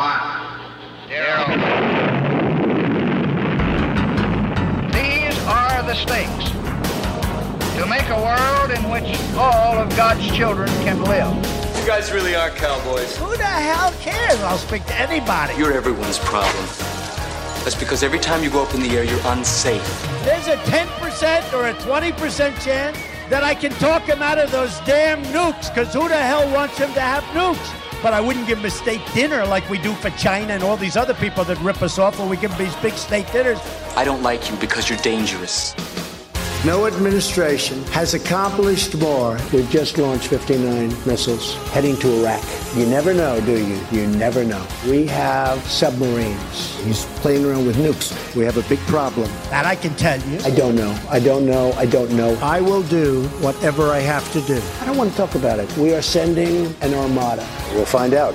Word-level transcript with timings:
one, 0.00 0.18
zero. 1.08 1.44
These 4.96 5.36
are 5.44 5.82
the 5.82 5.94
stakes. 5.94 6.46
To 7.76 7.86
make 7.86 8.08
a 8.08 8.16
world 8.16 8.70
in 8.70 8.88
which 8.88 9.10
all 9.36 9.76
of 9.76 9.94
God's 9.96 10.26
children 10.34 10.68
can 10.84 11.04
live. 11.04 11.34
You 11.78 11.86
guys 11.86 12.10
really 12.12 12.34
are 12.34 12.48
cowboys. 12.48 13.14
Who 13.18 13.36
the 13.36 13.44
hell 13.44 13.92
cares? 14.00 14.40
I'll 14.40 14.56
speak 14.56 14.86
to 14.86 14.94
anybody. 14.94 15.54
You're 15.58 15.74
everyone's 15.74 16.18
problem. 16.18 16.64
That's 17.62 17.74
because 17.74 18.02
every 18.02 18.20
time 18.20 18.42
you 18.42 18.48
go 18.48 18.62
up 18.62 18.74
in 18.74 18.80
the 18.80 18.88
air, 18.96 19.04
you're 19.04 19.26
unsafe. 19.26 19.84
There's 20.24 20.46
a 20.46 20.56
10% 20.56 21.52
or 21.52 21.66
a 21.68 21.74
20% 21.74 22.64
chance 22.64 22.96
that 23.28 23.44
I 23.44 23.54
can 23.54 23.72
talk 23.72 24.04
him 24.04 24.22
out 24.22 24.38
of 24.38 24.50
those 24.50 24.80
damn 24.80 25.22
nukes, 25.24 25.68
because 25.68 25.92
who 25.92 26.08
the 26.08 26.16
hell 26.16 26.50
wants 26.54 26.78
him 26.78 26.90
to 26.94 27.00
have 27.00 27.22
nukes? 27.34 27.89
But 28.02 28.14
I 28.14 28.20
wouldn't 28.20 28.46
give 28.46 28.58
him 28.58 28.64
a 28.64 28.70
state 28.70 29.02
dinner 29.14 29.44
like 29.46 29.68
we 29.68 29.78
do 29.78 29.92
for 29.94 30.10
China 30.10 30.54
and 30.54 30.62
all 30.62 30.76
these 30.76 30.96
other 30.96 31.14
people 31.14 31.44
that 31.44 31.58
rip 31.58 31.82
us 31.82 31.98
off 31.98 32.18
when 32.18 32.28
we 32.28 32.36
give 32.36 32.50
them 32.50 32.58
these 32.58 32.76
big 32.76 32.94
state 32.94 33.30
dinners. 33.32 33.58
I 33.96 34.04
don't 34.04 34.22
like 34.22 34.50
you 34.50 34.56
because 34.56 34.88
you're 34.88 34.98
dangerous. 35.00 35.74
No 36.62 36.84
administration 36.84 37.82
has 37.84 38.12
accomplished 38.12 38.94
more. 38.98 39.38
We've 39.50 39.70
just 39.70 39.96
launched 39.96 40.26
59 40.26 40.90
missiles 41.06 41.54
heading 41.68 41.96
to 42.00 42.20
Iraq. 42.20 42.44
You 42.76 42.84
never 42.84 43.14
know, 43.14 43.40
do 43.40 43.56
you? 43.66 43.80
You 43.90 44.06
never 44.06 44.44
know. 44.44 44.62
We 44.86 45.06
have 45.06 45.58
submarines. 45.64 46.76
He's 46.84 47.06
playing 47.22 47.46
around 47.46 47.66
with 47.66 47.76
nukes. 47.76 48.12
We 48.36 48.44
have 48.44 48.58
a 48.58 48.68
big 48.68 48.78
problem. 48.80 49.30
That 49.48 49.64
I 49.64 49.74
can 49.74 49.94
tell 49.94 50.20
you. 50.20 50.38
I 50.40 50.50
don't 50.50 50.76
know. 50.76 50.94
I 51.08 51.18
don't 51.18 51.46
know. 51.46 51.72
I 51.78 51.86
don't 51.86 52.14
know. 52.14 52.34
I 52.42 52.60
will 52.60 52.82
do 52.82 53.22
whatever 53.40 53.88
I 53.88 54.00
have 54.00 54.30
to 54.34 54.42
do. 54.42 54.60
I 54.82 54.84
don't 54.84 54.98
want 54.98 55.10
to 55.12 55.16
talk 55.16 55.36
about 55.36 55.60
it. 55.60 55.76
We 55.78 55.94
are 55.94 56.02
sending 56.02 56.66
an 56.82 56.92
armada. 56.92 57.48
We'll 57.72 57.86
find 57.86 58.12
out. 58.12 58.34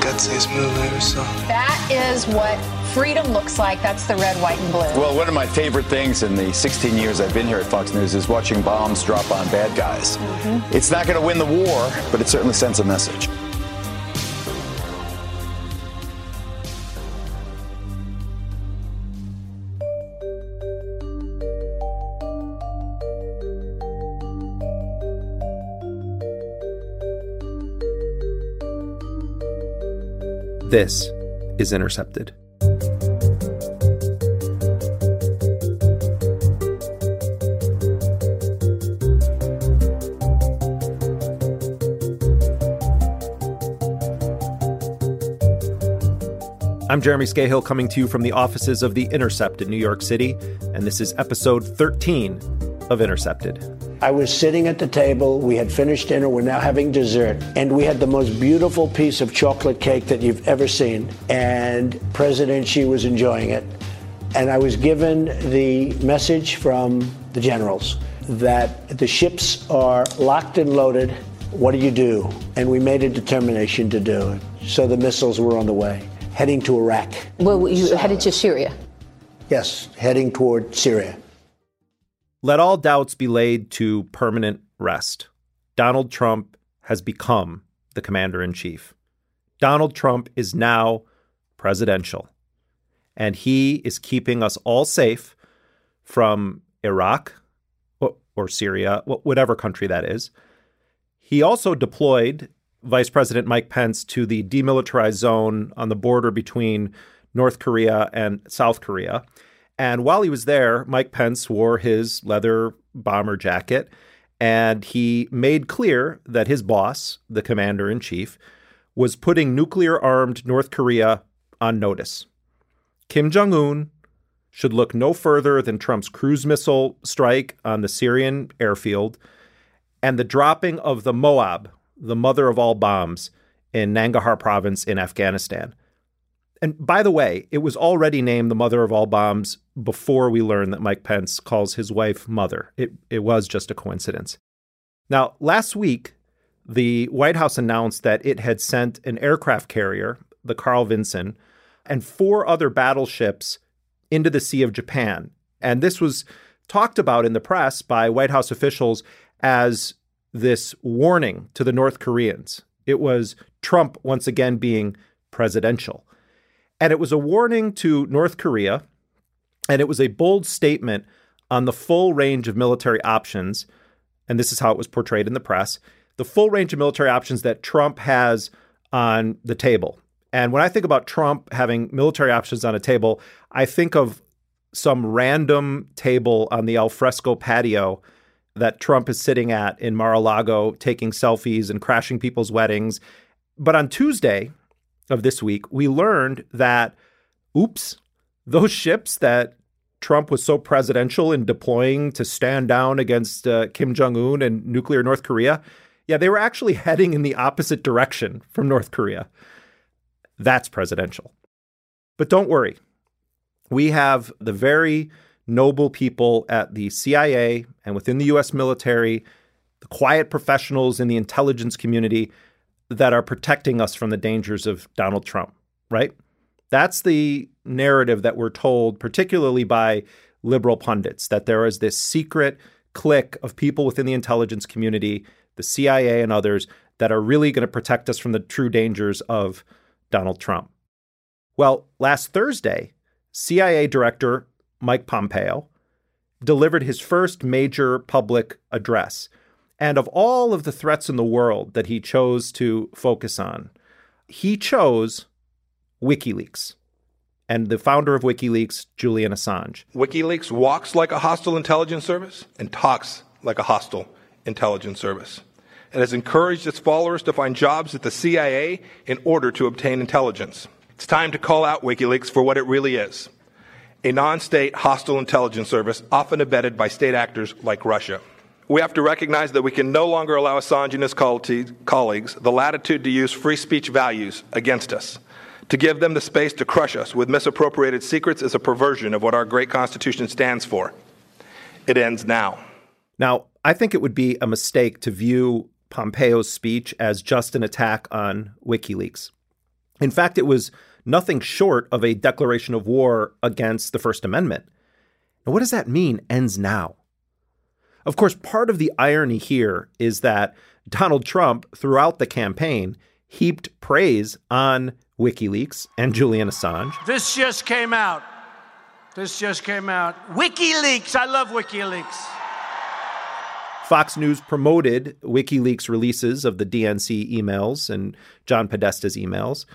Gutsiest 0.00 0.50
move 0.56 0.72
I 0.78 0.86
ever 0.86 1.00
saw. 1.00 1.24
That 1.46 1.88
is 1.92 2.26
what 2.26 2.58
freedom 2.92 3.26
looks 3.32 3.58
like. 3.58 3.80
That's 3.82 4.06
the 4.06 4.16
red, 4.16 4.36
white, 4.42 4.58
and 4.58 4.72
blue. 4.72 4.80
Well, 5.00 5.16
one 5.16 5.28
of 5.28 5.34
my 5.34 5.46
favorite 5.46 5.86
things 5.86 6.22
in 6.22 6.34
the 6.34 6.52
16 6.52 6.96
years 6.96 7.20
I've 7.20 7.34
been 7.34 7.46
here 7.46 7.58
at 7.58 7.66
Fox 7.66 7.94
News 7.94 8.14
is 8.14 8.28
watching 8.28 8.62
bombs 8.62 9.02
drop 9.04 9.30
on 9.30 9.46
bad 9.46 9.76
guys. 9.76 10.16
Mm-hmm. 10.16 10.74
It's 10.74 10.90
not 10.90 11.06
going 11.06 11.18
to 11.18 11.24
win 11.24 11.38
the 11.38 11.46
war, 11.46 11.90
but 12.10 12.20
it 12.20 12.28
certainly 12.28 12.54
sends 12.54 12.80
a 12.80 12.84
message. 12.84 13.28
This 30.70 31.10
is 31.58 31.72
Intercepted. 31.72 32.32
I'm 46.90 47.00
Jeremy 47.00 47.24
Scahill 47.24 47.64
coming 47.64 47.86
to 47.86 48.00
you 48.00 48.08
from 48.08 48.22
the 48.22 48.32
offices 48.32 48.82
of 48.82 48.96
The 48.96 49.04
Intercept 49.12 49.62
in 49.62 49.70
New 49.70 49.76
York 49.76 50.02
City, 50.02 50.32
and 50.74 50.82
this 50.82 51.00
is 51.00 51.14
episode 51.18 51.64
13 51.64 52.40
of 52.90 53.00
Intercepted. 53.00 53.64
I 54.02 54.10
was 54.10 54.36
sitting 54.36 54.66
at 54.66 54.80
the 54.80 54.88
table. 54.88 55.38
We 55.38 55.54
had 55.54 55.70
finished 55.70 56.08
dinner. 56.08 56.28
We're 56.28 56.40
now 56.40 56.58
having 56.58 56.90
dessert. 56.90 57.40
And 57.54 57.76
we 57.76 57.84
had 57.84 58.00
the 58.00 58.08
most 58.08 58.40
beautiful 58.40 58.88
piece 58.88 59.20
of 59.20 59.32
chocolate 59.32 59.78
cake 59.78 60.06
that 60.06 60.20
you've 60.20 60.48
ever 60.48 60.66
seen. 60.66 61.08
And 61.28 62.00
President 62.12 62.66
Xi 62.66 62.86
was 62.86 63.04
enjoying 63.04 63.50
it. 63.50 63.62
And 64.34 64.50
I 64.50 64.58
was 64.58 64.74
given 64.74 65.26
the 65.48 65.92
message 66.04 66.56
from 66.56 67.08
the 67.34 67.40
generals 67.40 67.98
that 68.22 68.98
the 68.98 69.06
ships 69.06 69.70
are 69.70 70.06
locked 70.18 70.58
and 70.58 70.70
loaded. 70.70 71.12
What 71.52 71.70
do 71.70 71.78
you 71.78 71.92
do? 71.92 72.28
And 72.56 72.68
we 72.68 72.80
made 72.80 73.04
a 73.04 73.08
determination 73.08 73.90
to 73.90 74.00
do 74.00 74.32
it. 74.32 74.42
So 74.66 74.88
the 74.88 74.96
missiles 74.96 75.38
were 75.38 75.56
on 75.56 75.66
the 75.66 75.72
way, 75.72 76.08
heading 76.32 76.60
to 76.62 76.76
Iraq. 76.78 77.12
Well, 77.38 77.68
you 77.68 77.96
headed 77.96 78.20
to 78.20 78.32
Syria. 78.32 78.72
Yes, 79.48 79.88
heading 79.96 80.30
toward 80.32 80.74
Syria. 80.74 81.16
Let 82.42 82.60
all 82.60 82.76
doubts 82.76 83.14
be 83.14 83.28
laid 83.28 83.70
to 83.72 84.04
permanent 84.04 84.60
rest. 84.78 85.28
Donald 85.76 86.10
Trump 86.10 86.56
has 86.82 87.02
become 87.02 87.62
the 87.94 88.00
commander 88.00 88.42
in 88.42 88.52
chief. 88.52 88.94
Donald 89.58 89.94
Trump 89.94 90.28
is 90.36 90.54
now 90.54 91.02
presidential, 91.56 92.28
and 93.16 93.36
he 93.36 93.76
is 93.76 93.98
keeping 93.98 94.42
us 94.42 94.56
all 94.64 94.84
safe 94.84 95.36
from 96.02 96.62
Iraq 96.82 97.34
or 98.36 98.48
Syria, 98.48 99.02
whatever 99.04 99.54
country 99.54 99.86
that 99.86 100.04
is. 100.04 100.30
He 101.18 101.42
also 101.42 101.74
deployed 101.74 102.48
Vice 102.82 103.10
President 103.10 103.46
Mike 103.46 103.68
Pence 103.68 104.04
to 104.04 104.26
the 104.26 104.42
demilitarized 104.42 105.14
zone 105.14 105.72
on 105.76 105.88
the 105.88 105.96
border 105.96 106.30
between 106.30 106.94
North 107.34 107.58
Korea 107.58 108.10
and 108.12 108.40
South 108.48 108.80
Korea. 108.80 109.24
And 109.78 110.04
while 110.04 110.22
he 110.22 110.30
was 110.30 110.44
there, 110.44 110.84
Mike 110.86 111.12
Pence 111.12 111.48
wore 111.48 111.78
his 111.78 112.22
leather 112.24 112.74
bomber 112.94 113.36
jacket 113.36 113.90
and 114.40 114.84
he 114.86 115.28
made 115.30 115.68
clear 115.68 116.20
that 116.26 116.48
his 116.48 116.62
boss, 116.62 117.18
the 117.28 117.42
commander 117.42 117.90
in 117.90 118.00
chief, 118.00 118.38
was 118.94 119.14
putting 119.14 119.54
nuclear 119.54 120.02
armed 120.02 120.46
North 120.46 120.70
Korea 120.70 121.22
on 121.60 121.78
notice. 121.78 122.26
Kim 123.08 123.30
Jong 123.30 123.52
un 123.52 123.90
should 124.50 124.72
look 124.72 124.94
no 124.94 125.12
further 125.12 125.60
than 125.60 125.78
Trump's 125.78 126.08
cruise 126.08 126.46
missile 126.46 126.96
strike 127.04 127.56
on 127.64 127.82
the 127.82 127.88
Syrian 127.88 128.50
airfield 128.58 129.18
and 130.02 130.18
the 130.18 130.24
dropping 130.24 130.78
of 130.78 131.04
the 131.04 131.12
Moab, 131.12 131.70
the 132.00 132.16
mother 132.16 132.48
of 132.48 132.58
all 132.58 132.74
bombs, 132.74 133.30
in 133.72 133.94
Nangarhar 133.94 134.38
province 134.38 134.84
in 134.84 134.98
Afghanistan. 134.98 135.74
And 136.62 136.74
by 136.78 137.02
the 137.02 137.10
way, 137.10 137.46
it 137.50 137.58
was 137.58 137.76
already 137.76 138.20
named 138.20 138.50
the 138.50 138.56
mother 138.56 138.82
of 138.82 138.92
all 138.92 139.06
bombs 139.06 139.58
before 139.80 140.28
we 140.28 140.42
learned 140.42 140.72
that 140.72 140.82
Mike 140.82 141.04
Pence 141.04 141.40
calls 141.40 141.74
his 141.74 141.90
wife 141.90 142.28
mother. 142.28 142.72
It, 142.76 142.92
it 143.08 143.20
was 143.20 143.48
just 143.48 143.70
a 143.70 143.74
coincidence. 143.74 144.38
Now, 145.08 145.34
last 145.40 145.74
week, 145.74 146.14
the 146.66 147.06
White 147.06 147.36
House 147.36 147.56
announced 147.56 148.02
that 148.02 148.24
it 148.24 148.40
had 148.40 148.60
sent 148.60 149.00
an 149.04 149.18
aircraft 149.18 149.68
carrier, 149.68 150.18
the 150.44 150.54
Carl 150.54 150.84
Vinson, 150.84 151.36
and 151.86 152.04
four 152.04 152.46
other 152.46 152.68
battleships 152.68 153.58
into 154.10 154.28
the 154.30 154.40
Sea 154.40 154.62
of 154.62 154.72
Japan. 154.72 155.30
And 155.60 155.82
this 155.82 156.00
was 156.00 156.24
talked 156.68 156.98
about 156.98 157.24
in 157.24 157.32
the 157.32 157.40
press 157.40 157.82
by 157.82 158.10
White 158.10 158.30
House 158.30 158.50
officials 158.50 159.02
as 159.40 159.94
this 160.32 160.74
warning 160.82 161.48
to 161.54 161.64
the 161.64 161.72
North 161.72 161.98
Koreans. 161.98 162.62
It 162.86 163.00
was 163.00 163.36
Trump 163.62 163.98
once 164.02 164.26
again 164.26 164.56
being 164.56 164.96
presidential. 165.30 166.04
And 166.80 166.92
it 166.92 166.98
was 166.98 167.12
a 167.12 167.18
warning 167.18 167.72
to 167.74 168.06
North 168.06 168.36
Korea, 168.36 168.82
and 169.68 169.80
it 169.80 169.88
was 169.88 170.00
a 170.00 170.08
bold 170.08 170.46
statement 170.46 171.04
on 171.50 171.64
the 171.64 171.72
full 171.72 172.14
range 172.14 172.48
of 172.48 172.56
military 172.56 173.02
options. 173.02 173.66
And 174.28 174.38
this 174.38 174.52
is 174.52 174.60
how 174.60 174.70
it 174.70 174.78
was 174.78 174.86
portrayed 174.86 175.26
in 175.26 175.34
the 175.34 175.40
press 175.40 175.78
the 176.16 176.24
full 176.26 176.50
range 176.50 176.74
of 176.74 176.78
military 176.78 177.08
options 177.08 177.40
that 177.40 177.62
Trump 177.62 177.98
has 177.98 178.50
on 178.92 179.38
the 179.42 179.54
table. 179.54 179.98
And 180.34 180.52
when 180.52 180.62
I 180.62 180.68
think 180.68 180.84
about 180.84 181.06
Trump 181.06 181.50
having 181.50 181.88
military 181.92 182.30
options 182.30 182.62
on 182.62 182.74
a 182.74 182.80
table, 182.80 183.22
I 183.52 183.64
think 183.64 183.96
of 183.96 184.20
some 184.74 185.06
random 185.06 185.88
table 185.96 186.46
on 186.50 186.66
the 186.66 186.76
alfresco 186.76 187.34
patio 187.34 188.02
that 188.56 188.80
Trump 188.80 189.08
is 189.08 189.20
sitting 189.20 189.52
at 189.52 189.80
in 189.80 189.94
Mar 189.94 190.12
a 190.12 190.20
Lago, 190.20 190.72
taking 190.72 191.10
selfies 191.10 191.70
and 191.70 191.80
crashing 191.80 192.18
people's 192.18 192.52
weddings. 192.52 193.00
But 193.58 193.76
on 193.76 193.88
Tuesday, 193.88 194.50
of 195.10 195.22
this 195.22 195.42
week, 195.42 195.70
we 195.72 195.88
learned 195.88 196.44
that, 196.52 196.94
oops, 197.56 197.96
those 198.46 198.70
ships 198.70 199.18
that 199.18 199.54
Trump 200.00 200.30
was 200.30 200.42
so 200.42 200.56
presidential 200.56 201.32
in 201.32 201.44
deploying 201.44 202.12
to 202.12 202.24
stand 202.24 202.68
down 202.68 202.98
against 202.98 203.46
uh, 203.46 203.66
Kim 203.68 203.92
Jong 203.92 204.16
un 204.16 204.40
and 204.40 204.64
nuclear 204.66 205.02
North 205.02 205.22
Korea, 205.22 205.62
Yeah, 206.06 206.16
they 206.16 206.28
were 206.28 206.38
actually 206.38 206.74
heading 206.74 207.14
in 207.14 207.22
the 207.22 207.34
opposite 207.34 207.82
direction 207.82 208.42
from 208.48 208.68
North 208.68 208.90
Korea. 208.90 209.28
That's 210.38 210.68
presidential. 210.68 211.32
But 212.16 212.30
don't 212.30 212.48
worry. 212.48 212.78
We 213.70 213.90
have 213.90 214.32
the 214.40 214.52
very 214.52 215.10
noble 215.46 215.90
people 215.90 216.46
at 216.48 216.74
the 216.74 216.90
CIA 216.90 217.66
and 217.84 217.94
within 217.94 218.18
the 218.18 218.26
US 218.26 218.52
military, 218.52 219.24
the 219.80 219.88
quiet 219.88 220.30
professionals 220.30 221.00
in 221.00 221.08
the 221.08 221.16
intelligence 221.16 221.76
community 221.76 222.30
that 222.88 223.12
are 223.12 223.22
protecting 223.22 223.80
us 223.80 223.94
from 223.94 224.10
the 224.10 224.16
dangers 224.16 224.66
of 224.66 224.88
Donald 224.94 225.24
Trump, 225.24 225.54
right? 225.90 226.12
That's 226.70 227.02
the 227.02 227.48
narrative 227.64 228.22
that 228.22 228.36
we're 228.36 228.50
told, 228.50 229.00
particularly 229.00 229.64
by 229.64 230.04
liberal 230.42 230.76
pundits, 230.76 231.28
that 231.28 231.46
there 231.46 231.64
is 231.66 231.78
this 231.78 231.98
secret 231.98 232.58
clique 232.92 233.36
of 233.42 233.56
people 233.56 233.84
within 233.84 234.06
the 234.06 234.12
intelligence 234.12 234.66
community, 234.66 235.24
the 235.56 235.62
CIA 235.62 236.22
and 236.22 236.32
others, 236.32 236.66
that 236.98 237.12
are 237.12 237.20
really 237.20 237.52
going 237.52 237.62
to 237.62 237.68
protect 237.68 238.10
us 238.10 238.18
from 238.18 238.32
the 238.32 238.40
true 238.40 238.68
dangers 238.68 239.20
of 239.22 239.64
Donald 240.10 240.38
Trump. 240.38 240.70
Well, 241.56 241.86
last 241.98 242.32
Thursday, 242.32 242.92
CIA 243.32 243.86
Director 243.86 244.46
Mike 244.80 245.06
Pompeo 245.06 245.66
delivered 246.42 246.82
his 246.82 247.00
first 247.00 247.44
major 247.44 247.98
public 247.98 248.58
address. 248.70 249.28
And 249.78 249.98
of 249.98 250.08
all 250.08 250.52
of 250.52 250.64
the 250.64 250.72
threats 250.72 251.08
in 251.08 251.16
the 251.16 251.24
world 251.24 251.74
that 251.74 251.86
he 251.86 252.00
chose 252.00 252.52
to 252.52 252.90
focus 252.94 253.38
on, 253.38 253.70
he 254.28 254.56
chose 254.56 255.26
WikiLeaks 256.02 256.74
and 257.48 257.68
the 257.68 257.78
founder 257.78 258.14
of 258.14 258.22
WikiLeaks, 258.22 258.86
Julian 258.96 259.32
Assange. 259.32 259.84
WikiLeaks 259.94 260.52
walks 260.52 260.94
like 260.94 261.12
a 261.12 261.18
hostile 261.18 261.56
intelligence 261.56 262.04
service 262.04 262.44
and 262.58 262.70
talks 262.70 263.24
like 263.42 263.58
a 263.58 263.64
hostile 263.64 264.08
intelligence 264.46 265.00
service. 265.00 265.40
It 265.92 265.98
has 265.98 266.12
encouraged 266.12 266.68
its 266.68 266.78
followers 266.78 267.22
to 267.24 267.32
find 267.32 267.56
jobs 267.56 267.94
at 267.94 268.02
the 268.02 268.10
CIA 268.12 268.82
in 269.06 269.18
order 269.24 269.50
to 269.52 269.66
obtain 269.66 270.00
intelligence. 270.00 270.68
It's 270.90 271.06
time 271.06 271.32
to 271.32 271.38
call 271.38 271.64
out 271.64 271.82
WikiLeaks 271.82 272.30
for 272.30 272.42
what 272.42 272.56
it 272.56 272.66
really 272.66 272.94
is 272.94 273.28
a 274.04 274.12
non 274.12 274.40
state 274.40 274.74
hostile 274.74 275.18
intelligence 275.18 275.68
service, 275.68 276.02
often 276.10 276.40
abetted 276.40 276.76
by 276.76 276.88
state 276.88 277.14
actors 277.14 277.54
like 277.62 277.84
Russia. 277.84 278.20
We 278.68 278.80
have 278.80 278.94
to 278.94 279.02
recognize 279.02 279.52
that 279.52 279.62
we 279.62 279.72
can 279.72 279.90
no 279.90 280.06
longer 280.06 280.36
allow 280.36 280.58
Assange 280.58 280.94
and 280.94 281.02
his 281.02 281.12
colleagues 281.12 282.34
the 282.34 282.52
latitude 282.52 283.02
to 283.04 283.10
use 283.10 283.32
free 283.32 283.56
speech 283.56 283.88
values 283.88 284.44
against 284.52 284.92
us. 284.92 285.18
To 285.70 285.76
give 285.76 286.00
them 286.00 286.14
the 286.14 286.20
space 286.20 286.52
to 286.54 286.64
crush 286.64 286.96
us 286.96 287.14
with 287.14 287.28
misappropriated 287.28 288.02
secrets 288.02 288.42
is 288.42 288.54
a 288.54 288.60
perversion 288.60 289.14
of 289.14 289.22
what 289.22 289.34
our 289.34 289.44
great 289.44 289.70
Constitution 289.70 290.28
stands 290.28 290.64
for. 290.64 290.92
It 291.86 291.96
ends 291.96 292.24
now. 292.24 292.64
Now, 293.18 293.46
I 293.64 293.72
think 293.72 293.94
it 293.94 294.00
would 294.00 294.14
be 294.14 294.36
a 294.40 294.46
mistake 294.46 295.00
to 295.00 295.10
view 295.10 295.68
Pompeo's 295.90 296.50
speech 296.50 296.94
as 296.98 297.22
just 297.22 297.54
an 297.54 297.62
attack 297.62 298.08
on 298.10 298.52
WikiLeaks. 298.64 299.30
In 300.00 300.10
fact, 300.10 300.38
it 300.38 300.46
was 300.46 300.70
nothing 301.10 301.40
short 301.40 301.88
of 301.92 302.04
a 302.04 302.14
declaration 302.14 302.74
of 302.74 302.86
war 302.86 303.34
against 303.42 303.92
the 303.92 303.98
First 303.98 304.24
Amendment. 304.24 304.64
Now, 305.46 305.52
what 305.52 305.60
does 305.60 305.70
that 305.70 305.88
mean, 305.88 306.20
ends 306.30 306.58
now? 306.58 306.96
Of 308.06 308.16
course, 308.16 308.34
part 308.34 308.70
of 308.70 308.78
the 308.78 308.92
irony 308.98 309.38
here 309.38 309.88
is 309.98 310.20
that 310.20 310.54
Donald 310.88 311.24
Trump, 311.24 311.66
throughout 311.76 312.18
the 312.18 312.26
campaign, 312.26 312.96
heaped 313.26 313.68
praise 313.80 314.38
on 314.50 314.92
WikiLeaks 315.18 315.86
and 315.98 316.14
Julian 316.14 316.48
Assange. 316.48 316.94
This 317.06 317.34
just 317.34 317.66
came 317.66 317.92
out. 317.92 318.22
This 319.14 319.38
just 319.38 319.64
came 319.64 319.88
out. 319.88 320.16
WikiLeaks. 320.30 321.14
I 321.14 321.26
love 321.26 321.48
WikiLeaks. 321.48 322.26
Fox 323.86 324.16
News 324.16 324.40
promoted 324.40 325.20
WikiLeaks 325.22 325.88
releases 325.88 326.44
of 326.44 326.58
the 326.58 326.64
DNC 326.64 327.32
emails 327.32 327.90
and 327.90 328.16
John 328.46 328.68
Podesta's 328.68 329.16
emails. 329.16 329.66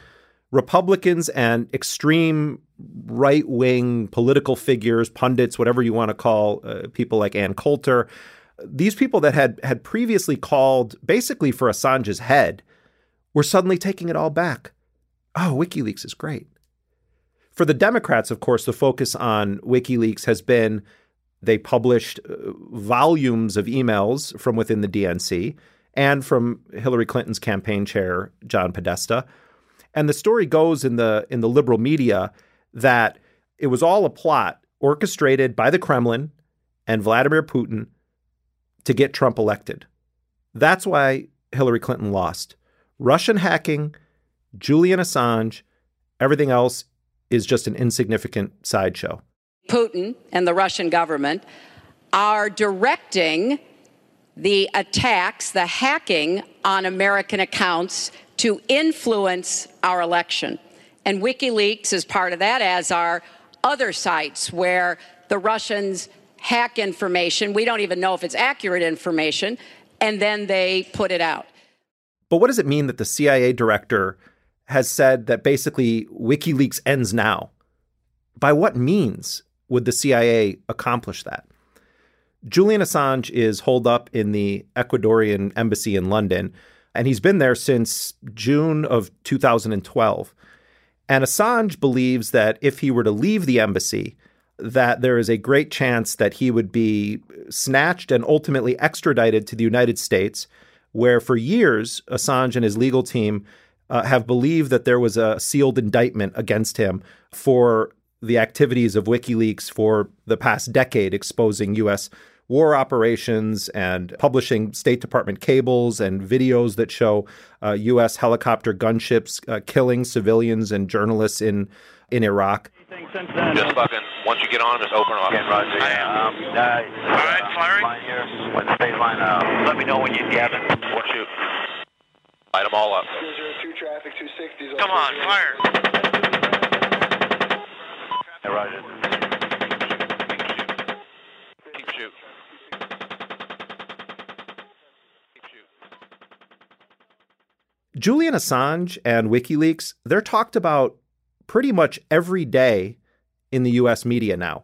Republicans 0.55 1.27
and 1.29 1.67
extreme 1.73 2.61
right 3.07 3.45
wing 3.45 4.07
political 4.07 4.55
figures, 4.55 5.09
pundits, 5.09 5.59
whatever 5.59 5.81
you 5.81 5.91
want 5.91 6.07
to 6.09 6.15
call 6.15 6.61
uh, 6.63 6.83
people 6.93 7.19
like 7.19 7.35
Ann 7.35 7.53
Coulter, 7.53 8.07
these 8.63 8.95
people 8.95 9.19
that 9.19 9.33
had 9.33 9.59
had 9.63 9.83
previously 9.83 10.37
called 10.37 10.95
basically 11.05 11.51
for 11.51 11.69
Assange's 11.69 12.19
head 12.19 12.63
were 13.33 13.43
suddenly 13.43 13.77
taking 13.77 14.07
it 14.07 14.15
all 14.15 14.29
back. 14.29 14.71
Oh, 15.35 15.57
WikiLeaks 15.59 16.05
is 16.05 16.13
great. 16.13 16.47
For 17.51 17.65
the 17.65 17.73
Democrats, 17.73 18.31
of 18.31 18.39
course, 18.39 18.63
the 18.63 18.71
focus 18.71 19.13
on 19.13 19.57
WikiLeaks 19.57 20.23
has 20.23 20.41
been 20.41 20.83
they 21.41 21.57
published 21.57 22.21
uh, 22.29 22.53
volumes 22.71 23.57
of 23.57 23.65
emails 23.65 24.39
from 24.39 24.55
within 24.55 24.79
the 24.79 24.87
DNC 24.87 25.57
and 25.95 26.25
from 26.25 26.61
Hillary 26.73 27.05
Clinton's 27.05 27.39
campaign 27.39 27.85
chair, 27.85 28.31
John 28.47 28.71
Podesta 28.71 29.25
and 29.95 30.09
the 30.09 30.13
story 30.13 30.45
goes 30.45 30.83
in 30.83 30.97
the 30.97 31.25
in 31.29 31.39
the 31.39 31.49
liberal 31.49 31.79
media 31.79 32.31
that 32.73 33.17
it 33.57 33.67
was 33.67 33.81
all 33.81 34.05
a 34.05 34.09
plot 34.09 34.59
orchestrated 34.79 35.55
by 35.55 35.69
the 35.69 35.79
Kremlin 35.79 36.31
and 36.85 37.01
Vladimir 37.01 37.41
Putin 37.41 37.87
to 38.83 38.93
get 38.93 39.13
Trump 39.13 39.39
elected. 39.39 39.87
That's 40.53 40.85
why 40.85 41.29
Hillary 41.51 41.79
Clinton 41.79 42.11
lost. 42.11 42.55
Russian 42.99 43.37
hacking, 43.37 43.95
Julian 44.57 44.99
Assange, 44.99 45.61
everything 46.19 46.51
else 46.51 46.85
is 47.29 47.45
just 47.45 47.65
an 47.65 47.75
insignificant 47.75 48.65
sideshow. 48.65 49.21
Putin 49.69 50.15
and 50.31 50.47
the 50.47 50.53
Russian 50.53 50.89
government 50.89 51.43
are 52.13 52.49
directing 52.49 53.59
the 54.37 54.69
attacks, 54.73 55.51
the 55.51 55.65
hacking 55.65 56.43
on 56.63 56.85
American 56.85 57.39
accounts 57.39 58.11
to 58.45 58.61
influence 58.67 59.67
our 59.81 60.01
election. 60.01 60.59
And 61.03 61.19
WikiLeaks 61.19 61.91
is 61.91 62.05
part 62.05 62.31
of 62.31 62.37
that, 62.37 62.61
as 62.61 62.91
are 62.91 63.23
other 63.63 63.91
sites 63.91 64.53
where 64.53 64.99
the 65.29 65.39
Russians 65.39 66.09
hack 66.37 66.77
information. 66.77 67.53
We 67.53 67.65
don't 67.65 67.79
even 67.79 67.99
know 67.99 68.13
if 68.13 68.23
it's 68.23 68.35
accurate 68.35 68.83
information, 68.83 69.57
and 69.99 70.21
then 70.21 70.45
they 70.45 70.87
put 70.93 71.11
it 71.11 71.21
out. 71.21 71.47
But 72.29 72.37
what 72.37 72.45
does 72.45 72.59
it 72.59 72.67
mean 72.67 72.85
that 72.85 72.99
the 72.99 73.05
CIA 73.05 73.51
director 73.51 74.15
has 74.65 74.87
said 74.91 75.25
that 75.25 75.43
basically 75.43 76.05
WikiLeaks 76.13 76.81
ends 76.85 77.15
now? 77.15 77.49
By 78.37 78.53
what 78.53 78.75
means 78.75 79.41
would 79.69 79.85
the 79.85 79.91
CIA 79.91 80.57
accomplish 80.69 81.23
that? 81.23 81.47
Julian 82.47 82.81
Assange 82.81 83.31
is 83.31 83.61
holed 83.61 83.87
up 83.87 84.07
in 84.13 84.33
the 84.33 84.67
Ecuadorian 84.75 85.51
embassy 85.55 85.95
in 85.95 86.11
London 86.11 86.53
and 86.95 87.07
he's 87.07 87.19
been 87.19 87.37
there 87.37 87.55
since 87.55 88.13
June 88.33 88.85
of 88.85 89.11
2012. 89.23 90.33
And 91.07 91.23
Assange 91.23 91.79
believes 91.79 92.31
that 92.31 92.57
if 92.61 92.79
he 92.79 92.89
were 92.89 93.03
to 93.03 93.11
leave 93.11 93.45
the 93.45 93.59
embassy, 93.59 94.15
that 94.57 95.01
there 95.01 95.17
is 95.17 95.29
a 95.29 95.37
great 95.37 95.69
chance 95.69 96.15
that 96.15 96.35
he 96.35 96.49
would 96.49 96.71
be 96.71 97.19
snatched 97.49 98.11
and 98.11 98.23
ultimately 98.23 98.79
extradited 98.79 99.45
to 99.47 99.55
the 99.55 99.63
United 99.63 99.99
States, 99.99 100.47
where 100.93 101.19
for 101.19 101.35
years 101.35 102.01
Assange 102.09 102.55
and 102.55 102.63
his 102.63 102.77
legal 102.77 103.03
team 103.03 103.45
uh, 103.89 104.03
have 104.03 104.25
believed 104.25 104.71
that 104.71 104.85
there 104.85 104.99
was 104.99 105.17
a 105.17 105.39
sealed 105.39 105.77
indictment 105.77 106.33
against 106.35 106.77
him 106.77 107.03
for 107.31 107.91
the 108.21 108.39
activities 108.39 108.95
of 108.95 109.03
WikiLeaks 109.03 109.69
for 109.69 110.09
the 110.25 110.37
past 110.37 110.71
decade, 110.71 111.13
exposing 111.13 111.75
U.S 111.75 112.09
war 112.47 112.75
operations 112.75 113.69
and 113.69 114.15
publishing 114.19 114.73
State 114.73 115.01
Department 115.01 115.41
cables 115.41 115.99
and 115.99 116.21
videos 116.21 116.75
that 116.75 116.91
show 116.91 117.25
uh, 117.63 117.71
U.S. 117.71 118.17
helicopter 118.17 118.73
gunships 118.73 119.47
uh, 119.49 119.61
killing 119.65 120.03
civilians 120.03 120.71
and 120.71 120.89
journalists 120.89 121.41
in 121.41 121.67
in 122.11 122.23
Iraq. 122.23 122.69
Just 122.91 123.75
fucking, 123.75 123.99
once 124.25 124.39
you 124.41 124.49
get 124.49 124.61
on 124.61 124.79
them, 124.79 124.87
just 124.87 124.93
open 124.93 125.15
them 125.15 125.23
up. 125.23 125.31
Again, 125.31 125.47
Roger. 125.49 125.81
I 125.81 125.91
am. 125.91 126.09
Um, 126.09 126.35
uh, 126.53 127.17
All 127.17 127.25
right, 127.25 127.55
firing. 127.55 127.83
Line 127.83 128.01
here. 128.01 128.53
When 128.53 128.65
the 128.65 128.75
phase 128.77 128.93
line, 128.99 129.19
uh, 129.19 129.65
let 129.65 129.77
me 129.77 129.85
know 129.85 129.99
when 129.99 130.13
you 130.13 130.23
have 130.37 130.51
it. 130.53 130.61
What 130.93 131.05
shoot? 131.11 131.27
Light 132.53 132.63
them 132.63 132.73
all 132.73 132.93
up. 132.93 133.05
traffic, 133.77 134.13
Come 134.79 134.91
on, 134.91 135.13
fire. 135.23 135.55
Hey, 138.43 138.49
Roger. 138.49 138.81
Keep 141.75 141.89
shooting. 141.91 142.11
Julian 147.97 148.33
Assange 148.33 148.97
and 149.05 149.29
WikiLeaks, 149.29 149.93
they're 150.03 150.21
talked 150.21 150.55
about 150.55 150.97
pretty 151.47 151.71
much 151.71 151.99
every 152.11 152.45
day 152.45 152.97
in 153.51 153.63
the 153.63 153.71
US 153.71 154.03
media 154.05 154.35
now. 154.35 154.63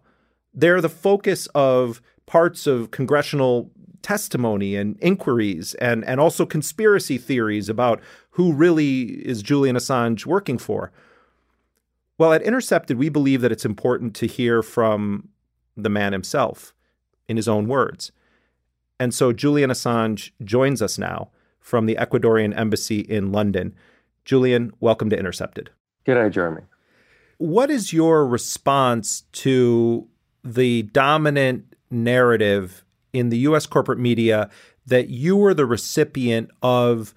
They're 0.54 0.82
the 0.82 0.90
focus 0.90 1.48
of 1.56 2.02
parts 2.26 2.68
of 2.68 2.92
congressional 2.92 3.72
testimony 4.02 4.76
and 4.76 4.98
inquiries 5.02 5.76
and, 5.76 6.04
and 6.06 6.20
also 6.20 6.46
conspiracy 6.46 7.18
theories 7.18 7.70
about 7.70 8.02
who 8.32 8.52
really 8.52 9.04
is 9.26 9.42
Julian 9.42 9.76
Assange 9.76 10.26
working 10.26 10.58
for. 10.58 10.92
Well, 12.18 12.34
at 12.34 12.42
Intercepted, 12.42 12.98
we 12.98 13.10
believe 13.10 13.42
that 13.42 13.52
it's 13.52 13.66
important 13.66 14.16
to 14.16 14.28
hear 14.28 14.62
from 14.62 15.30
the 15.78 15.90
man 15.90 16.14
himself 16.14 16.74
in 17.28 17.38
his 17.38 17.48
own 17.48 17.68
words. 17.68 18.12
And 19.00 19.14
so 19.14 19.32
Julian 19.32 19.70
Assange 19.70 20.32
joins 20.44 20.82
us 20.82 20.98
now 20.98 21.32
from 21.62 21.86
the 21.86 21.96
Ecuadorian 21.96 22.58
embassy 22.58 23.00
in 23.00 23.32
London. 23.32 23.74
Julian, 24.25 24.72
welcome 24.80 25.10
to 25.10 25.18
Intercepted. 25.18 25.70
G'day, 26.06 26.32
Jeremy. 26.32 26.63
What 27.38 27.72
is 27.72 27.94
your 27.94 28.27
response 28.27 29.22
to 29.32 30.08
the 30.44 30.84
dominant 30.84 31.75
narrative 31.89 32.84
in 33.13 33.30
the 33.30 33.38
US 33.39 33.65
corporate 33.65 34.00
media 34.00 34.50
that 34.86 35.10
you 35.10 35.38
were 35.38 35.53
the 35.53 35.65
recipient 35.65 36.50
of 36.62 37.13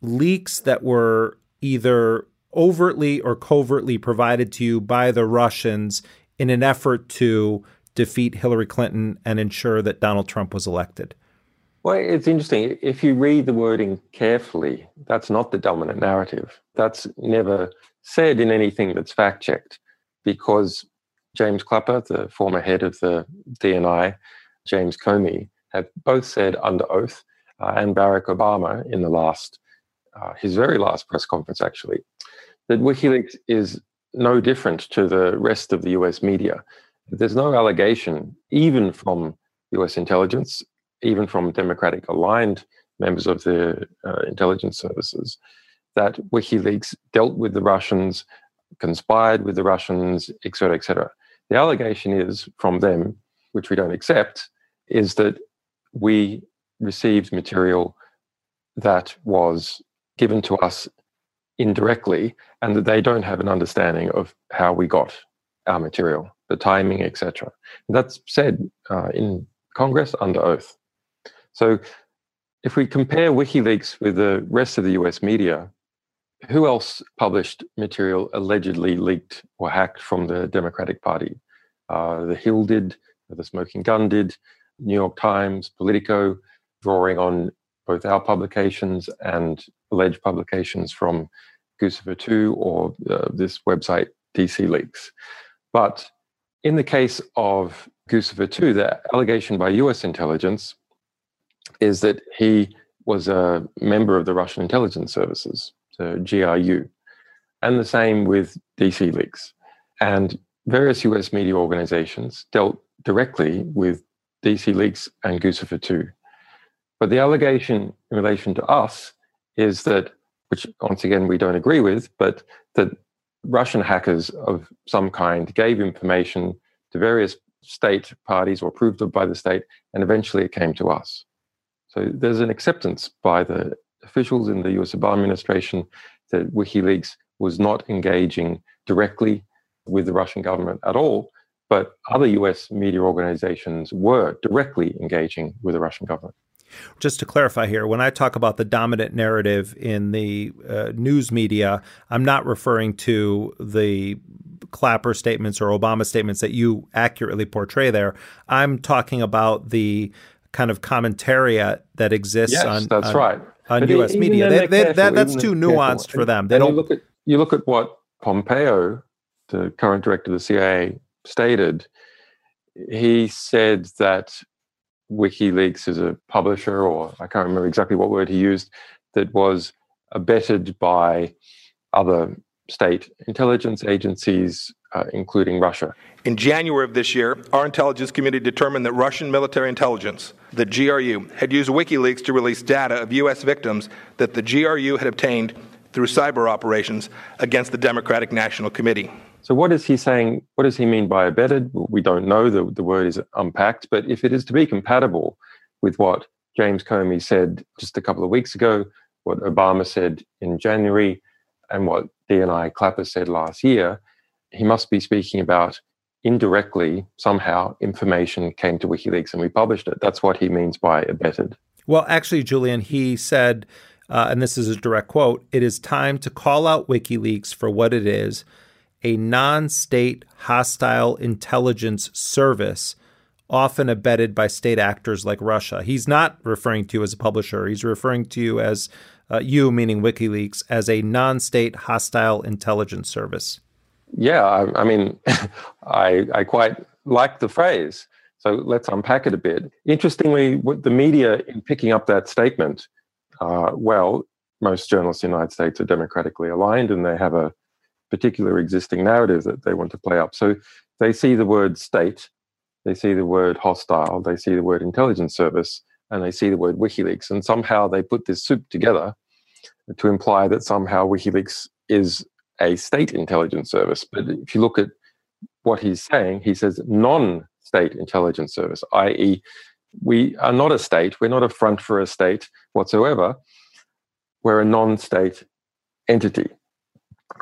leaks 0.00 0.60
that 0.60 0.82
were 0.82 1.38
either 1.60 2.26
overtly 2.54 3.20
or 3.20 3.34
covertly 3.34 3.98
provided 3.98 4.52
to 4.52 4.64
you 4.64 4.80
by 4.80 5.10
the 5.10 5.26
Russians 5.26 6.02
in 6.38 6.50
an 6.50 6.62
effort 6.62 7.08
to 7.08 7.64
defeat 7.94 8.36
Hillary 8.36 8.66
Clinton 8.66 9.18
and 9.24 9.38
ensure 9.38 9.82
that 9.82 10.00
Donald 10.00 10.28
Trump 10.28 10.54
was 10.54 10.66
elected? 10.66 11.14
Well, 11.84 11.96
it's 11.96 12.26
interesting. 12.26 12.78
If 12.80 13.04
you 13.04 13.14
read 13.14 13.44
the 13.44 13.52
wording 13.52 14.00
carefully, 14.12 14.88
that's 15.06 15.28
not 15.28 15.52
the 15.52 15.58
dominant 15.58 16.00
narrative. 16.00 16.58
That's 16.74 17.06
never 17.18 17.70
said 18.00 18.40
in 18.40 18.50
anything 18.50 18.94
that's 18.94 19.12
fact 19.12 19.42
checked 19.42 19.78
because 20.24 20.86
James 21.36 21.62
Clapper, 21.62 22.02
the 22.08 22.30
former 22.30 22.62
head 22.62 22.82
of 22.82 22.98
the 23.00 23.26
DNI, 23.60 24.16
James 24.66 24.96
Comey, 24.96 25.50
have 25.74 25.86
both 26.04 26.24
said 26.24 26.56
under 26.62 26.90
oath, 26.90 27.22
uh, 27.60 27.74
and 27.76 27.94
Barack 27.94 28.26
Obama 28.26 28.90
in 28.90 29.02
the 29.02 29.10
last, 29.10 29.58
uh, 30.18 30.32
his 30.40 30.54
very 30.54 30.78
last 30.78 31.06
press 31.06 31.26
conference 31.26 31.60
actually, 31.60 31.98
that 32.68 32.80
WikiLeaks 32.80 33.36
is 33.46 33.78
no 34.14 34.40
different 34.40 34.80
to 34.90 35.06
the 35.06 35.36
rest 35.36 35.74
of 35.74 35.82
the 35.82 35.90
US 35.90 36.22
media. 36.22 36.64
There's 37.10 37.36
no 37.36 37.54
allegation, 37.54 38.34
even 38.50 38.90
from 38.90 39.36
US 39.72 39.98
intelligence, 39.98 40.62
even 41.04 41.26
from 41.26 41.52
Democratic 41.52 42.08
aligned 42.08 42.64
members 42.98 43.26
of 43.26 43.42
the 43.44 43.86
uh, 44.06 44.22
intelligence 44.26 44.78
services, 44.78 45.38
that 45.96 46.18
WikiLeaks 46.30 46.94
dealt 47.12 47.36
with 47.36 47.54
the 47.54 47.62
Russians, 47.62 48.24
conspired 48.78 49.44
with 49.44 49.56
the 49.56 49.62
Russians, 49.62 50.30
et 50.44 50.56
cetera, 50.56 50.76
et 50.76 50.84
cetera. 50.84 51.10
The 51.50 51.56
allegation 51.56 52.12
is 52.12 52.48
from 52.58 52.80
them, 52.80 53.16
which 53.52 53.70
we 53.70 53.76
don't 53.76 53.92
accept, 53.92 54.48
is 54.88 55.14
that 55.14 55.38
we 55.92 56.42
received 56.80 57.32
material 57.32 57.96
that 58.76 59.14
was 59.24 59.80
given 60.18 60.42
to 60.42 60.56
us 60.58 60.88
indirectly 61.58 62.34
and 62.62 62.74
that 62.74 62.84
they 62.84 63.00
don't 63.00 63.22
have 63.22 63.40
an 63.40 63.48
understanding 63.48 64.10
of 64.10 64.34
how 64.52 64.72
we 64.72 64.86
got 64.86 65.14
our 65.66 65.78
material, 65.78 66.28
the 66.48 66.56
timing, 66.56 67.02
etc. 67.02 67.50
That's 67.88 68.20
said 68.26 68.58
uh, 68.90 69.10
in 69.14 69.46
Congress 69.76 70.14
under 70.20 70.44
oath. 70.44 70.76
So 71.54 71.78
if 72.64 72.76
we 72.76 72.86
compare 72.86 73.30
WikiLeaks 73.30 74.00
with 74.00 74.16
the 74.16 74.44
rest 74.50 74.76
of 74.76 74.84
the 74.84 74.92
US 74.92 75.22
media, 75.22 75.70
who 76.50 76.66
else 76.66 77.00
published 77.16 77.64
material 77.78 78.28
allegedly 78.34 78.96
leaked 78.96 79.44
or 79.58 79.70
hacked 79.70 80.00
from 80.00 80.26
the 80.26 80.48
Democratic 80.48 81.00
Party? 81.00 81.40
Uh, 81.88 82.24
the 82.24 82.34
Hill 82.34 82.64
did, 82.64 82.96
the 83.30 83.44
Smoking 83.44 83.82
Gun 83.82 84.08
did, 84.08 84.36
New 84.80 84.94
York 84.94 85.16
Times, 85.16 85.70
Politico, 85.78 86.36
drawing 86.82 87.18
on 87.18 87.50
both 87.86 88.04
our 88.04 88.20
publications 88.20 89.08
and 89.20 89.64
alleged 89.92 90.20
publications 90.22 90.90
from 90.92 91.28
Guccifer 91.80 92.18
2 92.18 92.54
or 92.58 92.94
uh, 93.08 93.28
this 93.32 93.60
website, 93.68 94.08
DC 94.36 94.68
Leaks. 94.68 95.12
But 95.72 96.10
in 96.64 96.74
the 96.74 96.84
case 96.84 97.20
of 97.36 97.88
Guccifer 98.10 98.50
2, 98.50 98.74
the 98.74 99.00
allegation 99.12 99.56
by 99.56 99.68
US 99.70 100.02
intelligence 100.02 100.74
is 101.80 102.00
that 102.00 102.22
he 102.36 102.74
was 103.06 103.28
a 103.28 103.66
member 103.80 104.16
of 104.16 104.26
the 104.26 104.34
Russian 104.34 104.62
intelligence 104.62 105.12
services, 105.12 105.72
the 105.98 106.16
GRU, 106.28 106.88
and 107.62 107.78
the 107.78 107.84
same 107.84 108.24
with 108.24 108.56
DC 108.78 109.12
Leaks. 109.12 109.52
And 110.00 110.38
various 110.66 111.04
US 111.04 111.32
media 111.32 111.54
organizations 111.54 112.46
dealt 112.52 112.80
directly 113.04 113.62
with 113.74 114.02
DC 114.44 114.74
Leaks 114.74 115.08
and 115.24 115.40
Guccifer 115.40 115.80
2. 115.80 116.08
But 117.00 117.10
the 117.10 117.18
allegation 117.18 117.92
in 118.10 118.16
relation 118.16 118.54
to 118.54 118.64
us 118.64 119.12
is 119.56 119.84
that, 119.84 120.12
which 120.48 120.66
once 120.80 121.04
again 121.04 121.26
we 121.26 121.38
don't 121.38 121.54
agree 121.54 121.80
with, 121.80 122.08
but 122.18 122.42
that 122.74 122.90
Russian 123.44 123.82
hackers 123.82 124.30
of 124.30 124.68
some 124.88 125.10
kind 125.10 125.54
gave 125.54 125.80
information 125.80 126.54
to 126.92 126.98
various 126.98 127.36
state 127.62 128.12
parties 128.26 128.62
or 128.62 128.68
approved 128.68 129.10
by 129.12 129.26
the 129.26 129.34
state, 129.34 129.62
and 129.92 130.02
eventually 130.02 130.44
it 130.44 130.52
came 130.52 130.74
to 130.74 130.88
us. 130.88 131.24
So 131.94 132.10
there's 132.12 132.40
an 132.40 132.50
acceptance 132.50 133.08
by 133.22 133.44
the 133.44 133.76
officials 134.02 134.48
in 134.48 134.62
the 134.62 134.72
US 134.80 134.92
Obama 134.92 135.14
administration 135.14 135.84
that 136.32 136.52
WikiLeaks 136.52 137.12
was 137.38 137.60
not 137.60 137.88
engaging 137.88 138.60
directly 138.86 139.44
with 139.86 140.06
the 140.06 140.12
Russian 140.12 140.42
government 140.42 140.80
at 140.84 140.96
all, 140.96 141.30
but 141.70 141.92
other 142.10 142.26
US 142.26 142.70
media 142.70 143.00
organizations 143.00 143.92
were 143.92 144.36
directly 144.42 144.96
engaging 145.00 145.54
with 145.62 145.74
the 145.74 145.80
Russian 145.80 146.06
government. 146.06 146.34
Just 146.98 147.20
to 147.20 147.26
clarify 147.26 147.66
here, 147.66 147.86
when 147.86 148.00
I 148.00 148.10
talk 148.10 148.34
about 148.34 148.56
the 148.56 148.64
dominant 148.64 149.14
narrative 149.14 149.74
in 149.76 150.10
the 150.10 150.52
uh, 150.68 150.92
news 150.94 151.30
media, 151.30 151.82
I'm 152.10 152.24
not 152.24 152.44
referring 152.44 152.94
to 152.96 153.54
the 153.60 154.16
Clapper 154.72 155.14
statements 155.14 155.60
or 155.60 155.66
Obama 155.68 156.04
statements 156.04 156.40
that 156.40 156.50
you 156.50 156.88
accurately 156.94 157.44
portray 157.44 157.92
there. 157.92 158.14
I'm 158.48 158.78
talking 158.80 159.22
about 159.22 159.70
the 159.70 160.10
kind 160.54 160.70
of 160.70 160.80
commentariat 160.80 161.82
that 161.96 162.14
exists 162.14 162.54
yes, 162.54 162.64
on 162.64 162.86
that's 162.86 163.08
on, 163.08 163.14
right. 163.14 163.40
on 163.68 163.80
But 163.80 163.88
U.S. 163.90 164.14
media. 164.14 164.48
They, 164.48 164.66
they, 164.66 164.84
that, 164.84 164.96
careful, 164.96 165.14
that's 165.14 165.36
too 165.36 165.52
nuanced 165.52 166.06
careful. 166.06 166.20
for 166.20 166.24
them. 166.24 166.48
They 166.48 166.56
And 166.56 166.62
don't. 166.62 166.70
You 166.70 166.76
look 166.76 166.90
at 166.90 167.00
you 167.26 167.38
look 167.38 167.52
at 167.52 167.66
what 167.66 167.98
Pompeo, 168.22 169.02
the 169.48 169.70
current 169.76 170.04
director 170.04 170.30
of 170.30 170.38
the 170.38 170.40
CIA, 170.40 170.98
stated. 171.26 171.86
He 172.90 173.28
said 173.28 173.86
that 173.98 174.40
WikiLeaks 175.12 175.86
is 175.86 175.98
a 175.98 176.16
publisher, 176.28 176.82
or 176.82 177.14
I 177.20 177.26
can't 177.26 177.46
remember 177.46 177.66
exactly 177.66 177.96
what 177.96 178.10
word 178.10 178.28
he 178.28 178.38
used, 178.38 178.70
that 179.14 179.32
was 179.34 179.72
abetted 180.12 180.78
by 180.78 181.34
other 181.92 182.36
state 182.70 183.10
intelligence 183.26 183.84
agencies, 183.84 184.72
uh, 184.94 185.04
including 185.12 185.60
Russia. 185.60 185.94
In 186.24 186.36
January 186.36 186.84
of 186.84 186.94
this 186.94 187.14
year, 187.14 187.38
our 187.52 187.66
intelligence 187.66 188.10
community 188.10 188.42
determined 188.42 188.86
that 188.86 188.92
Russian 188.92 189.30
military 189.30 189.68
intelligence, 189.68 190.32
the 190.52 190.64
GRU, 190.64 191.28
had 191.36 191.52
used 191.52 191.68
WikiLeaks 191.68 192.24
to 192.24 192.32
release 192.32 192.62
data 192.62 192.94
of 193.02 193.12
U.S. 193.12 193.42
victims 193.42 193.88
that 194.16 194.34
the 194.34 194.42
GRU 194.42 194.96
had 194.96 195.06
obtained 195.06 195.54
through 195.92 196.06
cyber 196.06 196.48
operations 196.48 197.10
against 197.40 197.72
the 197.72 197.78
Democratic 197.78 198.32
National 198.32 198.70
Committee. 198.70 199.10
So, 199.42 199.54
what 199.54 199.72
is 199.72 199.84
he 199.84 199.96
saying? 199.96 200.42
What 200.54 200.64
does 200.64 200.76
he 200.76 200.86
mean 200.86 201.06
by 201.06 201.26
abetted? 201.26 201.70
We 201.74 202.00
don't 202.00 202.26
know. 202.26 202.48
The, 202.48 202.64
the 202.70 202.82
word 202.82 203.06
is 203.06 203.20
unpacked. 203.34 203.88
But 203.90 204.08
if 204.08 204.24
it 204.24 204.32
is 204.32 204.44
to 204.46 204.52
be 204.54 204.64
compatible 204.64 205.36
with 205.82 205.98
what 205.98 206.26
James 206.56 206.82
Comey 206.82 207.22
said 207.22 207.64
just 207.78 207.98
a 207.98 208.00
couple 208.00 208.24
of 208.24 208.30
weeks 208.30 208.54
ago, 208.54 208.86
what 209.24 209.40
Obama 209.40 209.86
said 209.86 210.24
in 210.40 210.58
January, 210.58 211.22
and 211.70 211.86
what 211.86 212.06
DNI 212.30 212.72
Clapper 212.72 213.04
said 213.04 213.28
last 213.28 213.64
year, 213.64 214.00
he 214.54 214.64
must 214.64 214.90
be 214.90 215.00
speaking 215.00 215.40
about 215.40 215.80
indirectly, 216.24 217.06
somehow, 217.16 217.76
information 217.80 218.50
came 218.52 218.78
to 218.78 218.88
WikiLeaks 218.88 219.32
and 219.32 219.42
we 219.42 219.48
published 219.48 219.86
it. 219.88 219.98
That's 220.00 220.22
what 220.22 220.38
he 220.38 220.48
means 220.48 220.78
by 220.78 221.02
abetted. 221.02 221.56
Well, 221.86 222.06
actually, 222.08 222.42
Julian, 222.42 222.80
he 222.80 223.16
said, 223.16 223.66
uh, 224.08 224.28
and 224.30 224.40
this 224.40 224.56
is 224.56 224.68
a 224.68 224.76
direct 224.76 225.08
quote 225.08 225.44
it 225.52 225.62
is 225.62 225.78
time 225.78 226.18
to 226.18 226.30
call 226.30 226.66
out 226.66 226.88
WikiLeaks 226.88 227.54
for 227.54 227.70
what 227.70 227.92
it 227.92 228.06
is 228.06 228.44
a 229.02 229.16
non 229.18 229.68
state 229.68 230.24
hostile 230.38 231.16
intelligence 231.16 232.10
service, 232.14 232.96
often 233.50 233.90
abetted 233.90 234.34
by 234.34 234.46
state 234.46 234.78
actors 234.78 235.26
like 235.26 235.40
Russia. 235.42 235.82
He's 235.82 236.08
not 236.08 236.38
referring 236.42 236.86
to 236.86 236.98
you 236.98 237.02
as 237.02 237.12
a 237.12 237.18
publisher, 237.18 237.66
he's 237.66 237.84
referring 237.84 238.24
to 238.26 238.40
you 238.40 238.60
as 238.60 238.88
uh, 239.30 239.40
you, 239.40 239.70
meaning 239.70 240.00
WikiLeaks, 240.00 240.62
as 240.70 240.88
a 240.88 241.02
non 241.02 241.38
state 241.38 241.76
hostile 241.76 242.40
intelligence 242.42 243.10
service. 243.10 243.60
Yeah, 244.16 244.44
I, 244.44 244.80
I 244.80 244.84
mean, 244.84 245.18
I, 245.86 246.26
I 246.34 246.44
quite 246.44 246.76
like 247.04 247.40
the 247.40 247.48
phrase. 247.48 248.06
So 248.38 248.52
let's 248.52 248.88
unpack 248.88 249.26
it 249.26 249.34
a 249.34 249.38
bit. 249.38 249.70
Interestingly, 249.86 250.56
the 250.56 250.90
media 250.90 251.40
in 251.48 251.62
picking 251.62 251.92
up 251.92 252.06
that 252.06 252.28
statement, 252.28 252.88
uh, 253.40 253.70
well, 253.74 254.24
most 254.60 254.88
journalists 254.88 255.24
in 255.24 255.30
the 255.30 255.36
United 255.36 255.52
States 255.52 255.80
are 255.80 255.84
democratically 255.84 256.48
aligned 256.48 256.90
and 256.90 257.04
they 257.04 257.16
have 257.16 257.34
a 257.34 257.52
particular 258.10 258.58
existing 258.58 259.04
narrative 259.04 259.44
that 259.44 259.64
they 259.64 259.74
want 259.74 259.90
to 259.92 259.98
play 259.98 260.18
up. 260.18 260.34
So 260.34 260.56
they 261.00 261.12
see 261.12 261.34
the 261.34 261.46
word 261.46 261.78
state, 261.78 262.28
they 262.84 262.94
see 262.94 263.14
the 263.14 263.26
word 263.26 263.56
hostile, 263.56 264.20
they 264.20 264.36
see 264.36 264.54
the 264.54 264.62
word 264.62 264.82
intelligence 264.82 265.34
service, 265.34 265.82
and 266.10 266.22
they 266.22 266.30
see 266.30 266.50
the 266.50 266.56
word 266.56 266.76
WikiLeaks. 266.76 267.30
And 267.30 267.44
somehow 267.44 267.88
they 267.88 268.02
put 268.02 268.26
this 268.26 268.44
soup 268.44 268.68
together 268.70 269.14
to 269.96 270.08
imply 270.08 270.48
that 270.48 270.62
somehow 270.62 271.06
WikiLeaks 271.06 271.68
is 271.88 272.24
a 272.60 272.76
state 272.76 273.12
intelligence 273.12 273.70
service. 273.70 274.04
But 274.04 274.28
if 274.28 274.54
you 274.54 274.60
look 274.60 274.78
at 274.78 274.88
what 275.62 275.80
he's 275.80 276.02
saying, 276.02 276.42
he 276.42 276.54
says 276.54 276.80
non 276.86 277.46
state 277.60 277.94
intelligence 277.94 278.54
service, 278.54 278.84
i.e., 278.92 279.42
we 280.02 280.36
are 280.36 280.52
not 280.52 280.72
a 280.72 280.78
state, 280.78 281.20
we're 281.20 281.28
not 281.28 281.42
a 281.42 281.48
front 281.48 281.80
for 281.80 282.00
a 282.00 282.06
state 282.06 282.48
whatsoever. 282.72 283.36
we're 284.42 284.60
a 284.60 284.64
non 284.64 284.98
state 284.98 285.44
entity. 286.08 286.48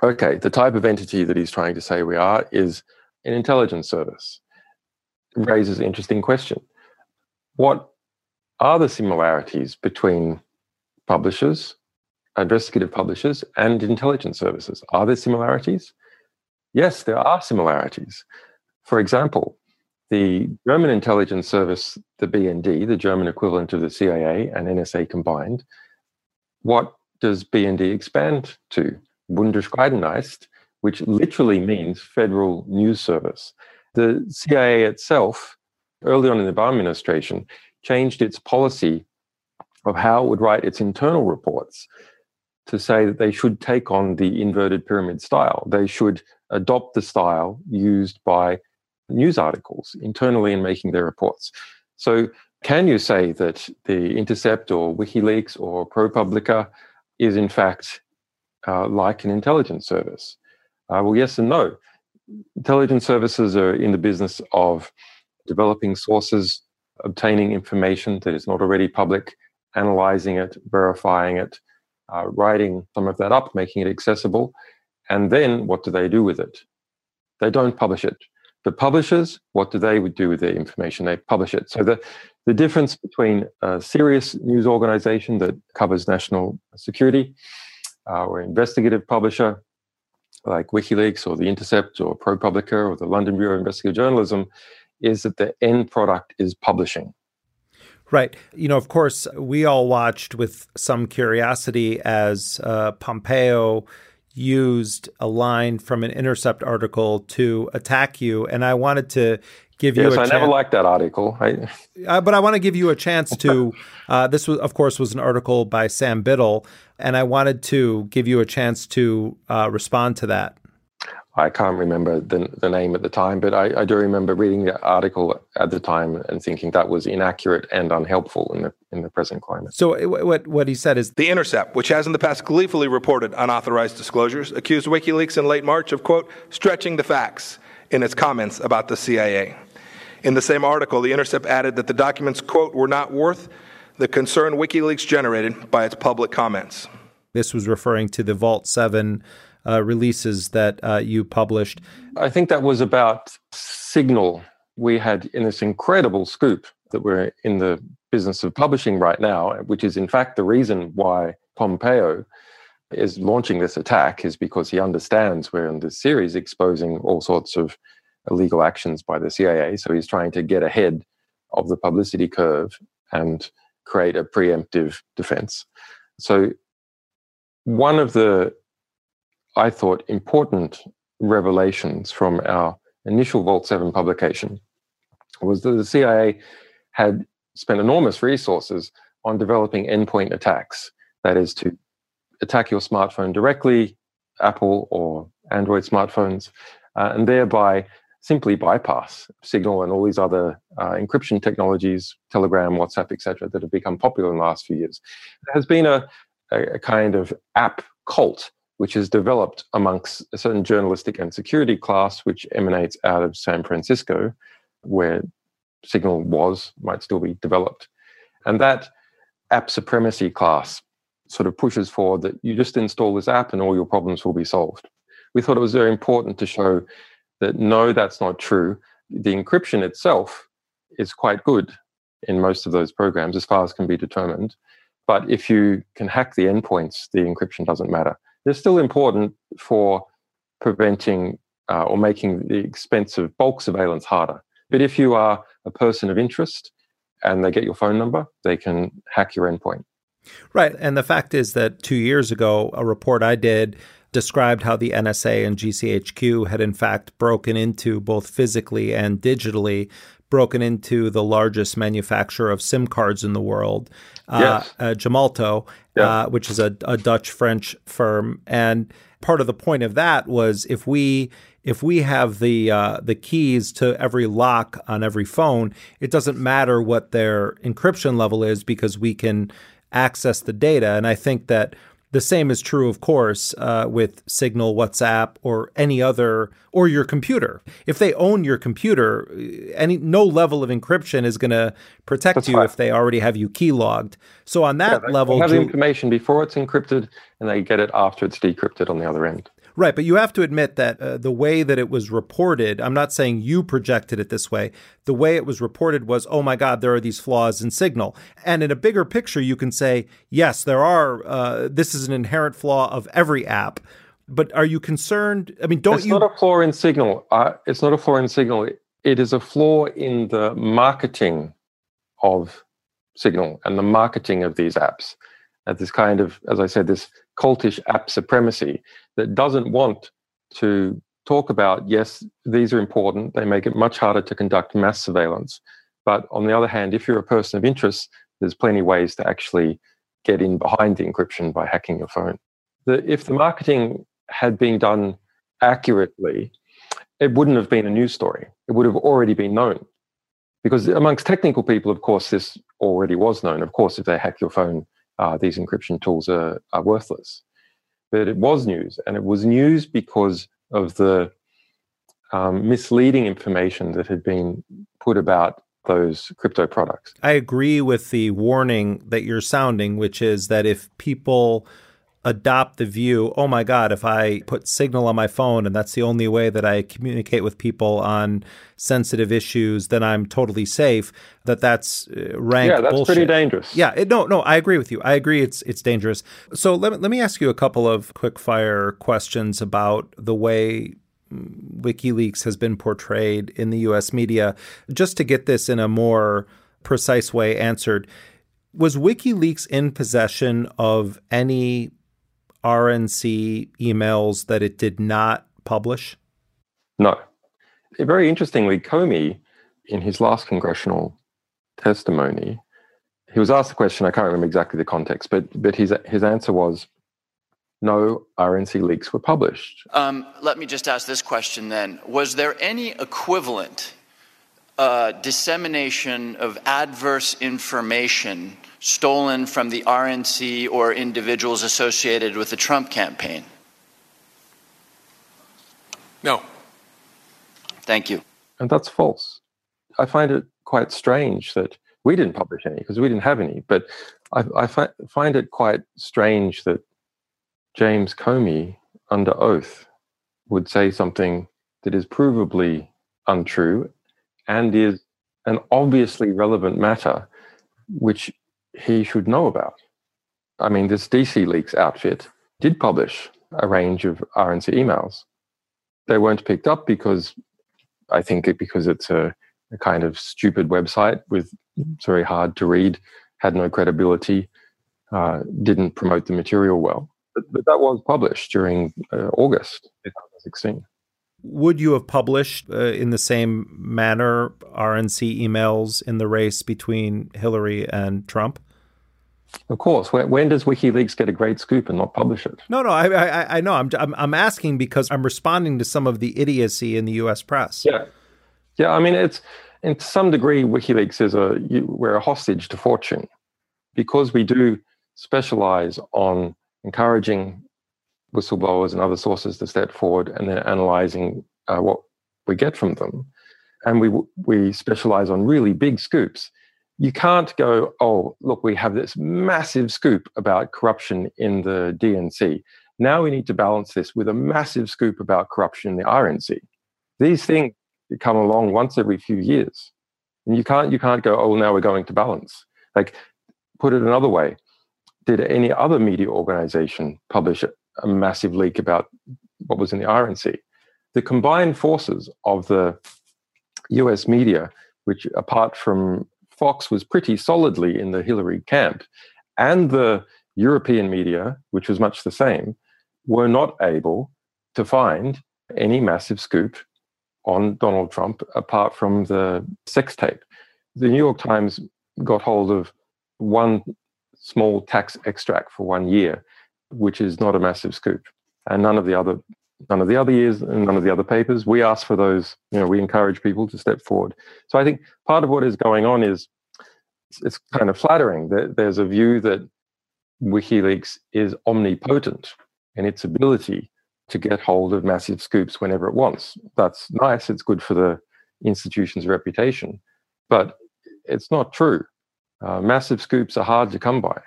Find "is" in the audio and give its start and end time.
2.52-2.82, 57.18-57.36, 68.32-68.46, 95.00-95.22, 96.38-96.54, 130.98-131.12, 159.84-159.96, 162.92-163.18, 164.24-164.36, 191.36-191.54, 208.96-209.08, 230.98-231.12, 251.34-251.52, 266.50-266.58, 278.42-278.64, 282.50-282.60, 291.24-291.38, 311.94-312.06, 319.18-319.32, 370.20-370.48, 451.94-452.04, 454.74-455.04, 501.20-501.34, 567.20-567.40, 575.64-575.74, 576.22-576.46, 581.32-581.54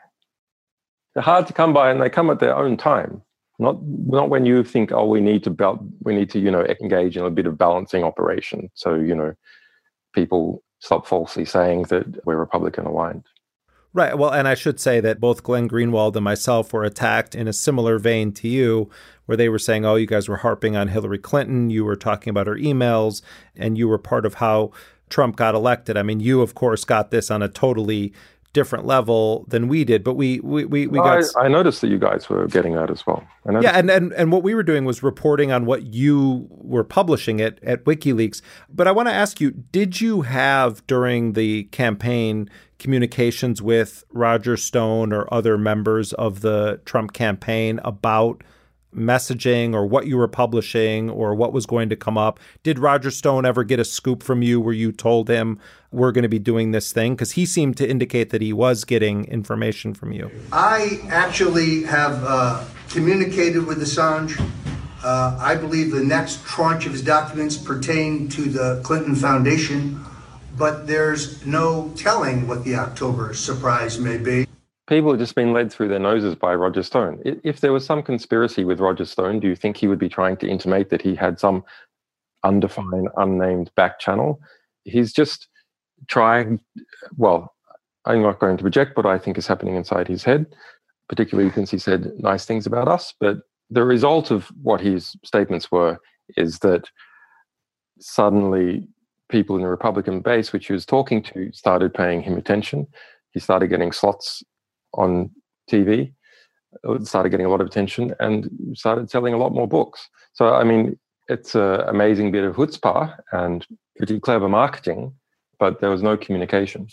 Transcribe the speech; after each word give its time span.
They're 1.16 1.24
hard 1.24 1.48
to 1.48 1.54
come 1.54 1.74
by, 1.74 1.90
and 1.90 2.02
they 2.02 2.10
come 2.10 2.30
at 2.30 2.40
their 2.40 2.56
own 2.56 2.78
time. 2.78 3.22
Not 3.58 3.78
not 3.82 4.30
when 4.30 4.46
you 4.46 4.64
think, 4.64 4.92
oh, 4.92 5.06
we 5.06 5.22
need 5.22 5.44
to 5.46 5.50
bel- 5.50 5.88
we 6.04 6.14
need 6.14 6.30
to 6.32 6.40
you 6.40 6.52
know 6.52 6.66
engage 6.82 7.18
in 7.18 7.24
a 7.24 7.30
bit 7.30 7.48
of 7.48 7.58
balancing 7.58 8.04
operation. 8.04 8.70
So 8.74 8.96
you 8.96 9.16
know, 9.16 9.34
people 10.14 10.62
stop 10.80 11.08
falsely 11.08 11.46
saying 11.46 11.84
that 11.84 12.26
we're 12.26 12.36
Republican 12.36 12.86
aligned. 12.86 13.24
Right. 13.94 14.18
Well, 14.18 14.34
and 14.34 14.46
I 14.46 14.56
should 14.56 14.78
say 14.78 15.00
that 15.00 15.22
both 15.22 15.42
Glenn 15.42 15.70
Greenwald 15.70 16.18
and 16.18 16.24
myself 16.26 16.74
were 16.74 16.84
attacked 16.84 17.34
in 17.34 17.48
a 17.48 17.54
similar 17.54 17.98
vein 17.98 18.34
to 18.34 18.50
you, 18.50 18.90
where 19.26 19.38
they 19.38 19.48
were 19.48 19.58
saying, 19.58 19.86
oh, 19.86 19.96
you 19.96 20.06
guys 20.06 20.28
were 20.28 20.36
harping 20.36 20.76
on 20.76 20.90
Hillary 20.90 21.18
Clinton. 21.18 21.70
You 21.70 21.86
were 21.86 21.96
talking 21.96 22.30
about 22.30 22.46
her 22.46 22.58
emails, 22.58 23.22
and 23.56 23.78
you 23.78 23.88
were 23.88 23.98
part 23.98 24.26
of 24.26 24.34
how 24.36 24.74
Trump 25.10 25.38
got 25.38 25.56
elected. 25.56 25.96
I 25.96 26.04
mean, 26.04 26.20
you, 26.20 26.42
of 26.42 26.56
course, 26.56 26.84
got 26.84 27.10
this 27.10 27.32
on 27.32 27.42
a 27.42 27.48
totally 27.48 28.12
different 28.56 28.86
level 28.86 29.46
than 29.50 29.68
we 29.68 29.84
did, 29.84 30.04
but 30.04 30.14
we 30.14 30.40
we 30.40 30.64
we, 30.64 30.88
we 30.88 30.98
got. 30.98 31.24
I, 31.36 31.42
I, 31.42 31.48
noticed 31.50 31.82
that 31.82 31.90
you 31.90 32.00
guys 32.00 32.30
were 32.30 32.48
getting 32.48 32.74
that 32.76 32.90
as 32.90 33.06
well. 33.06 33.22
Yeah, 33.46 33.78
and, 33.78 33.92
and 33.92 34.14
and 34.14 34.32
what 34.32 34.42
we 34.42 34.56
were 34.56 34.64
doing 34.64 34.86
was 34.86 35.04
reporting 35.04 35.52
on 35.52 35.66
what 35.66 35.94
you 35.94 36.48
were 36.50 36.86
publishing 36.86 37.42
at 37.42 37.62
at 37.64 37.84
WikiLeaks. 37.84 38.42
But 38.70 38.88
I 38.88 38.92
want 38.92 39.10
to 39.10 39.14
ask 39.14 39.42
you: 39.42 39.52
Did 39.52 40.00
you 40.00 40.22
have 40.22 40.88
during 40.88 41.34
the 41.34 41.66
campaign 41.66 42.50
communications 42.80 43.62
with 43.62 44.06
Roger 44.12 44.56
Stone 44.56 45.12
or 45.12 45.32
other 45.32 45.58
members 45.58 46.14
of 46.14 46.40
the 46.40 46.80
Trump 46.86 47.14
campaign 47.14 47.80
about? 47.84 48.44
Messaging 48.96 49.74
or 49.74 49.86
what 49.86 50.08
you 50.08 50.18
were 50.18 50.28
publishing 50.28 51.10
or 51.10 51.36
what 51.36 51.54
was 51.54 51.66
going 51.66 51.90
to 51.90 51.96
come 51.96 52.18
up. 52.18 52.40
Did 52.64 52.80
Roger 52.80 53.12
Stone 53.12 53.46
ever 53.46 53.64
get 53.64 53.80
a 53.80 53.86
scoop 53.86 54.24
from 54.24 54.42
you 54.42 54.60
where 54.60 54.74
you 54.74 54.92
told 54.92 55.30
him 55.30 55.60
we're 55.92 56.12
going 56.12 56.24
to 56.24 56.30
be 56.30 56.40
doing 56.40 56.72
this 56.72 56.92
thing? 56.92 57.14
Because 57.14 57.34
he 57.34 57.46
seemed 57.46 57.78
to 57.78 57.90
indicate 57.90 58.30
that 58.32 58.42
he 58.42 58.54
was 58.54 58.84
getting 58.84 59.26
information 59.26 59.94
from 59.94 60.12
you. 60.12 60.32
I 60.52 61.00
actually 61.10 61.84
have 61.84 62.24
uh, 62.24 62.66
communicated 62.90 63.66
with 63.66 63.82
Assange. 63.82 64.40
Uh, 65.04 65.38
I 65.40 65.56
believe 65.56 65.92
the 65.92 66.04
next 66.04 66.44
tranche 66.46 66.88
of 66.88 66.94
his 66.94 67.04
documents 67.04 67.58
pertain 67.58 68.28
to 68.30 68.44
the 68.44 68.82
Clinton 68.84 69.16
Foundation, 69.16 70.04
but 70.58 70.88
there's 70.88 71.46
no 71.46 71.92
telling 71.96 72.48
what 72.48 72.64
the 72.64 72.76
October 72.76 73.34
surprise 73.36 74.00
may 74.00 74.18
be 74.18 74.48
people 74.88 75.12
have 75.12 75.20
just 75.20 75.36
been 75.36 75.54
led 75.54 75.72
through 75.72 75.88
their 75.88 76.00
noses 76.00 76.36
by 76.36 76.54
Roger 76.54 76.84
Stone. 76.84 77.22
If 77.44 77.62
there 77.62 77.74
was 77.74 77.86
some 77.86 78.04
conspiracy 78.04 78.64
with 78.64 78.80
Roger 78.80 79.06
Stone, 79.06 79.40
do 79.40 79.48
you 79.48 79.56
think 79.56 79.78
he 79.78 79.88
would 79.88 80.00
be 80.00 80.10
trying 80.10 80.38
to 80.38 80.48
intimate 80.48 80.90
that 80.90 81.02
he 81.02 81.16
had 81.16 81.40
some 81.40 81.64
undefined, 82.44 83.10
unnamed 83.18 83.72
back 83.76 84.00
channel? 84.00 84.40
He's 84.84 85.12
just 85.12 85.48
trying, 86.08 86.60
well, 87.18 87.54
I'm 88.06 88.22
not 88.22 88.40
going 88.40 88.58
to 88.58 88.64
project 88.64 88.96
what 88.96 89.08
I 89.08 89.18
think 89.18 89.38
is 89.38 89.48
happening 89.48 89.76
inside 89.76 90.08
his 90.08 90.24
head, 90.24 90.46
particularly 91.10 91.52
since 91.52 91.72
he 91.72 91.80
said 91.80 92.12
nice 92.18 92.46
things 92.46 92.68
about 92.68 92.88
us. 92.88 93.14
But 93.20 93.40
the 93.72 93.84
result 93.84 94.30
of 94.30 94.52
what 94.62 94.82
his 94.82 95.16
statements 95.26 95.72
were 95.72 95.98
is 96.38 96.60
that 96.60 96.90
suddenly 98.00 98.88
people 99.30 99.56
in 99.56 99.64
the 99.64 99.68
Republican 99.68 100.20
base, 100.20 100.54
which 100.54 100.68
he 100.68 100.74
was 100.74 100.86
talking 100.86 101.24
to, 101.24 101.52
started 101.52 101.96
paying 101.96 102.22
him 102.22 102.38
attention. 102.38 102.86
He 103.32 103.40
started 103.40 103.70
getting 103.70 103.92
slots 103.92 104.44
on 104.96 105.32
TV, 105.72 106.12
started 107.04 107.30
getting 107.30 107.46
a 107.46 107.50
lot 107.50 107.62
of 107.62 107.68
attention, 107.68 108.14
and 108.20 108.50
started 108.74 109.10
selling 109.10 109.34
a 109.34 109.38
lot 109.38 109.54
more 109.54 109.68
books. 109.68 110.10
So, 110.34 110.54
I 110.54 110.64
mean, 110.64 110.98
it's 111.28 111.56
an 111.56 111.82
amazing 111.82 112.32
bit 112.32 112.44
of 112.44 112.56
chutzpah 112.56 113.18
and 113.32 113.66
pretty 113.98 114.20
clever 114.20 114.50
marketing, 114.50 115.14
but 115.60 115.80
there 115.82 115.90
was 115.90 116.04
no 116.04 116.18
communication. 116.18 116.88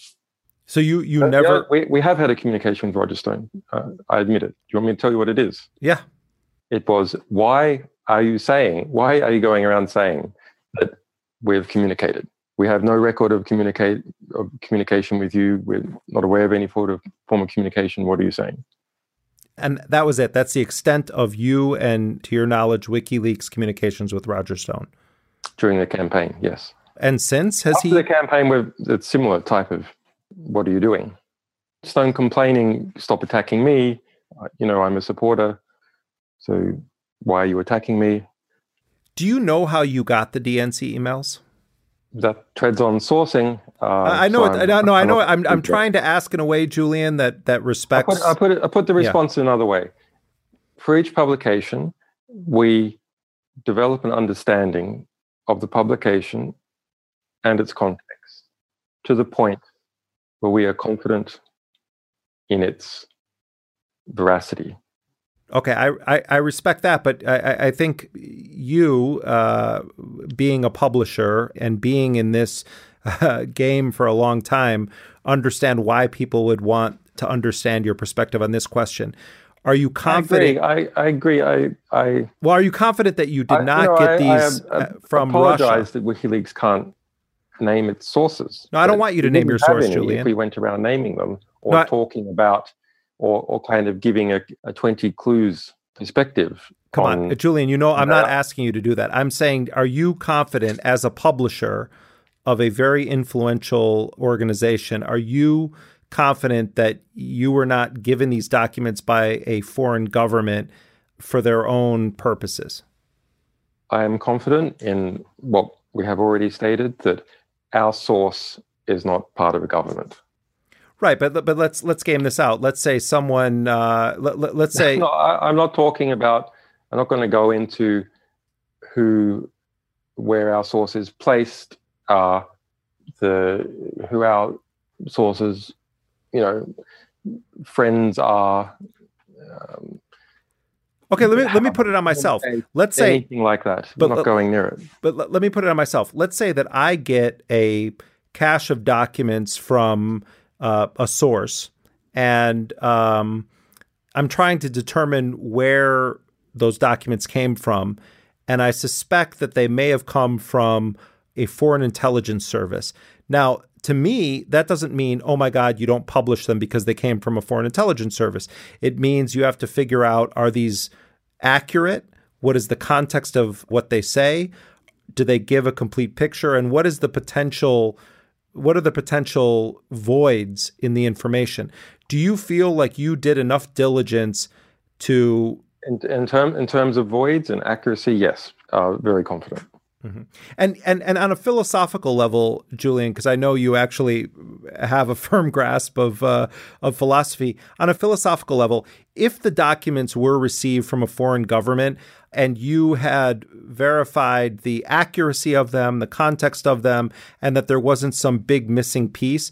So 0.67 0.81
you 0.81 1.01
you 1.01 1.25
uh, 1.25 1.29
never 1.29 1.57
yeah, 1.57 1.63
we 1.71 1.87
we 1.91 2.01
have 2.01 2.19
had 2.19 2.31
a 2.31 2.37
communication 2.37 2.89
with 2.89 2.97
Roger 2.97 3.15
Stone. 3.15 3.51
Uh, 3.73 3.91
I 4.09 4.21
admit 4.21 4.43
it. 4.43 4.49
Do 4.49 4.55
you 4.73 4.79
want 4.79 4.87
me 4.87 4.93
to 4.93 5.01
tell 5.01 5.11
you 5.11 5.19
what 5.19 5.29
it 5.29 5.39
is? 5.39 5.69
Yeah. 5.81 6.01
It 6.71 6.89
was 6.89 7.17
why 7.29 7.83
are 8.09 8.23
you 8.23 8.39
saying 8.39 8.89
why 8.91 9.21
are 9.21 9.33
you 9.33 9.41
going 9.41 9.65
around 9.65 9.91
saying 9.91 10.33
that 10.75 10.91
we've 11.43 11.69
communicated? 11.69 12.29
We 12.59 12.67
have 12.67 12.85
no 12.85 12.95
record 12.95 13.33
of 13.33 13.45
communicate 13.45 14.03
of 14.35 14.51
communication 14.61 15.19
with 15.19 15.35
you. 15.35 15.63
We're 15.65 15.85
not 16.09 16.25
aware 16.25 16.45
of 16.45 16.53
any 16.53 16.67
form 16.67 16.91
of 16.91 17.01
form 17.29 17.43
of 17.43 17.49
communication. 17.49 18.05
What 18.05 18.21
are 18.21 18.25
you 18.25 18.31
saying? 18.31 18.63
And 19.57 19.81
that 19.89 20.07
was 20.07 20.19
it. 20.19 20.33
That's 20.33 20.55
the 20.55 20.61
extent 20.61 21.11
of 21.11 21.35
you 21.35 21.75
and, 21.75 22.23
to 22.25 22.35
your 22.35 22.47
knowledge, 22.47 22.87
WikiLeaks 22.87 23.51
communications 23.51 24.13
with 24.13 24.27
Roger 24.27 24.57
Stone 24.57 24.89
during 25.57 25.79
the 25.79 25.87
campaign. 25.87 26.35
Yes. 26.41 26.75
And 26.99 27.21
since 27.21 27.63
has 27.63 27.77
After 27.77 27.89
he 27.89 27.95
the 27.95 28.05
campaign 28.05 28.49
with 28.49 28.73
a 28.89 29.03
similar 29.03 29.41
type 29.41 29.71
of 29.71 29.87
what 30.37 30.67
are 30.69 30.71
you 30.71 30.81
doing? 30.81 31.17
Stone 31.85 32.13
complaining, 32.13 32.93
stop 32.97 33.23
attacking 33.23 33.65
me. 33.65 34.01
You 34.59 34.67
know, 34.67 34.83
I'm 34.83 34.97
a 34.97 35.03
supporter. 35.03 35.61
So 36.39 36.81
why 37.21 37.43
are 37.43 37.47
you 37.47 37.59
attacking 37.59 37.99
me? 37.99 38.27
Do 39.17 39.27
you 39.27 39.39
know 39.39 39.67
how 39.67 39.83
you 39.83 40.05
got 40.05 40.33
the 40.33 40.41
DNC 40.41 40.97
emails? 40.97 41.41
That 42.15 42.55
treads 42.55 42.81
on 42.81 42.99
sourcing. 42.99 43.61
Uh, 43.81 43.87
I 43.87 44.29
know. 44.29 44.47
So 44.47 44.61
it, 44.61 44.71
I 44.71 44.83
know. 44.83 44.95
I 44.95 45.05
know. 45.05 45.21
I'm. 45.21 45.47
I'm 45.47 45.63
trying 45.63 45.93
to 45.93 46.05
ask 46.05 46.33
in 46.35 46.41
a 46.41 46.45
way, 46.45 46.67
Julian, 46.67 47.17
that 47.17 47.47
that 47.47 47.63
respects. 47.63 48.23
I 48.23 48.35
put, 48.35 48.37
I 48.37 48.39
put, 48.39 48.51
it, 48.51 48.65
I 48.65 48.69
put 48.69 48.87
the 48.87 48.95
response 48.95 49.37
yeah. 49.37 49.43
another 49.43 49.65
way. 49.65 49.91
For 50.79 50.97
each 50.97 51.15
publication, 51.15 51.95
we 52.29 52.99
develop 53.65 54.05
an 54.05 54.13
understanding 54.13 55.07
of 55.49 55.61
the 55.61 55.69
publication 55.69 56.55
and 57.45 57.61
its 57.61 57.73
context 57.73 58.45
to 59.05 59.15
the 59.15 59.25
point 59.25 59.61
where 60.41 60.53
we 60.53 60.65
are 60.65 60.75
confident 60.75 61.41
in 62.49 62.63
its 62.63 63.07
veracity. 64.09 64.77
Okay, 65.53 65.73
I, 65.73 65.91
I, 66.07 66.23
I, 66.29 66.37
respect 66.37 66.83
that, 66.83 67.05
but 67.05 67.27
I, 67.27 67.67
I 67.67 67.71
think 67.71 68.09
you, 68.15 69.21
uh, 69.25 69.83
being 70.35 70.65
a 70.65 70.71
publisher 70.71 71.53
and 71.57 71.81
being 71.81 72.15
in 72.15 72.33
this 72.33 72.65
uh, 73.05 73.45
game 73.45 73.93
for 73.93 74.07
a 74.07 74.15
long 74.15 74.41
time, 74.41 74.89
understand 75.25 75.85
why 75.85 76.07
people 76.07 76.47
would 76.47 76.61
want 76.61 76.99
to 77.17 77.29
understand 77.29 77.85
your 77.85 77.95
perspective 77.95 78.41
on 78.41 78.53
this 78.53 78.67
question. 78.67 79.15
Are 79.65 79.75
you 79.75 79.91
confident? 79.91 80.59
I 80.59 80.73
agree. 80.73 80.89
I, 80.97 81.03
I 81.03 81.07
agree. 81.07 81.43
I, 81.43 81.71
I 81.93 82.29
well, 82.41 82.55
are 82.55 82.63
you 82.63 82.73
confident 82.73 83.17
that 83.19 83.29
you 83.29 83.45
did 83.45 83.59
I, 83.59 83.65
not 83.65 83.83
you 83.83 83.89
know, 83.89 83.97
get 83.97 84.19
these 84.19 84.65
uh, 84.67 84.93
from 85.09 85.31
apologize 85.31 85.93
that 85.93 86.05
WikiLeaks 86.05 86.53
can't 86.55 86.95
name 87.63 87.89
its 87.89 88.09
sources. 88.09 88.69
No, 88.73 88.81
I 88.81 88.87
don't 88.87 88.99
want 88.99 89.15
you 89.15 89.23
to 89.23 89.31
name 89.31 89.49
your 89.49 89.59
source, 89.59 89.89
Julian. 89.89 90.21
If 90.21 90.27
we 90.27 90.35
went 90.35 90.59
around 90.59 90.83
naming 90.83 91.17
them 91.17 91.39
or 91.61 91.75
no, 91.75 91.85
talking 91.85 92.29
about 92.29 92.73
or, 93.23 93.43
or 93.43 93.61
kind 93.61 93.87
of 93.87 94.01
giving 94.01 94.33
a, 94.33 94.41
a 94.65 94.73
20 94.73 95.13
clues 95.13 95.73
perspective. 95.95 96.73
Come 96.91 97.05
on, 97.05 97.31
on 97.31 97.37
Julian, 97.37 97.69
you 97.69 97.79
know, 97.79 97.95
I'm 97.95 98.09
not 98.09 98.29
asking 98.29 98.65
you 98.65 98.73
to 98.73 98.81
do 98.81 98.97
that. 98.97 99.15
I'm 99.15 99.31
saying, 99.31 99.69
are 99.75 99.87
you 99.87 100.17
confident 100.17 100.81
as 100.83 101.05
a 101.05 101.11
publisher 101.11 101.89
of 102.45 102.61
a 102.61 102.69
very 102.69 103.09
influential 103.09 104.13
organization? 104.19 105.05
Are 105.05 105.17
you 105.17 105.73
confident 106.11 106.75
that 106.75 106.99
you 107.15 107.53
were 107.53 107.65
not 107.65 108.03
given 108.03 108.29
these 108.29 108.49
documents 108.49 109.01
by 109.01 109.43
a 109.47 109.61
foreign 109.61 110.07
government 110.07 110.69
for 111.19 111.41
their 111.41 111.67
own 111.67 112.11
purposes? 112.11 112.83
I 113.91 114.03
am 114.03 114.19
confident 114.19 114.83
in 114.83 115.25
what 115.37 115.71
we 115.93 116.05
have 116.05 116.19
already 116.19 116.51
stated 116.51 116.99
that 117.01 117.25
our 117.73 117.93
source 117.93 118.61
is 118.89 119.05
not 119.05 119.33
part 119.37 119.55
of 119.55 119.63
a 119.63 119.69
government. 119.69 120.21
Right, 121.03 121.19
but 121.19 121.45
but 121.45 121.57
let's 121.57 121.83
let's 121.83 122.05
game 122.05 122.23
this 122.23 122.39
out. 122.39 122.61
Let's 122.61 122.81
say 122.81 123.01
someone, 123.01 123.67
uh, 123.67 124.15
let, 124.19 124.55
us 124.55 124.73
say. 124.73 124.99
No, 124.99 125.07
I, 125.07 125.49
I'm 125.49 125.57
not 125.57 125.75
talking 125.75 126.13
about. 126.13 126.53
I'm 126.93 126.99
not 126.99 127.09
going 127.09 127.23
to 127.23 127.27
go 127.29 127.51
into 127.51 128.05
who, 128.95 129.51
where 130.15 130.55
our 130.55 130.63
sources 130.63 131.11
placed 131.11 131.77
are, 132.09 132.47
the 133.19 133.69
who 134.11 134.23
our 134.23 134.57
sources, 135.09 135.75
you 136.33 136.41
know, 136.41 136.73
friends 137.65 138.17
are. 138.19 138.73
Um, 139.51 140.01
Okay, 141.11 141.27
let 141.27 141.37
me 141.37 141.45
let 141.53 141.63
me 141.63 141.71
put 141.71 141.87
it 141.87 141.95
on 141.95 142.05
myself. 142.05 142.43
Let's 142.73 142.97
say 142.97 143.17
anything 143.17 143.43
like 143.43 143.65
that. 143.65 143.93
But 143.99 144.11
I'm 144.11 144.17
not 144.17 144.25
going 144.25 144.51
near 144.51 144.69
it. 144.69 144.81
But 145.03 145.15
let, 145.15 145.31
let 145.31 145.43
me 145.43 145.51
put 145.51 145.63
it 145.63 145.69
on 145.69 145.77
myself. 145.77 146.13
Let's 146.15 146.39
say 146.39 146.53
that 146.53 146.75
I 146.75 146.97
get 146.97 147.43
a 147.51 147.93
cache 148.33 148.71
of 148.71 148.83
documents 148.83 149.59
from 149.59 150.25
uh, 150.63 150.87
a 150.99 151.07
source, 151.07 151.71
and 152.15 152.73
um, 152.83 153.47
I'm 154.15 154.29
trying 154.29 154.59
to 154.61 154.71
determine 154.71 155.33
where 155.33 156.21
those 156.55 156.79
documents 156.79 157.27
came 157.27 157.55
from, 157.55 157.99
and 158.49 158.63
I 158.63 158.71
suspect 158.71 159.41
that 159.41 159.55
they 159.55 159.69
may 159.69 159.89
have 159.89 160.07
come 160.07 160.39
from 160.39 160.97
a 161.37 161.47
foreign 161.47 161.83
intelligence 161.83 162.47
service. 162.47 162.93
Now, 163.29 163.63
to 163.83 163.95
me, 163.95 164.45
that 164.49 164.69
doesn't 164.69 164.95
mean, 164.95 165.21
oh 165.25 165.37
my 165.37 165.51
God, 165.51 165.81
you 165.81 165.87
don't 165.87 166.07
publish 166.07 166.47
them 166.47 166.59
because 166.59 166.85
they 166.85 166.95
came 166.95 167.19
from 167.19 167.37
a 167.37 167.43
foreign 167.43 167.67
intelligence 167.67 168.17
service. 168.17 168.47
It 168.81 168.99
means 168.99 169.35
you 169.35 169.43
have 169.43 169.59
to 169.59 169.67
figure 169.67 170.05
out 170.05 170.33
are 170.37 170.51
these 170.51 170.89
accurate? 171.41 172.09
What 172.41 172.57
is 172.57 172.69
the 172.69 172.77
context 172.77 173.37
of 173.37 173.65
what 173.69 173.91
they 173.91 174.03
say? 174.03 174.51
Do 175.13 175.25
they 175.25 175.39
give 175.39 175.67
a 175.67 175.73
complete 175.73 176.15
picture? 176.15 176.55
And 176.55 176.71
what 176.71 176.87
is 176.87 177.01
the 177.01 177.09
potential? 177.09 177.99
What 178.53 178.77
are 178.77 178.81
the 178.81 178.93
potential 178.93 179.83
voids 179.91 180.73
in 180.79 180.95
the 180.95 181.07
information? 181.07 181.71
Do 182.09 182.19
you 182.19 182.37
feel 182.37 182.75
like 182.75 182.99
you 182.99 183.17
did 183.17 183.39
enough 183.39 183.73
diligence 183.75 184.49
to? 185.01 185.63
In, 185.87 186.01
in, 186.11 186.27
term, 186.27 186.57
in 186.57 186.67
terms 186.67 186.97
of 186.97 187.09
voids 187.09 187.51
and 187.51 187.63
accuracy, 187.65 188.13
yes, 188.13 188.53
uh, 188.73 188.97
very 188.99 189.25
confident. 189.25 189.63
Mm-hmm. 190.05 190.23
And 190.59 190.79
and 190.85 191.03
and 191.03 191.17
on 191.17 191.31
a 191.31 191.37
philosophical 191.37 192.17
level, 192.17 192.65
Julian, 192.75 193.13
because 193.13 193.27
I 193.27 193.37
know 193.37 193.55
you 193.55 193.77
actually 193.77 194.29
have 194.81 195.09
a 195.09 195.15
firm 195.27 195.51
grasp 195.51 195.97
of 195.97 196.23
uh, 196.23 196.49
of 196.81 196.97
philosophy. 196.97 197.57
On 197.79 197.89
a 197.89 197.95
philosophical 197.95 198.57
level, 198.57 198.87
if 199.15 199.41
the 199.41 199.51
documents 199.51 200.17
were 200.17 200.39
received 200.39 200.89
from 200.89 201.03
a 201.03 201.07
foreign 201.07 201.45
government 201.45 201.99
and 202.33 202.59
you 202.59 202.95
had 202.95 203.45
verified 203.53 204.61
the 204.61 204.85
accuracy 204.87 205.55
of 205.55 205.71
them, 205.71 205.99
the 205.99 206.07
context 206.07 206.67
of 206.67 206.83
them, 206.83 207.13
and 207.41 207.57
that 207.57 207.69
there 207.69 207.81
wasn't 207.81 208.15
some 208.15 208.39
big 208.39 208.69
missing 208.69 209.09
piece, 209.09 209.51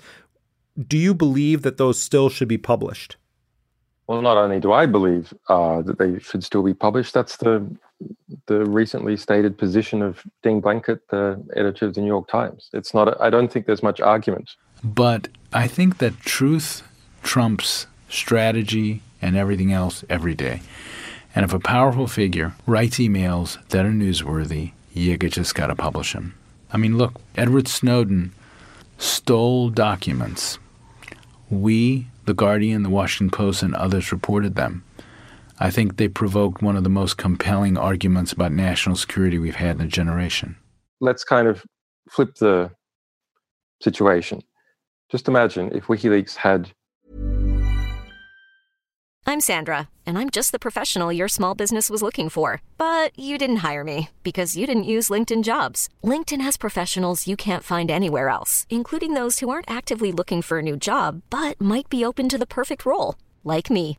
do 0.88 0.96
you 0.96 1.14
believe 1.14 1.62
that 1.62 1.76
those 1.76 2.00
still 2.00 2.28
should 2.28 2.48
be 2.48 2.58
published? 2.58 3.16
Well, 4.06 4.22
not 4.22 4.36
only 4.36 4.58
do 4.58 4.72
I 4.72 4.86
believe 4.86 5.32
uh, 5.48 5.82
that 5.82 5.98
they 5.98 6.18
should 6.18 6.42
still 6.42 6.64
be 6.64 6.74
published, 6.74 7.14
that's 7.14 7.36
the 7.36 7.64
the 8.46 8.64
recently 8.64 9.16
stated 9.16 9.58
position 9.58 10.02
of 10.02 10.22
Dean 10.42 10.60
Baquet, 10.62 11.00
the 11.10 11.42
editor 11.56 11.86
of 11.86 11.94
the 11.94 12.00
New 12.00 12.06
York 12.06 12.28
Times. 12.28 12.70
It's 12.72 12.94
not. 12.94 13.20
I 13.20 13.30
don't 13.30 13.52
think 13.52 13.66
there's 13.66 13.82
much 13.82 14.00
argument. 14.00 14.50
But 14.82 15.28
I 15.52 15.66
think 15.66 15.98
that 15.98 16.20
truth 16.20 16.82
trumps 17.22 17.86
strategy 18.08 19.02
and 19.20 19.36
everything 19.36 19.72
else 19.72 20.04
every 20.08 20.34
day. 20.34 20.62
And 21.34 21.44
if 21.44 21.52
a 21.52 21.60
powerful 21.60 22.06
figure 22.06 22.54
writes 22.66 22.98
emails 22.98 23.58
that 23.68 23.86
are 23.86 23.90
newsworthy, 23.90 24.72
you 24.92 25.16
just 25.16 25.54
got 25.54 25.68
to 25.68 25.76
publish 25.76 26.12
them. 26.12 26.34
I 26.72 26.76
mean, 26.76 26.98
look, 26.98 27.20
Edward 27.36 27.68
Snowden 27.68 28.32
stole 28.98 29.70
documents. 29.70 30.58
We, 31.48 32.06
The 32.24 32.34
Guardian, 32.34 32.82
The 32.82 32.90
Washington 32.90 33.30
Post, 33.30 33.62
and 33.62 33.74
others 33.74 34.12
reported 34.12 34.56
them. 34.56 34.84
I 35.62 35.68
think 35.68 35.98
they 35.98 36.08
provoked 36.08 36.62
one 36.62 36.74
of 36.74 36.84
the 36.84 36.90
most 36.90 37.18
compelling 37.18 37.76
arguments 37.76 38.32
about 38.32 38.50
national 38.50 38.96
security 38.96 39.38
we've 39.38 39.56
had 39.56 39.76
in 39.76 39.82
a 39.82 39.88
generation. 39.88 40.56
Let's 41.02 41.22
kind 41.22 41.46
of 41.46 41.62
flip 42.08 42.36
the 42.36 42.70
situation. 43.82 44.42
Just 45.10 45.28
imagine 45.28 45.70
if 45.76 45.84
WikiLeaks 45.84 46.36
had. 46.36 46.72
I'm 49.26 49.40
Sandra, 49.40 49.90
and 50.06 50.16
I'm 50.16 50.30
just 50.30 50.50
the 50.50 50.58
professional 50.58 51.12
your 51.12 51.28
small 51.28 51.54
business 51.54 51.90
was 51.90 52.02
looking 52.02 52.30
for. 52.30 52.62
But 52.78 53.16
you 53.18 53.36
didn't 53.36 53.56
hire 53.56 53.84
me 53.84 54.08
because 54.22 54.56
you 54.56 54.66
didn't 54.66 54.84
use 54.84 55.10
LinkedIn 55.10 55.44
jobs. 55.44 55.90
LinkedIn 56.02 56.40
has 56.40 56.56
professionals 56.56 57.26
you 57.26 57.36
can't 57.36 57.62
find 57.62 57.90
anywhere 57.90 58.30
else, 58.30 58.66
including 58.70 59.12
those 59.12 59.40
who 59.40 59.50
aren't 59.50 59.70
actively 59.70 60.10
looking 60.10 60.40
for 60.40 60.58
a 60.58 60.62
new 60.62 60.78
job 60.78 61.20
but 61.28 61.60
might 61.60 61.90
be 61.90 62.02
open 62.02 62.30
to 62.30 62.38
the 62.38 62.46
perfect 62.46 62.86
role, 62.86 63.16
like 63.44 63.68
me. 63.68 63.98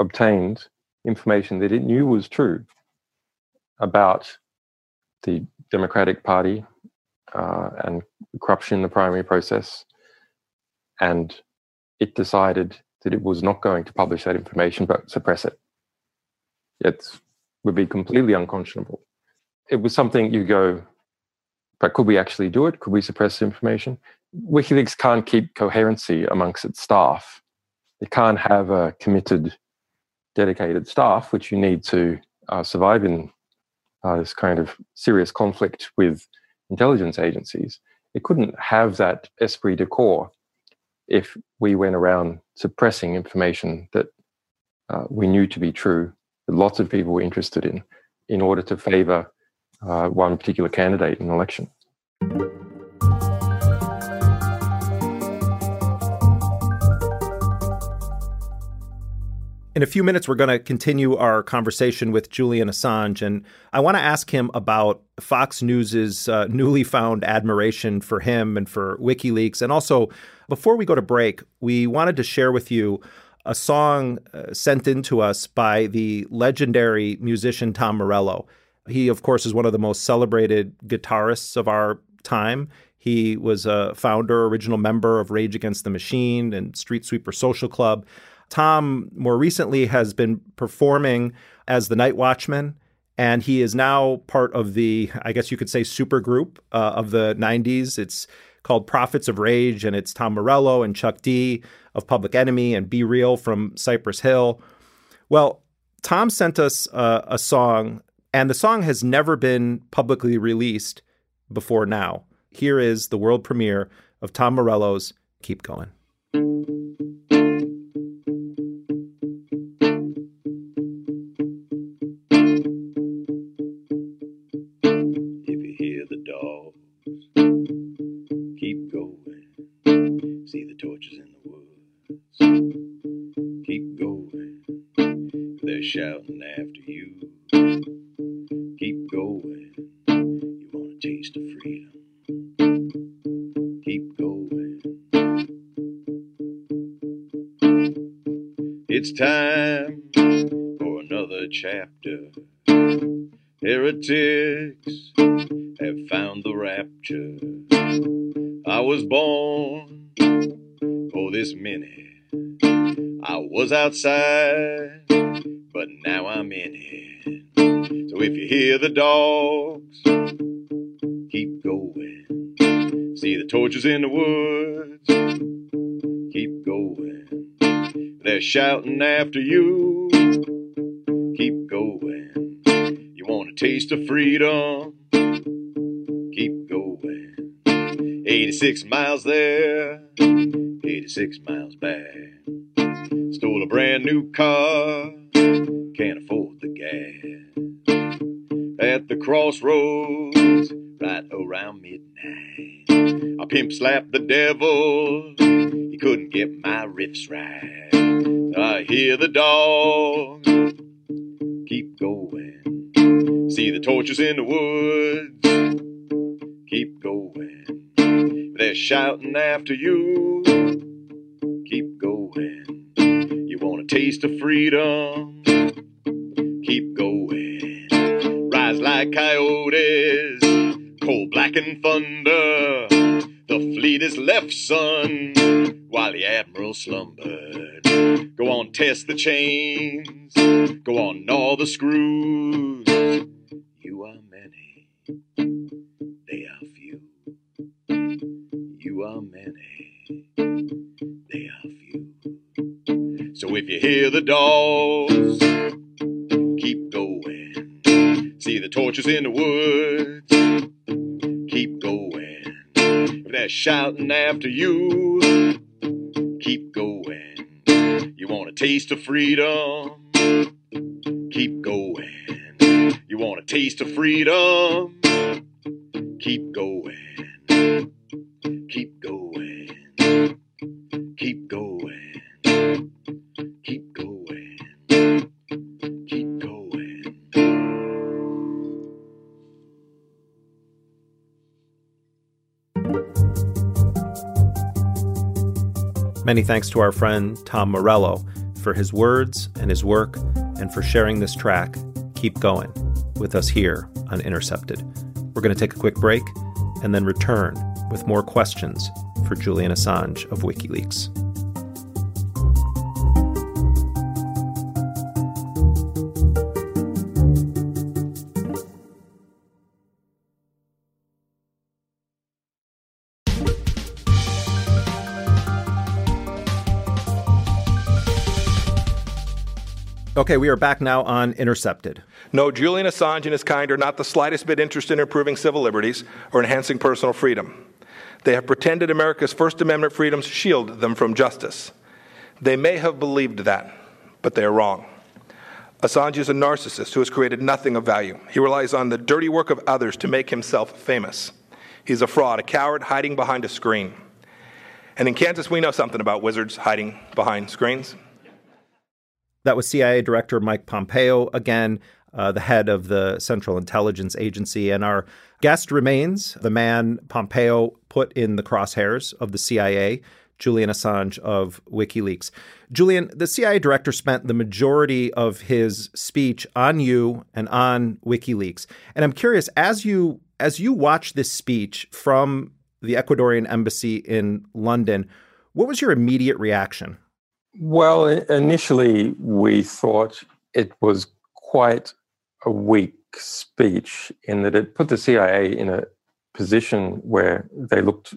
obtained 0.00 0.66
information 1.06 1.60
that 1.60 1.70
it 1.70 1.84
knew 1.84 2.06
was 2.06 2.28
true 2.28 2.64
about 3.78 4.36
the 5.22 5.46
Democratic 5.70 6.24
Party 6.24 6.64
uh, 7.34 7.70
and 7.84 8.02
corruption 8.42 8.78
in 8.78 8.82
the 8.82 8.88
primary 8.88 9.22
process. 9.22 9.84
And 11.00 11.34
it 12.00 12.14
decided 12.14 12.76
that 13.02 13.14
it 13.14 13.22
was 13.22 13.42
not 13.42 13.62
going 13.62 13.84
to 13.84 13.92
publish 13.92 14.24
that 14.24 14.36
information 14.36 14.86
but 14.86 15.10
suppress 15.10 15.44
it. 15.44 15.58
It 16.80 17.04
would 17.64 17.74
be 17.74 17.86
completely 17.86 18.32
unconscionable. 18.32 19.00
It 19.70 19.76
was 19.76 19.94
something 19.94 20.32
you 20.32 20.44
go, 20.44 20.82
but 21.78 21.94
could 21.94 22.06
we 22.06 22.18
actually 22.18 22.48
do 22.48 22.66
it? 22.66 22.80
Could 22.80 22.92
we 22.92 23.00
suppress 23.02 23.42
information? 23.42 23.98
WikiLeaks 24.50 24.96
can't 24.96 25.26
keep 25.26 25.54
coherency 25.54 26.24
amongst 26.24 26.64
its 26.64 26.80
staff. 26.80 27.42
It 28.00 28.10
can't 28.10 28.38
have 28.38 28.70
a 28.70 28.94
committed 29.00 29.56
dedicated 30.34 30.86
staff, 30.86 31.32
which 31.32 31.50
you 31.50 31.58
need 31.58 31.82
to 31.84 32.18
uh, 32.48 32.62
survive 32.62 33.04
in 33.04 33.30
uh, 34.04 34.16
this 34.16 34.34
kind 34.34 34.58
of 34.58 34.76
serious 34.94 35.30
conflict 35.30 35.90
with 35.96 36.26
intelligence 36.70 37.18
agencies. 37.18 37.80
It 38.14 38.22
couldn't 38.22 38.58
have 38.58 38.96
that 38.96 39.28
esprit 39.40 39.76
de 39.76 39.86
corps 39.86 40.30
if 41.08 41.36
we 41.58 41.74
went 41.74 41.96
around 41.96 42.38
suppressing 42.54 43.14
information 43.14 43.88
that 43.92 44.06
uh, 44.88 45.04
we 45.08 45.26
knew 45.26 45.46
to 45.46 45.60
be 45.60 45.72
true, 45.72 46.12
that 46.46 46.54
lots 46.54 46.80
of 46.80 46.88
people 46.88 47.12
were 47.12 47.22
interested 47.22 47.64
in, 47.64 47.82
in 48.28 48.40
order 48.40 48.62
to 48.62 48.76
favor 48.76 49.30
uh, 49.82 50.08
one 50.08 50.36
particular 50.36 50.68
candidate 50.68 51.18
in 51.20 51.28
an 51.28 51.34
election. 51.34 51.70
In 59.72 59.84
a 59.84 59.86
few 59.86 60.02
minutes, 60.02 60.26
we're 60.26 60.34
going 60.34 60.48
to 60.48 60.58
continue 60.58 61.14
our 61.14 61.44
conversation 61.44 62.10
with 62.10 62.28
Julian 62.28 62.68
Assange, 62.68 63.22
and 63.24 63.44
I 63.72 63.78
want 63.78 63.96
to 63.96 64.00
ask 64.00 64.28
him 64.30 64.50
about 64.52 65.00
Fox 65.20 65.62
News's 65.62 66.28
uh, 66.28 66.48
newly 66.48 66.82
found 66.82 67.22
admiration 67.22 68.00
for 68.00 68.18
him 68.18 68.56
and 68.56 68.68
for 68.68 68.98
WikiLeaks. 68.98 69.62
And 69.62 69.70
also, 69.70 70.08
before 70.48 70.76
we 70.76 70.84
go 70.84 70.96
to 70.96 71.02
break, 71.02 71.42
we 71.60 71.86
wanted 71.86 72.16
to 72.16 72.24
share 72.24 72.50
with 72.50 72.72
you 72.72 73.00
a 73.46 73.54
song 73.54 74.18
uh, 74.34 74.52
sent 74.52 74.88
in 74.88 75.02
to 75.04 75.20
us 75.20 75.46
by 75.46 75.86
the 75.86 76.26
legendary 76.30 77.16
musician 77.20 77.72
Tom 77.72 77.98
Morello. 77.98 78.48
He, 78.88 79.06
of 79.06 79.22
course, 79.22 79.46
is 79.46 79.54
one 79.54 79.66
of 79.66 79.72
the 79.72 79.78
most 79.78 80.02
celebrated 80.02 80.76
guitarists 80.80 81.56
of 81.56 81.68
our 81.68 82.00
time. 82.24 82.68
He 82.98 83.36
was 83.36 83.66
a 83.66 83.94
founder, 83.94 84.46
original 84.46 84.78
member 84.78 85.20
of 85.20 85.30
Rage 85.30 85.54
Against 85.54 85.84
the 85.84 85.90
Machine 85.90 86.52
and 86.52 86.76
Street 86.76 87.04
Sweeper 87.04 87.30
Social 87.30 87.68
Club. 87.68 88.04
Tom 88.50 89.10
more 89.14 89.38
recently 89.38 89.86
has 89.86 90.12
been 90.12 90.40
performing 90.56 91.32
as 91.66 91.88
the 91.88 91.96
Night 91.96 92.16
Watchman, 92.16 92.76
and 93.16 93.42
he 93.42 93.62
is 93.62 93.74
now 93.74 94.16
part 94.26 94.52
of 94.54 94.74
the, 94.74 95.10
I 95.22 95.32
guess 95.32 95.50
you 95.50 95.56
could 95.56 95.70
say, 95.70 95.84
super 95.84 96.20
group 96.20 96.62
uh, 96.72 96.92
of 96.96 97.12
the 97.12 97.34
90s. 97.36 97.98
It's 97.98 98.26
called 98.62 98.86
Prophets 98.86 99.28
of 99.28 99.38
Rage, 99.38 99.84
and 99.84 99.94
it's 99.94 100.12
Tom 100.12 100.34
Morello 100.34 100.82
and 100.82 100.94
Chuck 100.94 101.22
D 101.22 101.62
of 101.94 102.06
Public 102.06 102.34
Enemy 102.34 102.74
and 102.74 102.90
B-Real 102.90 103.36
from 103.36 103.72
Cypress 103.76 104.20
Hill. 104.20 104.60
Well, 105.28 105.62
Tom 106.02 106.28
sent 106.28 106.58
us 106.58 106.88
uh, 106.92 107.22
a 107.26 107.38
song, 107.38 108.02
and 108.34 108.50
the 108.50 108.54
song 108.54 108.82
has 108.82 109.04
never 109.04 109.36
been 109.36 109.80
publicly 109.90 110.38
released 110.38 111.02
before 111.52 111.86
now. 111.86 112.24
Here 112.50 112.80
is 112.80 113.08
the 113.08 113.18
world 113.18 113.44
premiere 113.44 113.88
of 114.20 114.32
Tom 114.32 114.54
Morello's 114.54 115.12
Keep 115.42 115.62
Going. 115.62 116.79
Heretics 154.02 155.12
have 155.18 155.96
found 156.08 156.42
the 156.42 156.54
rapture. 156.56 157.36
I 158.66 158.80
was 158.80 159.04
born 159.04 160.10
for 161.12 161.30
this 161.30 161.54
minute. 161.54 161.90
I 163.22 163.36
was 163.36 163.72
outside, 163.72 165.02
but 165.08 165.88
now 166.06 166.28
I'm 166.28 166.50
in 166.50 166.72
it. 166.74 168.10
So 168.10 168.22
if 168.22 168.32
you 168.32 168.48
hear 168.48 168.78
the 168.78 168.88
dogs, 168.88 170.00
keep 171.30 171.62
going. 171.62 172.56
See 173.18 173.36
the 173.36 173.46
torches 173.50 173.84
in 173.84 174.00
the 174.00 174.08
woods, 174.08 175.06
keep 176.32 176.64
going. 176.64 178.20
They're 178.24 178.40
shouting 178.40 179.02
after 179.02 179.40
you, 179.40 179.89
taste 183.60 183.92
of 183.92 184.06
freedom, 184.06 184.94
keep 185.12 186.70
going. 186.70 187.34
86 188.26 188.84
miles 188.86 189.22
there, 189.24 190.00
86 190.18 191.38
miles 191.46 191.76
back. 191.76 192.06
Stole 193.32 193.62
a 193.62 193.66
brand 193.66 194.06
new 194.06 194.32
car, 194.32 195.10
can't 195.34 196.24
afford 196.24 196.56
the 196.62 196.72
gas. 196.72 197.36
At 198.80 199.08
the 199.08 199.16
crossroads, 199.16 200.72
right 200.98 201.24
around 201.30 201.82
midnight, 201.82 202.86
I 203.42 203.44
pimp 203.46 203.72
slapped 203.72 204.12
the 204.12 204.20
devil. 204.20 205.34
He 205.38 205.98
couldn't 206.00 206.32
get 206.32 206.48
my 206.64 206.86
riffs 206.86 207.28
right. 207.30 208.56
I 208.56 208.86
hear 208.88 209.18
the 209.18 209.28
dog 209.28 210.44
keep 211.70 212.00
going. 212.00 212.39
See 213.50 213.72
the 213.72 213.80
torches 213.80 214.20
in 214.20 214.36
the 214.36 214.44
woods, 214.44 215.40
keep 216.68 217.02
going. 217.02 218.54
They're 218.56 218.76
shouting 218.76 219.34
after 219.34 219.74
you, 219.74 220.42
keep 221.68 222.00
going. 222.00 222.92
You 222.96 223.58
want 223.60 223.82
a 223.82 223.86
taste 223.86 224.22
of 224.22 224.38
freedom? 224.38 225.42
Keep 226.64 226.96
going. 226.96 227.88
Rise 228.52 228.78
like 228.78 229.12
coyotes, 229.12 230.40
cold 231.02 231.32
black 231.32 231.56
and 231.56 231.82
thunder. 231.82 232.86
The 233.48 233.58
fleet 233.74 234.00
is 234.02 234.16
left, 234.16 234.52
son, 234.52 235.34
while 235.88 236.12
the 236.12 236.24
admiral 236.24 236.72
slumbered. 236.72 237.82
Go 238.36 238.48
on, 238.48 238.70
test 238.72 239.08
the 239.08 239.16
chains. 239.16 240.34
Go 240.84 240.98
on, 240.98 241.26
gnaw 241.26 241.56
the 241.56 241.66
screws. 241.66 242.86
They 246.28 246.46
are 246.46 246.66
few. 246.74 247.00
You 248.64 249.02
are 249.02 249.20
many, 249.20 250.26
they 251.32 251.48
are 251.48 251.62
few. 251.62 252.14
So 253.34 253.56
if 253.56 253.68
you 253.68 253.80
hear 253.80 254.10
the 254.10 254.20
dogs, 254.22 255.40
keep 256.62 256.90
going. 256.92 257.80
See 258.40 258.58
the 258.58 258.68
torches 258.68 259.06
in 259.06 259.24
the 259.24 259.30
woods, 259.30 260.26
keep 261.50 261.80
going. 261.82 262.44
If 262.76 263.32
they're 263.32 263.48
shouting 263.48 264.10
after 264.10 264.48
you, 264.48 265.20
keep 266.40 266.72
going. 266.74 267.62
You 268.16 268.28
want 268.28 268.50
a 268.50 268.52
taste 268.52 268.92
of 268.92 269.02
freedom, 269.02 270.10
keep 271.32 271.62
going. 271.62 272.10
You 273.08 273.18
want 273.18 273.40
a 273.40 273.44
taste 273.44 273.80
of 273.80 273.92
freedom, 273.94 274.99
keep 276.20 276.52
going. 276.52 276.96
Keep 278.68 279.00
going. 279.00 279.68
Keep 281.16 281.48
going. 281.48 282.22
Keep 283.64 283.92
going. 283.94 284.58
Keep 286.08 286.38
going. 286.38 287.02
Many 296.24 296.42
thanks 296.42 296.68
to 296.70 296.80
our 296.80 296.92
friend 296.92 297.36
Tom 297.46 297.70
Morello 297.70 298.24
for 298.62 298.74
his 298.74 298.92
words 298.92 299.48
and 299.58 299.70
his 299.70 299.82
work 299.82 300.16
and 300.58 300.72
for 300.72 300.82
sharing 300.82 301.20
this 301.20 301.34
track, 301.34 301.74
Keep 302.14 302.38
Going, 302.40 302.70
with 303.16 303.34
us 303.34 303.48
here 303.48 303.88
on 304.10 304.20
Intercepted. 304.20 304.84
We're 305.34 305.42
going 305.42 305.54
to 305.54 305.58
take 305.58 305.74
a 305.74 305.78
quick 305.78 305.94
break 305.94 306.22
and 306.82 306.94
then 306.94 307.04
return 307.04 307.54
with 307.90 308.06
more 308.06 308.22
questions 308.22 308.90
for 309.26 309.34
Julian 309.34 309.72
Assange 309.72 310.24
of 310.30 310.40
WikiLeaks. 310.40 311.29
Okay, 330.20 330.36
we 330.36 330.50
are 330.50 330.56
back 330.56 330.82
now 330.82 331.02
on 331.04 331.32
Intercepted. 331.32 332.02
No, 332.30 332.50
Julian 332.50 332.86
Assange 332.86 333.24
and 333.24 333.32
his 333.32 333.42
kind 333.42 333.70
are 333.70 333.78
not 333.78 333.96
the 333.96 334.04
slightest 334.04 334.44
bit 334.44 334.60
interested 334.60 334.92
in 334.92 335.00
improving 335.00 335.34
civil 335.34 335.62
liberties 335.62 336.04
or 336.30 336.40
enhancing 336.40 336.78
personal 336.78 337.14
freedom. 337.14 337.64
They 338.24 338.34
have 338.34 338.46
pretended 338.46 338.90
America's 338.90 339.32
First 339.32 339.62
Amendment 339.62 339.94
freedoms 339.94 340.26
shield 340.26 340.82
them 340.82 340.94
from 340.94 341.14
justice. 341.14 341.72
They 342.38 342.54
may 342.54 342.76
have 342.76 343.00
believed 343.00 343.38
that, 343.38 343.72
but 344.20 344.34
they 344.34 344.44
are 344.44 344.52
wrong. 344.52 344.84
Assange 345.82 346.18
is 346.18 346.28
a 346.28 346.34
narcissist 346.34 346.92
who 346.92 347.00
has 347.00 347.08
created 347.08 347.40
nothing 347.40 347.74
of 347.74 347.86
value. 347.86 348.20
He 348.30 348.40
relies 348.40 348.74
on 348.74 348.90
the 348.90 348.98
dirty 348.98 349.30
work 349.30 349.48
of 349.48 349.62
others 349.66 349.96
to 349.96 350.06
make 350.06 350.28
himself 350.28 350.78
famous. 350.78 351.32
He's 351.82 352.02
a 352.02 352.06
fraud, 352.06 352.40
a 352.40 352.42
coward 352.42 352.82
hiding 352.82 353.16
behind 353.16 353.46
a 353.46 353.48
screen. 353.48 353.94
And 354.98 355.08
in 355.08 355.14
Kansas, 355.14 355.50
we 355.50 355.60
know 355.60 355.70
something 355.70 356.02
about 356.02 356.20
wizards 356.20 356.58
hiding 356.58 357.00
behind 357.14 357.48
screens. 357.48 357.94
That 359.44 359.56
was 359.56 359.68
CIA 359.68 360.02
Director 360.02 360.40
Mike 360.40 360.66
Pompeo, 360.66 361.28
again, 361.32 361.80
uh, 362.12 362.32
the 362.32 362.40
head 362.40 362.68
of 362.68 362.88
the 362.88 363.18
Central 363.18 363.56
Intelligence 363.56 364.16
Agency. 364.16 364.70
And 364.70 364.84
our 364.84 365.06
guest 365.40 365.70
remains 365.70 366.34
the 366.34 366.50
man 366.50 366.98
Pompeo 367.08 367.76
put 367.88 368.12
in 368.14 368.36
the 368.36 368.42
crosshairs 368.42 369.14
of 369.14 369.32
the 369.32 369.38
CIA, 369.38 370.02
Julian 370.38 370.70
Assange 370.70 371.18
of 371.18 371.60
WikiLeaks. 371.70 372.30
Julian, 372.72 373.10
the 373.14 373.26
CIA 373.26 373.58
director 373.58 373.92
spent 373.92 374.26
the 374.26 374.34
majority 374.34 375.12
of 375.14 375.42
his 375.42 375.90
speech 375.94 376.46
on 376.56 376.80
you 376.80 377.24
and 377.34 377.48
on 377.50 377.98
WikiLeaks. 378.04 378.66
And 378.94 379.04
I'm 379.04 379.12
curious, 379.12 379.48
as 379.56 379.84
you 379.84 380.20
as 380.40 380.58
you 380.58 380.72
watch 380.72 381.12
this 381.12 381.30
speech 381.30 381.86
from 381.92 382.52
the 382.80 382.94
Ecuadorian 382.94 383.50
embassy 383.50 383.96
in 383.96 384.46
London, 384.54 385.06
what 385.52 385.68
was 385.68 385.82
your 385.82 385.90
immediate 385.90 386.38
reaction? 386.38 386.96
Well, 387.58 388.06
initially 388.06 389.14
we 389.18 389.62
thought 389.62 390.22
it 390.54 390.72
was 390.80 391.08
quite 391.34 391.92
a 392.44 392.50
weak 392.50 392.94
speech 393.14 394.12
in 394.24 394.42
that 394.42 394.54
it 394.54 394.74
put 394.74 394.88
the 394.88 394.96
CIA 394.96 395.56
in 395.56 395.68
a 395.68 395.84
position 396.32 396.92
where 397.02 397.48
they 397.52 397.82
looked 397.82 398.14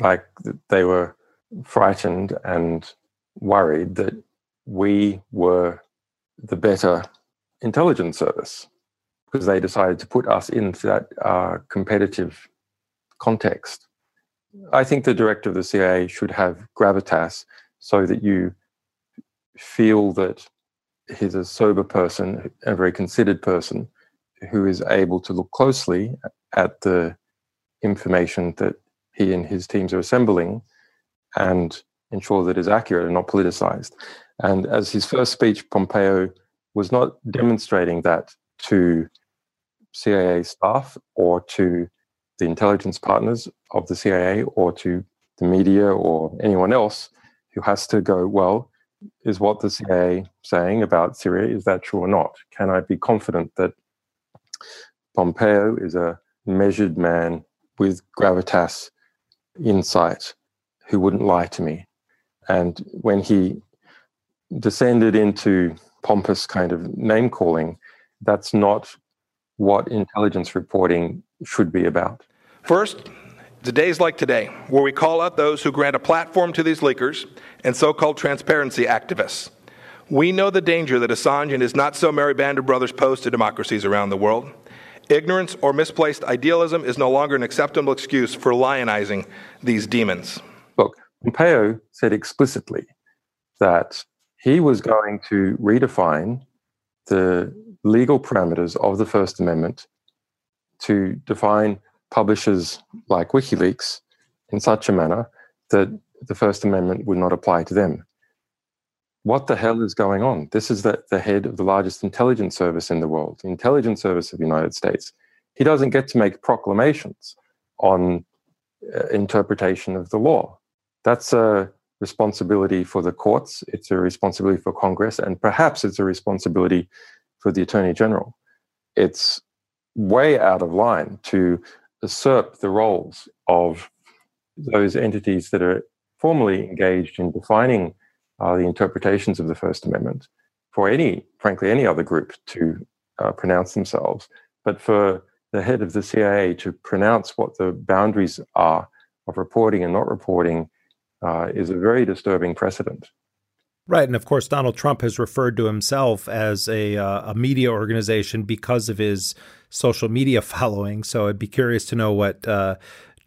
like 0.00 0.26
they 0.68 0.84
were 0.84 1.16
frightened 1.64 2.36
and 2.44 2.92
worried 3.40 3.94
that 3.94 4.14
we 4.66 5.20
were 5.32 5.82
the 6.42 6.56
better 6.56 7.04
intelligence 7.62 8.18
service 8.18 8.66
because 9.30 9.46
they 9.46 9.60
decided 9.60 9.98
to 9.98 10.06
put 10.06 10.26
us 10.26 10.48
into 10.48 10.86
that 10.86 11.08
uh, 11.22 11.58
competitive 11.68 12.48
context. 13.18 13.86
I 14.72 14.84
think 14.84 15.04
the 15.04 15.14
director 15.14 15.48
of 15.48 15.54
the 15.54 15.62
CIA 15.62 16.08
should 16.08 16.30
have 16.32 16.66
gravitas 16.78 17.44
so 17.78 18.06
that 18.06 18.22
you 18.22 18.54
feel 19.56 20.12
that 20.12 20.46
he's 21.18 21.34
a 21.34 21.44
sober 21.44 21.84
person, 21.84 22.50
a 22.64 22.74
very 22.74 22.92
considered 22.92 23.40
person 23.42 23.88
who 24.50 24.66
is 24.66 24.82
able 24.88 25.20
to 25.20 25.32
look 25.32 25.50
closely 25.50 26.14
at 26.56 26.80
the 26.82 27.16
information 27.82 28.54
that 28.58 28.74
he 29.14 29.32
and 29.32 29.46
his 29.46 29.66
teams 29.66 29.92
are 29.92 29.98
assembling 29.98 30.62
and 31.36 31.82
ensure 32.12 32.44
that 32.44 32.56
it's 32.56 32.68
accurate 32.68 33.06
and 33.06 33.14
not 33.14 33.26
politicized. 33.26 33.92
And 34.42 34.66
as 34.66 34.90
his 34.90 35.04
first 35.04 35.32
speech, 35.32 35.68
Pompeo 35.70 36.30
was 36.74 36.92
not 36.92 37.16
demonstrating 37.30 38.02
that 38.02 38.34
to 38.64 39.08
CIA 39.92 40.42
staff 40.42 40.96
or 41.16 41.40
to 41.40 41.88
the 42.38 42.44
intelligence 42.44 42.98
partners 42.98 43.48
of 43.72 43.86
the 43.88 43.96
CIA 43.96 44.42
or 44.42 44.72
to 44.72 45.04
the 45.38 45.44
media 45.44 45.86
or 45.86 46.36
anyone 46.40 46.72
else 46.72 47.10
who 47.58 47.62
has 47.62 47.88
to 47.88 48.00
go, 48.00 48.26
well, 48.26 48.70
is 49.24 49.40
what 49.40 49.58
the 49.58 49.68
CIA 49.68 50.26
saying 50.42 50.82
about 50.82 51.16
Syria, 51.16 51.52
is 51.54 51.64
that 51.64 51.82
true 51.82 52.00
or 52.00 52.08
not? 52.08 52.36
Can 52.56 52.70
I 52.70 52.80
be 52.80 52.96
confident 52.96 53.52
that 53.56 53.72
Pompeo 55.16 55.76
is 55.76 55.96
a 55.96 56.20
measured 56.46 56.96
man 56.96 57.44
with 57.78 58.00
gravitas, 58.16 58.90
insight, 59.64 60.34
who 60.88 61.00
wouldn't 61.00 61.22
lie 61.22 61.46
to 61.46 61.62
me? 61.62 61.86
And 62.48 62.78
when 62.92 63.20
he 63.22 63.60
descended 64.60 65.16
into 65.16 65.74
pompous 66.04 66.46
kind 66.46 66.70
of 66.70 66.96
name 66.96 67.28
calling, 67.28 67.76
that's 68.22 68.54
not 68.54 68.94
what 69.56 69.88
intelligence 69.88 70.54
reporting 70.54 71.24
should 71.44 71.72
be 71.72 71.86
about. 71.86 72.24
First, 72.62 73.10
the 73.62 73.72
days 73.72 74.00
like 74.00 74.16
today, 74.16 74.46
where 74.68 74.82
we 74.82 74.92
call 74.92 75.20
out 75.20 75.36
those 75.36 75.62
who 75.62 75.72
grant 75.72 75.96
a 75.96 75.98
platform 75.98 76.52
to 76.52 76.62
these 76.62 76.80
leakers 76.80 77.26
and 77.64 77.74
so 77.74 77.92
called 77.92 78.16
transparency 78.16 78.84
activists. 78.84 79.50
We 80.10 80.32
know 80.32 80.50
the 80.50 80.60
danger 80.60 80.98
that 81.00 81.10
Assange 81.10 81.52
and 81.52 81.62
his 81.62 81.76
not 81.76 81.94
so 81.94 82.10
merry 82.10 82.34
band 82.34 82.58
of 82.58 82.66
brothers 82.66 82.92
pose 82.92 83.20
to 83.22 83.30
democracies 83.30 83.84
around 83.84 84.10
the 84.10 84.16
world. 84.16 84.50
Ignorance 85.10 85.56
or 85.60 85.72
misplaced 85.72 86.24
idealism 86.24 86.84
is 86.84 86.98
no 86.98 87.10
longer 87.10 87.34
an 87.34 87.42
acceptable 87.42 87.92
excuse 87.92 88.34
for 88.34 88.52
lionizing 88.52 89.26
these 89.62 89.86
demons. 89.86 90.40
Look, 90.76 90.96
Pompeo 91.22 91.80
said 91.92 92.12
explicitly 92.12 92.86
that 93.60 94.04
he 94.40 94.60
was 94.60 94.80
going 94.80 95.20
to 95.28 95.56
redefine 95.60 96.42
the 97.06 97.52
legal 97.84 98.20
parameters 98.20 98.76
of 98.76 98.98
the 98.98 99.06
First 99.06 99.40
Amendment 99.40 99.86
to 100.80 101.14
define 101.26 101.80
publishers 102.10 102.82
like 103.08 103.30
WikiLeaks 103.30 104.00
in 104.50 104.60
such 104.60 104.88
a 104.88 104.92
manner 104.92 105.28
that 105.70 105.88
the 106.22 106.34
First 106.34 106.64
Amendment 106.64 107.06
would 107.06 107.18
not 107.18 107.32
apply 107.32 107.64
to 107.64 107.74
them. 107.74 108.04
What 109.24 109.46
the 109.46 109.56
hell 109.56 109.82
is 109.82 109.94
going 109.94 110.22
on? 110.22 110.48
This 110.52 110.70
is 110.70 110.82
the, 110.82 111.02
the 111.10 111.18
head 111.18 111.44
of 111.44 111.56
the 111.56 111.64
largest 111.64 112.02
intelligence 112.02 112.56
service 112.56 112.90
in 112.90 113.00
the 113.00 113.08
world, 113.08 113.40
the 113.42 113.48
intelligence 113.48 114.00
service 114.00 114.32
of 114.32 114.38
the 114.38 114.44
United 114.44 114.74
States. 114.74 115.12
He 115.54 115.64
doesn't 115.64 115.90
get 115.90 116.08
to 116.08 116.18
make 116.18 116.42
proclamations 116.42 117.36
on 117.78 118.24
uh, 118.94 119.06
interpretation 119.08 119.96
of 119.96 120.10
the 120.10 120.18
law. 120.18 120.58
That's 121.04 121.32
a 121.32 121.70
responsibility 122.00 122.84
for 122.84 123.02
the 123.02 123.12
courts, 123.12 123.64
it's 123.68 123.90
a 123.90 123.96
responsibility 123.96 124.60
for 124.60 124.72
Congress, 124.72 125.18
and 125.18 125.40
perhaps 125.40 125.84
it's 125.84 125.98
a 125.98 126.04
responsibility 126.04 126.88
for 127.40 127.50
the 127.50 127.62
Attorney 127.62 127.92
General. 127.92 128.36
It's 128.96 129.40
way 129.96 130.38
out 130.38 130.62
of 130.62 130.72
line 130.72 131.18
to 131.24 131.60
usurp 132.02 132.58
the 132.60 132.70
roles 132.70 133.28
of 133.48 133.90
those 134.56 134.96
entities 134.96 135.50
that 135.50 135.62
are 135.62 135.84
formally 136.18 136.64
engaged 136.68 137.18
in 137.18 137.30
defining 137.30 137.94
uh, 138.40 138.56
the 138.56 138.66
interpretations 138.66 139.40
of 139.40 139.48
the 139.48 139.54
First 139.54 139.86
Amendment 139.86 140.28
for 140.72 140.88
any, 140.88 141.24
frankly, 141.38 141.70
any 141.70 141.86
other 141.86 142.02
group 142.02 142.32
to 142.46 142.86
uh, 143.18 143.32
pronounce 143.32 143.74
themselves, 143.74 144.28
but 144.64 144.80
for 144.80 145.22
the 145.52 145.62
head 145.62 145.82
of 145.82 145.92
the 145.92 146.02
CIA 146.02 146.54
to 146.54 146.72
pronounce 146.72 147.36
what 147.36 147.56
the 147.58 147.72
boundaries 147.72 148.38
are 148.54 148.88
of 149.26 149.36
reporting 149.36 149.82
and 149.82 149.92
not 149.92 150.08
reporting 150.08 150.68
uh, 151.22 151.48
is 151.54 151.70
a 151.70 151.76
very 151.76 152.04
disturbing 152.04 152.54
precedent. 152.54 153.08
Right, 153.86 154.06
and 154.06 154.14
of 154.14 154.26
course, 154.26 154.46
Donald 154.48 154.76
Trump 154.76 155.00
has 155.00 155.18
referred 155.18 155.56
to 155.56 155.64
himself 155.64 156.28
as 156.28 156.68
a 156.68 156.98
uh, 156.98 157.30
a 157.30 157.34
media 157.34 157.70
organization 157.70 158.42
because 158.42 158.90
of 158.90 158.98
his 158.98 159.34
social 159.70 160.08
media 160.08 160.42
following. 160.54 161.04
So 161.04 161.28
I'd 161.28 161.38
be 161.38 161.46
curious 161.46 161.84
to 161.86 161.96
know 161.96 162.12
what 162.12 162.46
uh, 162.46 162.76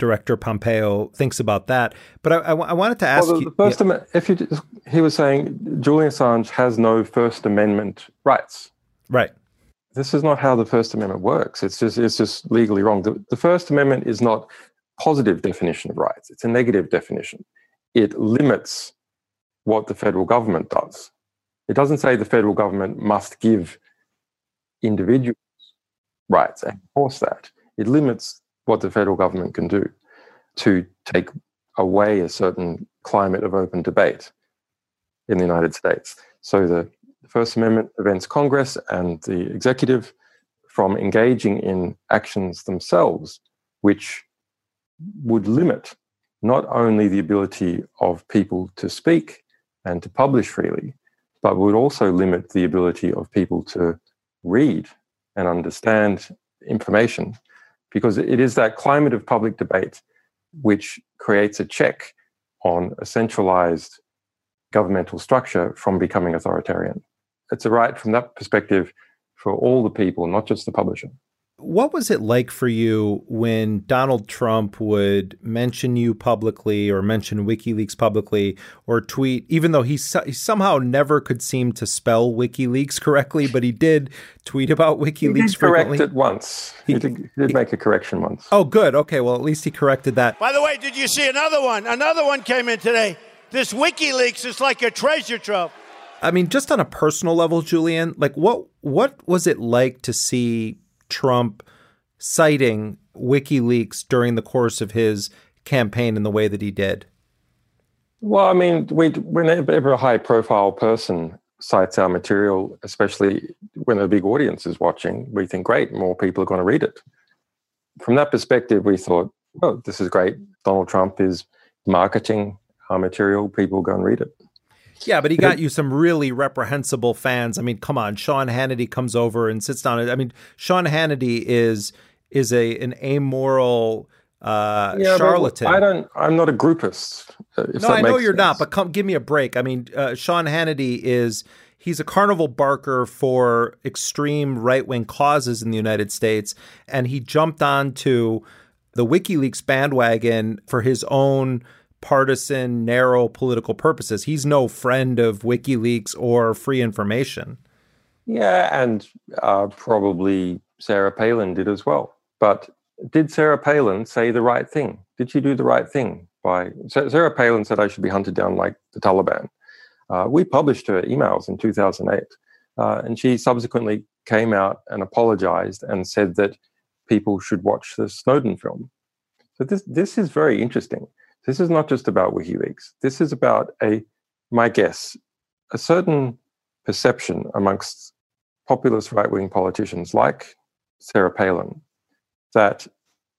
Director 0.02 0.36
Pompeo 0.36 1.08
thinks 1.10 1.39
about 1.39 1.68
that. 1.68 1.94
But 2.24 2.34
I, 2.34 2.38
I, 2.38 2.54
I 2.54 2.74
wanted 2.74 3.00
to 3.00 3.08
ask 3.08 3.28
well, 3.28 3.36
the, 3.36 3.39
you, 3.42 3.50
the 3.52 3.56
First 3.56 3.80
yeah. 3.80 3.94
Am- 3.94 4.06
if 4.14 4.30
you, 4.30 4.48
he 4.89 5.00
was 5.00 5.14
saying 5.14 5.60
Julian 5.80 6.10
Assange 6.10 6.50
has 6.50 6.80
no 6.80 7.04
First 7.04 7.46
Amendment 7.46 8.08
rights. 8.24 8.72
Right. 9.10 9.32
This 9.94 10.14
is 10.14 10.24
not 10.24 10.39
how 10.39 10.56
the 10.56 10.66
First 10.66 10.94
Amendment 10.94 11.22
works. 11.22 11.64
It's 11.64 11.78
just 11.78 11.98
it's 11.98 12.18
just 12.18 12.50
legally 12.50 12.82
wrong. 12.82 13.04
The, 13.04 13.24
the 13.30 13.36
First 13.36 13.70
Amendment 13.70 14.08
is 14.08 14.22
not 14.22 14.50
positive 15.00 15.42
definition 15.42 15.92
of 15.92 15.98
rights. 15.98 16.30
It's 16.30 16.44
a 16.44 16.48
negative 16.48 16.89
definition. 16.89 17.44
It 17.94 18.18
limits 18.18 18.94
what 19.66 19.88
the 19.88 19.96
federal 19.96 20.26
government 20.26 20.70
does. 20.70 21.12
It 21.68 21.74
doesn't 21.74 22.00
say 22.00 22.16
the 22.16 22.26
federal 22.26 22.54
government 22.54 23.00
must 23.00 23.39
give 23.39 23.78
individuals 24.82 25.38
rights 26.32 26.64
and 26.64 26.80
enforce 26.82 27.20
that. 27.20 27.52
It 27.78 27.88
limits 27.88 28.42
what 28.66 28.82
the 28.82 28.92
federal 28.92 29.16
government 29.16 29.54
can 29.54 29.68
do 29.68 29.90
to 30.58 30.86
take 31.06 31.30
away 31.78 32.20
a 32.20 32.30
certain 32.30 32.88
climate 33.04 33.44
of 33.44 33.54
open 33.54 33.82
debate 33.82 34.32
in 35.28 35.38
the 35.38 35.44
United 35.44 35.74
States. 35.74 36.16
So 36.42 36.68
the 36.68 36.90
First 37.28 37.56
Amendment 37.56 37.94
prevents 37.96 38.26
Congress 38.28 38.78
and 38.90 39.22
the 39.24 39.42
executive 39.42 40.14
from 40.68 40.98
engaging 40.98 41.60
in 41.60 41.96
actions 42.10 42.64
themselves, 42.64 43.40
which 43.82 44.24
would 45.24 45.48
limit 45.48 45.94
not 46.42 46.66
only 46.70 47.08
the 47.08 47.20
ability 47.20 47.84
of 48.00 48.28
people 48.28 48.70
to 48.76 48.90
speak 48.90 49.44
and 49.86 50.02
to 50.04 50.10
publish 50.10 50.48
freely, 50.48 50.94
but 51.42 51.58
would 51.58 51.76
also 51.76 52.12
limit 52.12 52.50
the 52.50 52.64
ability 52.64 53.14
of 53.14 53.32
people 53.32 53.64
to 53.64 54.00
read 54.44 54.88
and 55.36 55.48
understand 55.48 56.30
information 56.68 57.34
because 57.92 58.18
it 58.18 58.40
is 58.40 58.56
that 58.56 58.76
climate 58.76 59.14
of 59.14 59.26
public 59.26 59.58
debate 59.58 60.02
which 60.62 61.00
creates 61.20 61.60
a 61.60 61.66
check 61.66 62.14
on 62.64 62.94
a 63.00 63.06
centralized 63.06 64.00
governmental 64.72 65.20
structure 65.20 65.74
from 65.78 66.00
becoming 66.00 66.36
authoritarian. 66.36 67.04
It's 67.52 67.66
a 67.66 67.70
right 67.70 67.98
from 67.98 68.12
that 68.14 68.36
perspective 68.36 68.94
for 69.36 69.54
all 69.54 69.84
the 69.84 69.90
people, 69.90 70.28
not 70.28 70.46
just 70.46 70.66
the 70.66 70.72
publisher. 70.72 71.10
What 71.62 71.93
was 71.93 72.09
it 72.09 72.22
like 72.22 72.49
for 72.49 72.68
you 72.68 73.24
when 73.28 73.84
Donald 73.86 74.28
Trump 74.28 74.80
would 74.80 75.38
mention 75.41 75.95
you 75.95 76.16
publicly 76.16 76.89
or 76.89 77.01
mention 77.01 77.45
WikiLeaks 77.45 77.95
publicly 77.97 78.57
or 78.88 78.99
tweet, 78.99 79.45
even 79.47 79.72
though 79.72 79.84
he, 79.84 79.95
su- 79.95 80.24
he 80.26 80.32
somehow 80.32 80.80
never 80.80 81.22
could 81.22 81.41
seem 81.41 81.72
to 81.74 81.86
spell 81.86 82.32
WikiLeaks 82.32 82.99
correctly, 82.99 83.47
but 83.47 83.64
he 83.64 83.72
did 83.72 84.09
tweet 84.43 84.70
about 84.72 84.99
WikiLeaks 84.99 85.18
he 85.18 85.34
did 85.34 85.55
frequently? 85.55 85.97
correct 85.99 86.12
it 86.12 86.16
once. 86.16 86.74
He, 86.88 86.93
he 86.93 86.99
did, 86.99 87.18
he 87.18 87.41
did 87.41 87.53
make 87.53 87.72
a 87.72 87.78
correction 87.78 88.22
once. 88.22 88.47
Oh, 88.51 88.64
good. 88.64 88.95
Okay, 88.95 89.22
well, 89.22 89.36
at 89.36 89.41
least 89.41 89.64
he 89.64 89.72
corrected 89.72 90.16
that. 90.16 90.39
By 90.39 90.51
the 90.51 90.62
way, 90.62 90.78
did 90.78 90.97
you 90.97 91.07
see 91.07 91.30
another 91.30 91.62
one? 91.62 91.86
Another 91.86 92.26
one 92.26 92.41
came 92.41 92.70
in 92.70 92.80
today. 92.80 93.18
This 93.51 93.72
WikiLeaks 93.72 94.45
is 94.45 94.59
like 94.59 94.82
a 94.82 94.89
treasure 94.89 95.38
trove. 95.38 95.72
I 96.24 96.32
mean, 96.32 96.49
just 96.49 96.72
on 96.72 96.80
a 96.80 96.86
personal 96.86 97.36
level, 97.36 97.62
Julian, 97.62 98.14
like 98.18 98.36
what 98.36 98.66
what 98.82 99.28
was 99.28 99.47
it 99.47 99.59
like 99.59 100.01
to 100.03 100.14
see 100.14 100.78
Trump 101.12 101.62
citing 102.18 102.97
WikiLeaks 103.16 104.07
during 104.07 104.36
the 104.36 104.41
course 104.41 104.82
of 104.82 104.91
his 104.91 105.30
campaign 105.66 106.18
in 106.18 106.24
the 106.24 106.32
way 106.32 106.47
that 106.47 106.62
he 106.62 106.72
did? 106.72 107.05
Well, 108.22 108.47
I 108.47 108.53
mean, 108.53 108.88
we, 108.88 109.09
whenever 109.09 109.91
a 109.91 109.97
high 109.97 110.18
profile 110.18 110.72
person 110.72 111.38
cites 111.59 111.97
our 111.97 112.09
material, 112.09 112.78
especially 112.84 113.53
when 113.84 113.99
a 113.99 114.07
big 114.07 114.26
audience 114.26 114.66
is 114.66 114.80
watching, 114.80 115.28
we 115.32 115.45
think, 115.47 115.66
great, 115.66 115.91
more 115.91 116.16
people 116.16 116.43
are 116.43 116.47
going 116.47 116.59
to 116.59 116.64
read 116.66 116.84
it. 116.84 116.99
From 118.01 118.16
that 118.16 118.32
perspective, 118.32 118.86
we 118.86 118.97
thought, 118.97 119.32
oh, 119.62 119.82
this 119.86 119.99
is 119.99 120.09
great. 120.09 120.38
Donald 120.64 120.88
Trump 120.88 121.20
is 121.20 121.45
marketing 121.86 122.57
our 122.89 122.99
material, 122.99 123.49
people 123.49 123.82
go 123.82 123.93
and 123.93 124.03
read 124.03 124.22
it. 124.22 124.34
Yeah, 125.06 125.22
but 125.22 125.32
he 125.32 125.38
got 125.38 125.60
you 125.60 125.70
some 125.70 125.93
really 125.93 126.32
reprehensible 126.32 127.14
fans. 127.14 127.58
I 127.58 127.62
mean, 127.62 127.78
come 127.78 127.97
on, 127.97 128.16
Sean 128.16 128.47
Hannity 128.47 128.89
comes 128.89 129.16
over 129.16 129.49
and 129.49 129.64
sits 129.64 129.82
down. 129.82 130.10
I 130.10 130.16
mean, 130.16 130.34
Sean 130.56 130.86
Hannity 130.86 131.43
is 131.43 131.93
is 132.30 132.54
a 132.54 132.78
an 132.78 132.93
amoral 133.04 134.10
uh, 134.41 134.95
yeah, 134.97 135.18
charlatan. 135.18 135.68
I 135.68 135.80
don't. 135.80 136.08
I'm 136.16 136.36
not 136.36 136.49
a 136.49 136.54
groupist. 136.54 137.32
Uh, 137.58 137.66
no, 137.74 137.89
I 137.89 138.02
know 138.02 138.18
you're 138.18 138.32
sense. 138.32 138.38
not. 138.38 138.60
But 138.60 138.72
come, 138.72 138.91
give 138.91 139.06
me 139.06 139.14
a 139.14 139.20
break. 139.20 139.56
I 139.56 139.62
mean, 139.62 139.88
uh, 139.95 140.16
Sean 140.16 140.45
Hannity 140.45 140.99
is 141.02 141.43
he's 141.78 141.99
a 141.99 142.04
carnival 142.04 142.47
barker 142.47 143.06
for 143.06 143.78
extreme 143.86 144.58
right 144.58 144.86
wing 144.86 145.06
causes 145.06 145.62
in 145.62 145.72
the 145.72 145.78
United 145.78 146.12
States, 146.12 146.56
and 146.88 147.08
he 147.08 147.20
jumped 147.20 147.62
onto 147.62 148.41
the 148.93 149.06
WikiLeaks 149.06 149.66
bandwagon 149.66 150.60
for 150.68 150.82
his 150.82 151.04
own 151.06 151.64
partisan, 152.02 152.84
narrow 152.84 153.28
political 153.28 153.74
purposes. 153.74 154.24
He's 154.24 154.45
no 154.45 154.68
friend 154.68 155.20
of 155.20 155.39
WikiLeaks 155.39 156.16
or 156.18 156.54
free 156.54 156.82
information. 156.82 157.58
Yeah, 158.26 158.70
and 158.82 159.08
uh, 159.41 159.68
probably 159.68 160.60
Sarah 160.80 161.12
Palin 161.12 161.54
did 161.54 161.68
as 161.68 161.86
well. 161.86 162.16
But 162.39 162.70
did 163.10 163.32
Sarah 163.32 163.58
Palin 163.58 164.06
say 164.06 164.32
the 164.32 164.41
right 164.41 164.70
thing? 164.70 164.99
Did 165.18 165.32
she 165.32 165.39
do 165.39 165.56
the 165.56 165.64
right 165.64 165.89
thing? 165.89 166.28
By 166.43 166.72
Sarah 166.88 167.34
Palin 167.36 167.66
said 167.66 167.80
I 167.80 167.88
should 167.88 168.02
be 168.04 168.10
hunted 168.10 168.34
down 168.34 168.56
like 168.56 168.76
the 168.93 168.99
Taliban. 168.99 169.47
Uh, 170.10 170.26
we 170.28 170.43
published 170.43 170.88
her 170.88 171.04
emails 171.04 171.47
in 171.47 171.58
2008, 171.58 172.24
uh, 172.78 173.02
and 173.06 173.18
she 173.18 173.38
subsequently 173.38 174.04
came 174.26 174.52
out 174.52 174.82
and 174.89 175.04
apologized 175.04 175.84
and 175.84 176.08
said 176.08 176.36
that 176.36 176.58
people 177.08 177.39
should 177.39 177.64
watch 177.64 177.93
the 177.97 178.10
Snowden 178.10 178.58
film. 178.58 178.89
So 179.54 179.64
this 179.64 179.84
this 179.86 180.18
is 180.18 180.30
very 180.30 180.62
interesting. 180.62 181.08
This 181.46 181.60
is 181.60 181.70
not 181.70 181.88
just 181.88 182.08
about 182.08 182.34
WikiLeaks. 182.34 182.92
This 183.02 183.20
is 183.20 183.32
about 183.32 183.72
a, 183.82 184.04
my 184.52 184.70
guess, 184.70 185.18
a 185.72 185.78
certain 185.78 186.38
perception 186.86 187.46
amongst 187.56 188.14
populist 188.68 189.12
right 189.12 189.30
wing 189.30 189.50
politicians 189.50 190.14
like 190.14 190.56
Sarah 191.00 191.32
Palin 191.32 191.82
that 192.54 192.88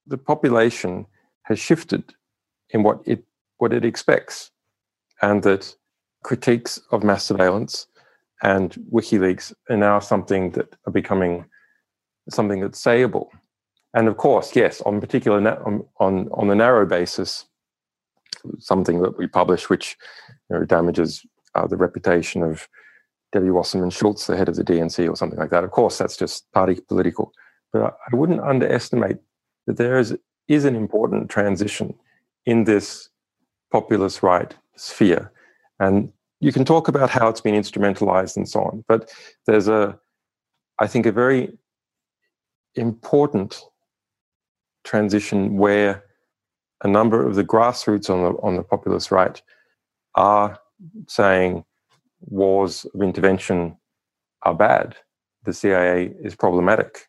the 0.07 0.19
population 0.19 1.07
has 1.43 1.59
shifted 1.59 2.15
in 2.71 2.83
what 2.83 3.01
it 3.07 3.25
what 3.59 3.73
it 3.73 3.85
expects, 3.85 4.51
and 5.21 5.43
that 5.45 5.75
critiques 6.25 6.81
of 6.91 7.05
mass 7.05 7.25
surveillance 7.25 7.87
and 8.43 8.73
WikiLeaks 8.93 9.53
are 9.71 9.77
now 9.77 10.01
something 10.01 10.51
that 10.53 10.75
are 10.87 10.93
becoming 10.93 11.45
something 12.29 12.61
that's 12.61 12.83
sayable. 12.83 13.29
And 13.95 14.09
of 14.09 14.17
course, 14.17 14.57
yes, 14.57 14.81
on 14.81 15.01
particular 15.01 15.39
on 15.65 15.85
on, 15.99 16.29
on 16.33 16.49
the 16.49 16.57
narrow 16.57 16.87
basis, 16.87 17.47
something 18.59 19.03
that 19.03 19.19
we 19.19 19.27
publish 19.27 19.69
which 19.69 19.97
you 20.51 20.59
know, 20.59 20.65
damages 20.65 21.25
uh, 21.55 21.67
the 21.67 21.77
reputation 21.77 22.43
of 22.43 22.69
Debbie 23.33 23.51
Wasserman 23.51 23.91
Schultz, 23.91 24.27
the 24.27 24.37
head 24.37 24.49
of 24.49 24.57
the 24.57 24.65
DNC, 24.65 25.09
or 25.09 25.17
something 25.17 25.39
like 25.39 25.51
that. 25.51 25.65
Of 25.65 25.71
course, 25.71 25.99
that's 25.99 26.17
just 26.17 26.51
party 26.53 26.81
political. 26.87 27.33
But 27.73 27.83
I, 27.83 27.91
I 28.13 28.17
wouldn't 28.17 28.41
underestimate 28.41 29.19
that 29.67 29.77
there 29.77 29.99
is, 29.99 30.17
is 30.49 30.65
an 30.65 30.77
important 30.77 31.31
transition 31.31 31.95
in 32.45 32.65
this 32.65 33.09
populist 33.71 34.23
right 34.23 34.55
sphere. 34.77 35.33
And 35.81 36.13
you 36.41 36.53
can 36.53 36.65
talk 36.65 36.89
about 36.89 37.09
how 37.09 37.29
it's 37.29 37.41
been 37.41 37.55
instrumentalized 37.55 38.37
and 38.37 38.49
so 38.49 38.63
on. 38.63 38.85
But 38.89 39.13
there's 39.47 39.69
a, 39.69 39.99
I 40.79 40.87
think, 40.87 41.07
a 41.07 41.13
very 41.13 41.57
important 42.75 43.63
transition 44.85 45.57
where 45.57 46.05
a 46.83 46.89
number 46.89 47.27
of 47.27 47.35
the 47.35 47.45
grassroots 47.45 48.11
on 48.11 48.23
the 48.23 48.39
on 48.41 48.57
the 48.57 48.63
populist 48.63 49.11
right 49.11 49.41
are 50.15 50.59
saying 51.09 51.65
wars 52.21 52.87
of 52.95 53.03
intervention 53.03 53.77
are 54.43 54.55
bad. 54.55 54.97
The 55.45 55.53
CIA 55.53 56.13
is 56.23 56.35
problematic. 56.35 57.09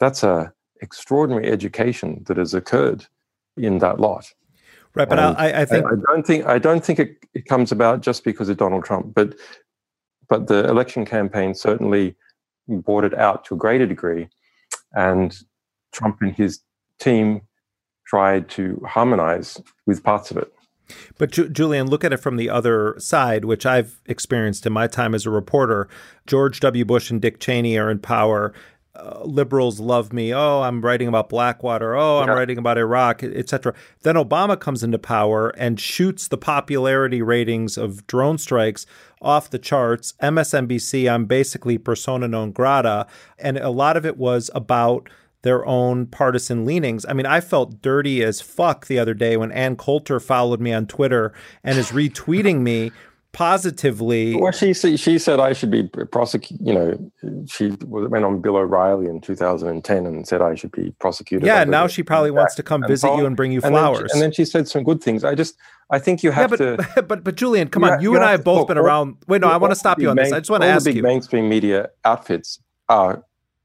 That's 0.00 0.22
a 0.22 0.52
extraordinary 0.80 1.50
education 1.50 2.24
that 2.26 2.36
has 2.36 2.54
occurred 2.54 3.06
in 3.56 3.78
that 3.78 4.00
lot. 4.00 4.32
Right, 4.94 5.08
but 5.08 5.18
I, 5.18 5.62
I, 5.62 5.64
think 5.64 5.86
I, 5.86 5.88
I, 5.88 5.94
don't 6.06 6.26
think 6.26 6.46
I 6.46 6.58
don't 6.58 6.84
think 6.84 6.98
it, 7.00 7.16
it 7.34 7.46
comes 7.46 7.72
about 7.72 8.00
just 8.00 8.22
because 8.22 8.48
of 8.48 8.56
Donald 8.56 8.84
Trump, 8.84 9.14
but 9.14 9.34
but 10.28 10.46
the 10.46 10.68
election 10.68 11.04
campaign 11.04 11.54
certainly 11.54 12.14
brought 12.68 13.04
it 13.04 13.14
out 13.14 13.44
to 13.46 13.54
a 13.54 13.58
greater 13.58 13.86
degree, 13.86 14.28
and 14.92 15.36
Trump 15.92 16.18
and 16.20 16.32
his 16.34 16.60
team 17.00 17.42
tried 18.14 18.48
to 18.48 18.80
harmonize 18.86 19.60
with 19.86 20.04
parts 20.04 20.30
of 20.30 20.36
it. 20.36 20.52
But 21.18 21.32
Ju- 21.32 21.48
Julian, 21.48 21.88
look 21.88 22.04
at 22.04 22.12
it 22.12 22.18
from 22.18 22.36
the 22.36 22.48
other 22.48 22.94
side, 22.96 23.44
which 23.44 23.66
I've 23.66 24.00
experienced 24.06 24.64
in 24.66 24.72
my 24.72 24.86
time 24.86 25.16
as 25.16 25.26
a 25.26 25.30
reporter. 25.30 25.88
George 26.24 26.60
W. 26.60 26.84
Bush 26.84 27.10
and 27.10 27.20
Dick 27.20 27.40
Cheney 27.40 27.76
are 27.76 27.90
in 27.90 27.98
power. 27.98 28.54
Uh, 28.94 29.22
liberals 29.24 29.80
love 29.80 30.12
me. 30.12 30.32
Oh, 30.32 30.62
I'm 30.62 30.80
writing 30.80 31.08
about 31.08 31.28
Blackwater. 31.28 31.96
Oh, 31.96 32.20
I'm 32.20 32.28
yeah. 32.28 32.34
writing 32.34 32.56
about 32.56 32.78
Iraq, 32.78 33.24
etc. 33.24 33.74
Then 34.02 34.14
Obama 34.14 34.60
comes 34.60 34.84
into 34.84 35.00
power 35.00 35.48
and 35.58 35.80
shoots 35.80 36.28
the 36.28 36.38
popularity 36.38 37.20
ratings 37.20 37.76
of 37.76 38.06
drone 38.06 38.38
strikes 38.38 38.86
off 39.20 39.50
the 39.50 39.58
charts. 39.58 40.14
MSNBC, 40.22 41.10
I'm 41.10 41.24
basically 41.24 41.78
persona 41.78 42.28
non 42.28 42.52
grata, 42.52 43.08
and 43.40 43.58
a 43.58 43.70
lot 43.70 43.96
of 43.96 44.06
it 44.06 44.16
was 44.16 44.52
about 44.54 45.08
their 45.44 45.64
own 45.66 46.06
partisan 46.06 46.64
leanings. 46.64 47.06
I 47.06 47.12
mean, 47.12 47.26
I 47.26 47.40
felt 47.40 47.80
dirty 47.80 48.24
as 48.24 48.40
fuck 48.40 48.86
the 48.86 48.98
other 48.98 49.14
day 49.14 49.36
when 49.36 49.52
Ann 49.52 49.76
Coulter 49.76 50.18
followed 50.18 50.60
me 50.60 50.72
on 50.72 50.86
Twitter 50.86 51.32
and 51.62 51.78
is 51.78 51.90
retweeting 51.90 52.62
me 52.62 52.90
positively. 53.32 54.36
Well, 54.36 54.52
she 54.52 54.72
she 54.72 55.18
said 55.18 55.40
I 55.40 55.52
should 55.52 55.70
be 55.70 55.82
prosecuted. 55.82 56.66
You 56.66 56.72
know, 56.72 57.44
she 57.46 57.76
went 57.84 58.24
on 58.24 58.40
Bill 58.40 58.56
O'Reilly 58.56 59.06
in 59.06 59.20
2010 59.20 60.06
and 60.06 60.26
said 60.26 60.40
I 60.40 60.54
should 60.54 60.72
be 60.72 60.92
prosecuted. 60.98 61.46
Yeah, 61.46 61.64
now 61.64 61.86
she 61.88 62.02
probably 62.02 62.30
wants 62.30 62.54
to 62.54 62.62
come 62.62 62.82
visit 62.86 63.14
you 63.14 63.26
and 63.26 63.36
bring 63.36 63.52
you 63.52 63.60
flowers. 63.60 63.98
And 63.98 64.00
then, 64.00 64.08
she, 64.08 64.12
and 64.12 64.22
then, 64.22 64.32
she, 64.32 64.44
said 64.46 64.66
some 64.66 64.82
good 64.82 65.02
things. 65.02 65.24
I 65.24 65.34
just 65.34 65.56
I 65.90 65.98
think 65.98 66.22
you 66.22 66.30
have 66.30 66.52
yeah, 66.52 66.76
but, 66.76 66.92
to. 66.94 67.02
But 67.08 67.22
but 67.22 67.34
Julian, 67.34 67.68
come 67.68 67.84
on, 67.84 68.00
you, 68.00 68.12
you 68.12 68.16
and 68.16 68.24
I 68.24 68.30
have 68.30 68.44
both 68.44 68.60
look, 68.60 68.68
been 68.68 68.78
around. 68.78 69.18
Wait, 69.26 69.42
no, 69.42 69.48
I 69.48 69.58
want 69.58 69.72
to 69.72 69.78
stop 69.78 70.00
you 70.00 70.08
on 70.08 70.16
main, 70.16 70.24
this. 70.24 70.32
I 70.32 70.40
just 70.40 70.50
want 70.50 70.62
to 70.62 70.68
ask 70.68 70.84
the 70.84 70.90
big 70.90 70.96
you. 70.96 71.02
mainstream 71.02 71.50
media 71.50 71.90
outfits 72.06 72.60
are 72.88 73.24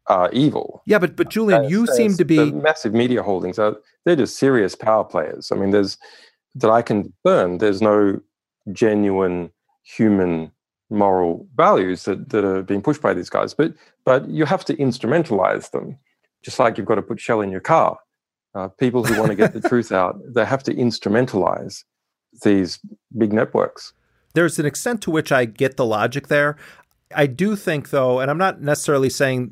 uh, 0.09 0.27
evil. 0.33 0.81
Yeah, 0.85 0.99
but 0.99 1.15
but 1.15 1.29
Julian, 1.29 1.69
you 1.69 1.87
seem 1.87 2.15
to 2.15 2.25
be 2.25 2.51
massive 2.51 2.93
media 2.93 3.23
holdings. 3.23 3.59
Are, 3.59 3.77
they're 4.05 4.15
just 4.15 4.37
serious 4.37 4.75
power 4.75 5.03
players. 5.03 5.51
I 5.51 5.55
mean, 5.55 5.69
there's 5.69 5.97
that 6.55 6.71
I 6.71 6.81
can 6.81 7.13
learn. 7.23 7.59
There's 7.59 7.81
no 7.81 8.19
genuine 8.71 9.51
human 9.83 10.51
moral 10.89 11.47
values 11.55 12.03
that, 12.05 12.29
that 12.29 12.43
are 12.43 12.63
being 12.63 12.81
pushed 12.81 13.01
by 13.01 13.13
these 13.13 13.29
guys. 13.29 13.53
But 13.53 13.73
but 14.03 14.27
you 14.27 14.45
have 14.45 14.65
to 14.65 14.75
instrumentalize 14.75 15.71
them, 15.71 15.97
just 16.43 16.57
like 16.57 16.77
you've 16.77 16.87
got 16.87 16.95
to 16.95 17.03
put 17.03 17.19
shell 17.19 17.41
in 17.41 17.51
your 17.51 17.61
car. 17.61 17.99
Uh, 18.55 18.67
people 18.67 19.03
who 19.03 19.17
want 19.17 19.29
to 19.29 19.35
get 19.35 19.53
the 19.53 19.61
truth 19.69 19.91
out, 19.91 20.19
they 20.25 20.43
have 20.43 20.63
to 20.63 20.73
instrumentalize 20.73 21.83
these 22.43 22.79
big 23.15 23.31
networks. 23.31 23.93
There's 24.33 24.57
an 24.57 24.65
extent 24.65 25.01
to 25.03 25.11
which 25.11 25.31
I 25.31 25.45
get 25.45 25.77
the 25.77 25.85
logic 25.85 26.27
there. 26.27 26.57
I 27.15 27.25
do 27.25 27.55
think, 27.55 27.89
though, 27.89 28.19
and 28.19 28.29
I'm 28.29 28.37
not 28.37 28.61
necessarily 28.61 29.09
saying 29.09 29.51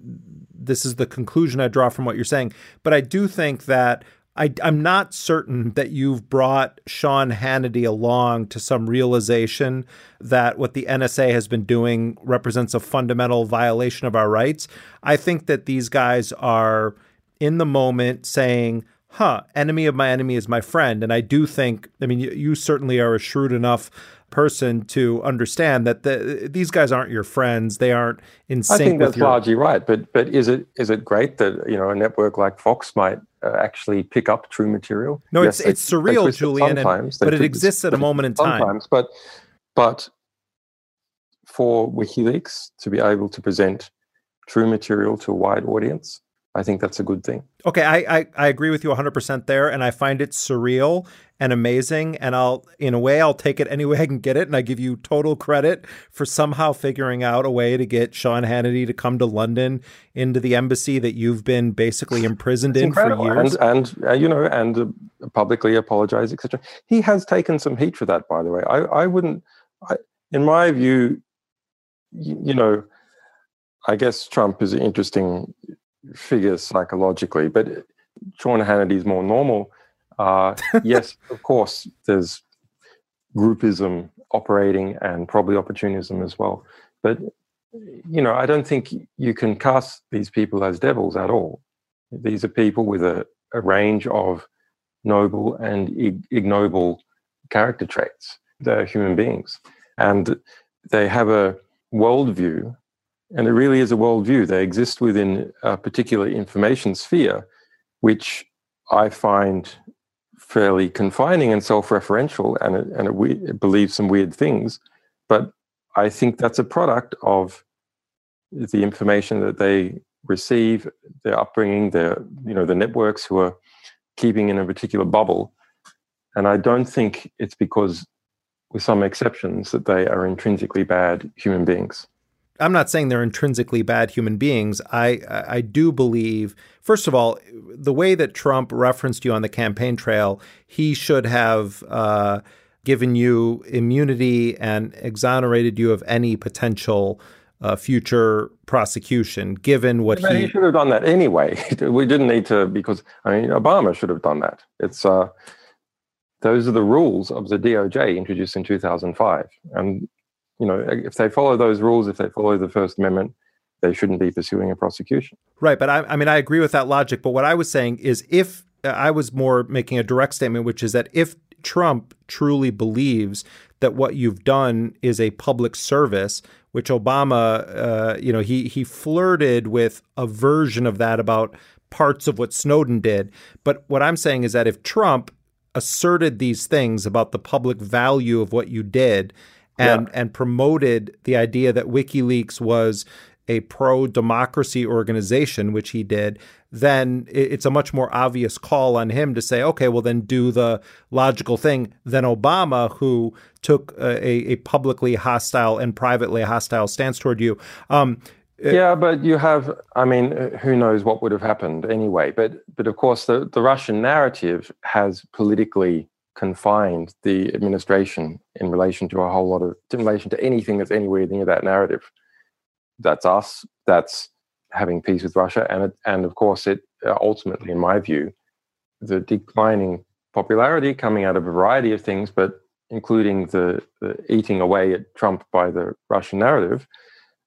this 0.67 0.85
is 0.85 0.95
the 0.95 1.05
conclusion 1.05 1.59
I 1.59 1.67
draw 1.67 1.89
from 1.89 2.05
what 2.05 2.15
you're 2.15 2.25
saying, 2.25 2.53
but 2.83 2.93
I 2.93 3.01
do 3.01 3.27
think 3.27 3.65
that 3.65 4.05
I, 4.37 4.53
am 4.61 4.83
not 4.83 5.13
certain 5.13 5.71
that 5.71 5.89
you've 5.89 6.29
brought 6.29 6.79
Sean 6.85 7.31
Hannity 7.31 7.87
along 7.87 8.47
to 8.47 8.59
some 8.59 8.87
realization 8.87 9.85
that 10.21 10.59
what 10.59 10.75
the 10.75 10.85
NSA 10.87 11.31
has 11.31 11.47
been 11.47 11.63
doing 11.63 12.17
represents 12.21 12.75
a 12.75 12.79
fundamental 12.79 13.45
violation 13.45 14.05
of 14.05 14.15
our 14.15 14.29
rights. 14.29 14.67
I 15.01 15.17
think 15.17 15.47
that 15.47 15.65
these 15.65 15.89
guys 15.89 16.31
are 16.33 16.95
in 17.39 17.57
the 17.57 17.65
moment 17.65 18.27
saying, 18.27 18.85
huh, 19.09 19.41
enemy 19.55 19.87
of 19.87 19.95
my 19.95 20.09
enemy 20.09 20.35
is 20.35 20.47
my 20.47 20.61
friend. 20.61 21.03
And 21.03 21.11
I 21.11 21.21
do 21.21 21.47
think, 21.47 21.89
I 21.99 22.05
mean, 22.05 22.19
you, 22.19 22.29
you 22.31 22.53
certainly 22.55 22.99
are 22.99 23.15
a 23.15 23.19
shrewd 23.19 23.51
enough 23.51 23.89
person 24.29 24.83
to 24.85 25.23
understand 25.23 25.87
that 25.87 26.03
the, 26.03 26.49
these 26.51 26.69
guys 26.69 26.91
aren't 26.91 27.11
your 27.11 27.23
friends. 27.23 27.77
They 27.77 27.91
aren't 27.91 28.19
in 28.49 28.61
sync. 28.63 28.81
I 28.81 28.85
think 28.85 28.99
that's 28.99 29.17
your... 29.17 29.27
largely 29.27 29.55
right. 29.55 29.85
But 29.85 30.11
but 30.13 30.27
is 30.29 30.47
it 30.47 30.67
is 30.75 30.89
it 30.89 31.05
great 31.05 31.37
that 31.37 31.53
you 31.67 31.77
know 31.77 31.89
a 31.89 31.95
network 31.95 32.37
like 32.37 32.59
Fox 32.59 32.95
might 32.95 33.19
uh, 33.43 33.53
actually 33.57 34.03
pick 34.03 34.29
up 34.29 34.49
true 34.49 34.67
material? 34.67 35.21
No, 35.31 35.43
yes, 35.43 35.59
it's 35.59 35.69
it's 35.69 35.89
surreal, 35.89 36.35
Julian. 36.35 36.77
And, 36.77 37.15
but 37.19 37.33
it 37.33 37.41
exists 37.41 37.85
at 37.85 37.93
a 37.93 37.97
moment 37.97 38.25
in 38.25 38.33
time. 38.33 38.59
Sometimes, 38.59 38.87
but 38.87 39.07
but 39.75 40.09
for 41.45 41.91
WikiLeaks 41.91 42.71
to 42.79 42.89
be 42.89 42.99
able 42.99 43.29
to 43.29 43.41
present 43.41 43.89
true 44.47 44.67
material 44.67 45.17
to 45.17 45.31
a 45.31 45.35
wide 45.35 45.65
audience 45.65 46.21
I 46.57 46.63
think 46.63 46.81
that's 46.81 46.99
a 46.99 47.03
good 47.03 47.23
thing. 47.23 47.43
Okay, 47.67 47.83
I, 47.83 47.97
I, 48.17 48.25
I 48.35 48.47
agree 48.47 48.71
with 48.71 48.83
you 48.83 48.89
100% 48.89 49.45
there, 49.45 49.69
and 49.69 49.83
I 49.83 49.91
find 49.91 50.21
it 50.21 50.31
surreal 50.31 51.05
and 51.39 51.53
amazing. 51.53 52.15
And 52.15 52.35
I'll, 52.35 52.65
in 52.79 52.95
a 52.95 52.99
way, 52.99 53.21
I'll 53.21 53.35
take 53.35 53.59
it 53.59 53.67
any 53.69 53.85
way 53.85 53.99
I 53.99 54.07
can 54.07 54.17
get 54.17 54.37
it. 54.37 54.47
And 54.47 54.55
I 54.55 54.61
give 54.61 54.79
you 54.79 54.95
total 54.95 55.35
credit 55.35 55.85
for 56.09 56.25
somehow 56.25 56.73
figuring 56.73 57.23
out 57.23 57.45
a 57.45 57.51
way 57.51 57.77
to 57.77 57.85
get 57.85 58.15
Sean 58.15 58.41
Hannity 58.41 58.87
to 58.87 58.93
come 58.93 59.19
to 59.19 59.27
London 59.27 59.81
into 60.15 60.39
the 60.39 60.55
embassy 60.55 60.97
that 60.97 61.13
you've 61.13 61.43
been 61.43 61.73
basically 61.73 62.23
imprisoned 62.23 62.75
in 62.75 62.85
incredible. 62.85 63.27
for 63.27 63.35
years. 63.35 63.55
And, 63.57 63.93
and 63.93 64.03
uh, 64.03 64.13
you 64.13 64.27
know, 64.27 64.45
and 64.45 64.79
uh, 64.79 65.27
publicly 65.35 65.75
apologize, 65.75 66.33
etc. 66.33 66.59
He 66.87 67.01
has 67.01 67.23
taken 67.23 67.59
some 67.59 67.77
heat 67.77 67.95
for 67.95 68.07
that, 68.07 68.27
by 68.27 68.41
the 68.41 68.49
way. 68.49 68.63
I, 68.67 68.79
I 68.79 69.05
wouldn't, 69.05 69.43
I, 69.87 69.97
in 70.31 70.43
my 70.43 70.71
view, 70.71 71.21
you, 72.13 72.41
you 72.43 72.53
know, 72.55 72.83
I 73.87 73.95
guess 73.95 74.27
Trump 74.27 74.61
is 74.61 74.73
an 74.73 74.81
interesting 74.81 75.53
figure 76.13 76.57
psychologically, 76.57 77.49
but 77.49 77.67
Sean 78.39 78.59
Hannity 78.59 78.93
is 78.93 79.05
more 79.05 79.23
normal. 79.23 79.71
Uh, 80.17 80.55
yes, 80.83 81.17
of 81.29 81.43
course, 81.43 81.87
there's 82.05 82.41
groupism 83.35 84.09
operating 84.31 84.97
and 85.01 85.27
probably 85.27 85.55
opportunism 85.55 86.21
as 86.21 86.37
well. 86.37 86.65
But 87.03 87.19
you 88.09 88.21
know, 88.21 88.33
I 88.33 88.45
don't 88.45 88.65
think 88.65 88.93
you 89.17 89.33
can 89.33 89.55
cast 89.55 90.03
these 90.11 90.29
people 90.29 90.63
as 90.63 90.79
devils 90.79 91.15
at 91.15 91.29
all. 91.29 91.61
These 92.11 92.43
are 92.43 92.49
people 92.49 92.85
with 92.85 93.03
a, 93.03 93.27
a 93.53 93.61
range 93.61 94.07
of 94.07 94.47
noble 95.03 95.55
and 95.55 96.23
ignoble 96.31 97.03
character 97.49 97.85
traits. 97.85 98.39
They're 98.59 98.85
human 98.85 99.15
beings, 99.15 99.59
and 99.97 100.39
they 100.89 101.07
have 101.07 101.29
a 101.29 101.57
worldview 101.93 102.75
and 103.35 103.47
it 103.47 103.51
really 103.51 103.79
is 103.79 103.91
a 103.91 103.95
worldview. 103.95 104.47
They 104.47 104.63
exist 104.63 105.01
within 105.01 105.51
a 105.63 105.77
particular 105.77 106.27
information 106.27 106.95
sphere, 106.95 107.47
which 107.99 108.45
I 108.91 109.09
find 109.09 109.69
fairly 110.39 110.89
confining 110.89 111.51
and 111.51 111.63
self-referential, 111.63 112.57
and 112.61 112.75
it, 112.75 112.87
and 112.97 113.07
it, 113.07 113.49
it 113.49 113.59
believes 113.59 113.93
some 113.93 114.07
weird 114.07 114.33
things. 114.33 114.79
But 115.27 115.51
I 115.95 116.09
think 116.09 116.37
that's 116.37 116.59
a 116.59 116.63
product 116.63 117.15
of 117.21 117.63
the 118.51 118.81
information 118.81 119.41
that 119.41 119.57
they 119.57 119.99
receive, 120.25 120.87
their 121.23 121.37
upbringing, 121.37 121.89
their 121.89 122.23
you 122.45 122.53
know 122.53 122.65
the 122.65 122.75
networks 122.75 123.25
who 123.25 123.39
are 123.39 123.55
keeping 124.15 124.49
in 124.49 124.57
a 124.57 124.65
particular 124.65 125.05
bubble. 125.05 125.53
And 126.35 126.47
I 126.47 126.57
don't 126.57 126.85
think 126.85 127.31
it's 127.39 127.55
because, 127.55 128.05
with 128.71 128.83
some 128.83 129.03
exceptions, 129.03 129.71
that 129.71 129.85
they 129.85 130.07
are 130.07 130.25
intrinsically 130.25 130.83
bad 130.83 131.31
human 131.35 131.65
beings. 131.65 132.07
I'm 132.59 132.71
not 132.71 132.89
saying 132.89 133.09
they're 133.09 133.23
intrinsically 133.23 133.81
bad 133.81 134.11
human 134.11 134.37
beings. 134.37 134.81
I 134.91 135.21
I 135.47 135.61
do 135.61 135.91
believe, 135.91 136.55
first 136.81 137.07
of 137.07 137.15
all, 137.15 137.39
the 137.53 137.93
way 137.93 138.15
that 138.15 138.33
Trump 138.33 138.71
referenced 138.71 139.25
you 139.25 139.33
on 139.33 139.41
the 139.41 139.49
campaign 139.49 139.95
trail, 139.95 140.41
he 140.65 140.93
should 140.93 141.25
have 141.25 141.83
uh, 141.87 142.41
given 142.83 143.15
you 143.15 143.63
immunity 143.67 144.57
and 144.57 144.93
exonerated 145.01 145.77
you 145.77 145.91
of 145.91 146.03
any 146.07 146.35
potential 146.35 147.19
uh, 147.61 147.75
future 147.75 148.51
prosecution, 148.65 149.55
given 149.55 150.03
what 150.03 150.19
he. 150.19 150.41
he 150.41 150.47
should 150.47 150.63
have 150.63 150.73
done 150.73 150.89
that 150.89 151.03
anyway. 151.03 151.61
we 151.81 152.05
didn't 152.05 152.27
need 152.27 152.45
to 152.47 152.67
because 152.67 153.03
I 153.25 153.31
mean 153.31 153.49
Obama 153.49 153.95
should 153.95 154.09
have 154.09 154.21
done 154.21 154.39
that. 154.41 154.63
It's 154.79 155.05
uh, 155.05 155.29
those 156.41 156.67
are 156.67 156.71
the 156.71 156.83
rules 156.83 157.31
of 157.31 157.49
the 157.49 157.57
DOJ 157.57 158.15
introduced 158.15 158.55
in 158.55 158.63
2005, 158.63 159.47
and 159.73 160.07
you 160.59 160.65
know 160.65 160.85
if 160.87 161.15
they 161.15 161.29
follow 161.29 161.57
those 161.57 161.81
rules, 161.81 162.07
if 162.07 162.17
they 162.17 162.29
follow 162.29 162.57
the 162.57 162.69
First 162.69 162.97
Amendment, 162.97 163.33
they 163.81 163.93
shouldn't 163.93 164.19
be 164.19 164.31
pursuing 164.31 164.71
a 164.71 164.75
prosecution. 164.75 165.37
Right, 165.59 165.77
but 165.77 165.89
I, 165.89 165.99
I 166.03 166.15
mean, 166.15 166.27
I 166.27 166.37
agree 166.37 166.59
with 166.59 166.71
that 166.71 166.87
logic. 166.87 167.21
But 167.21 167.31
what 167.31 167.45
I 167.45 167.53
was 167.53 167.69
saying 167.69 167.99
is, 167.99 168.25
if 168.29 168.63
I 168.83 169.11
was 169.11 169.33
more 169.33 169.63
making 169.63 169.97
a 169.99 170.03
direct 170.03 170.35
statement, 170.35 170.65
which 170.65 170.83
is 170.83 170.91
that 170.93 171.09
if 171.13 171.35
Trump 171.63 172.13
truly 172.27 172.69
believes 172.69 173.43
that 173.79 173.93
what 173.93 174.15
you've 174.15 174.43
done 174.43 174.95
is 175.01 175.19
a 175.19 175.31
public 175.31 175.75
service, 175.75 176.41
which 176.71 176.89
Obama, 176.89 177.67
uh, 177.75 178.17
you 178.19 178.33
know, 178.33 178.39
he 178.39 178.67
he 178.67 178.83
flirted 178.83 179.67
with 179.67 180.01
a 180.15 180.27
version 180.27 180.85
of 180.85 180.97
that 180.97 181.19
about 181.19 181.55
parts 181.89 182.27
of 182.27 182.37
what 182.37 182.53
Snowden 182.53 182.99
did. 182.99 183.31
But 183.63 183.83
what 183.87 184.01
I'm 184.01 184.17
saying 184.17 184.43
is 184.43 184.53
that 184.53 184.67
if 184.67 184.83
Trump 184.83 185.31
asserted 185.75 186.39
these 186.39 186.67
things 186.67 187.05
about 187.05 187.31
the 187.31 187.39
public 187.39 187.77
value 187.77 188.41
of 188.41 188.51
what 188.51 188.67
you 188.67 188.81
did 188.83 189.31
and 189.77 190.09
and 190.13 190.33
promoted 190.33 191.15
the 191.23 191.35
idea 191.35 191.71
that 191.73 191.85
WikiLeaks 191.85 192.59
was 192.59 193.05
a 193.47 193.61
pro 193.61 194.07
democracy 194.07 194.85
organization, 194.85 195.71
which 195.71 195.91
he 195.91 196.03
did, 196.03 196.37
then 196.71 197.25
it's 197.31 197.65
a 197.65 197.71
much 197.71 197.93
more 197.93 198.13
obvious 198.13 198.57
call 198.57 198.97
on 198.97 199.09
him 199.09 199.33
to 199.33 199.41
say, 199.41 199.63
okay, 199.63 199.87
well, 199.87 200.01
then 200.01 200.21
do 200.21 200.51
the 200.51 200.81
logical 201.11 201.55
thing 201.55 201.93
than 202.05 202.23
Obama, 202.25 202.91
who 202.97 203.33
took 203.61 203.93
a, 203.97 204.51
a 204.51 204.55
publicly 204.57 205.15
hostile 205.15 205.77
and 205.77 205.95
privately 205.95 206.41
hostile 206.41 206.87
stance 206.87 207.17
toward 207.17 207.39
you. 207.39 207.57
Um, 207.89 208.21
yeah, 208.59 208.95
but 208.95 209.23
you 209.23 209.37
have, 209.37 209.79
I 209.95 210.03
mean, 210.03 210.31
who 210.61 210.75
knows 210.75 211.03
what 211.03 211.21
would 211.21 211.31
have 211.31 211.41
happened 211.41 211.85
anyway. 211.85 212.31
But, 212.31 212.63
but 212.75 212.87
of 212.87 212.97
course, 212.97 213.25
the, 213.25 213.47
the 213.53 213.61
Russian 213.61 214.01
narrative 214.01 214.71
has 214.81 215.23
politically 215.31 216.09
confined 216.37 217.13
the 217.23 217.53
administration 217.53 218.39
in 218.55 218.69
relation 218.69 219.09
to 219.09 219.21
a 219.21 219.31
whole 219.31 219.49
lot 219.49 219.61
of, 219.61 219.75
in 219.91 219.99
relation 219.99 220.29
to 220.29 220.41
anything 220.41 220.77
that's 220.77 220.91
anywhere 220.91 221.25
near 221.25 221.45
that 221.45 221.63
narrative. 221.63 222.09
That's 222.99 223.25
us. 223.25 223.65
That's 223.85 224.29
having 224.71 225.01
peace 225.01 225.23
with 225.23 225.35
Russia, 225.35 225.65
and 225.69 225.83
it, 225.83 225.93
and 226.05 226.25
of 226.25 226.35
course, 226.35 226.67
it 226.67 226.81
uh, 227.05 227.15
ultimately, 227.21 227.71
in 227.71 227.79
my 227.79 227.99
view, 227.99 228.31
the 229.01 229.19
declining 229.19 230.03
popularity 230.33 230.93
coming 230.93 231.23
out 231.23 231.37
of 231.37 231.47
a 231.47 231.51
variety 231.51 231.93
of 231.93 232.01
things, 232.01 232.31
but 232.31 232.59
including 232.89 233.47
the, 233.47 233.81
the 234.01 234.15
eating 234.29 234.61
away 234.61 234.93
at 234.93 235.13
Trump 235.15 235.43
by 235.51 235.69
the 235.71 235.93
Russian 236.09 236.39
narrative, 236.39 236.87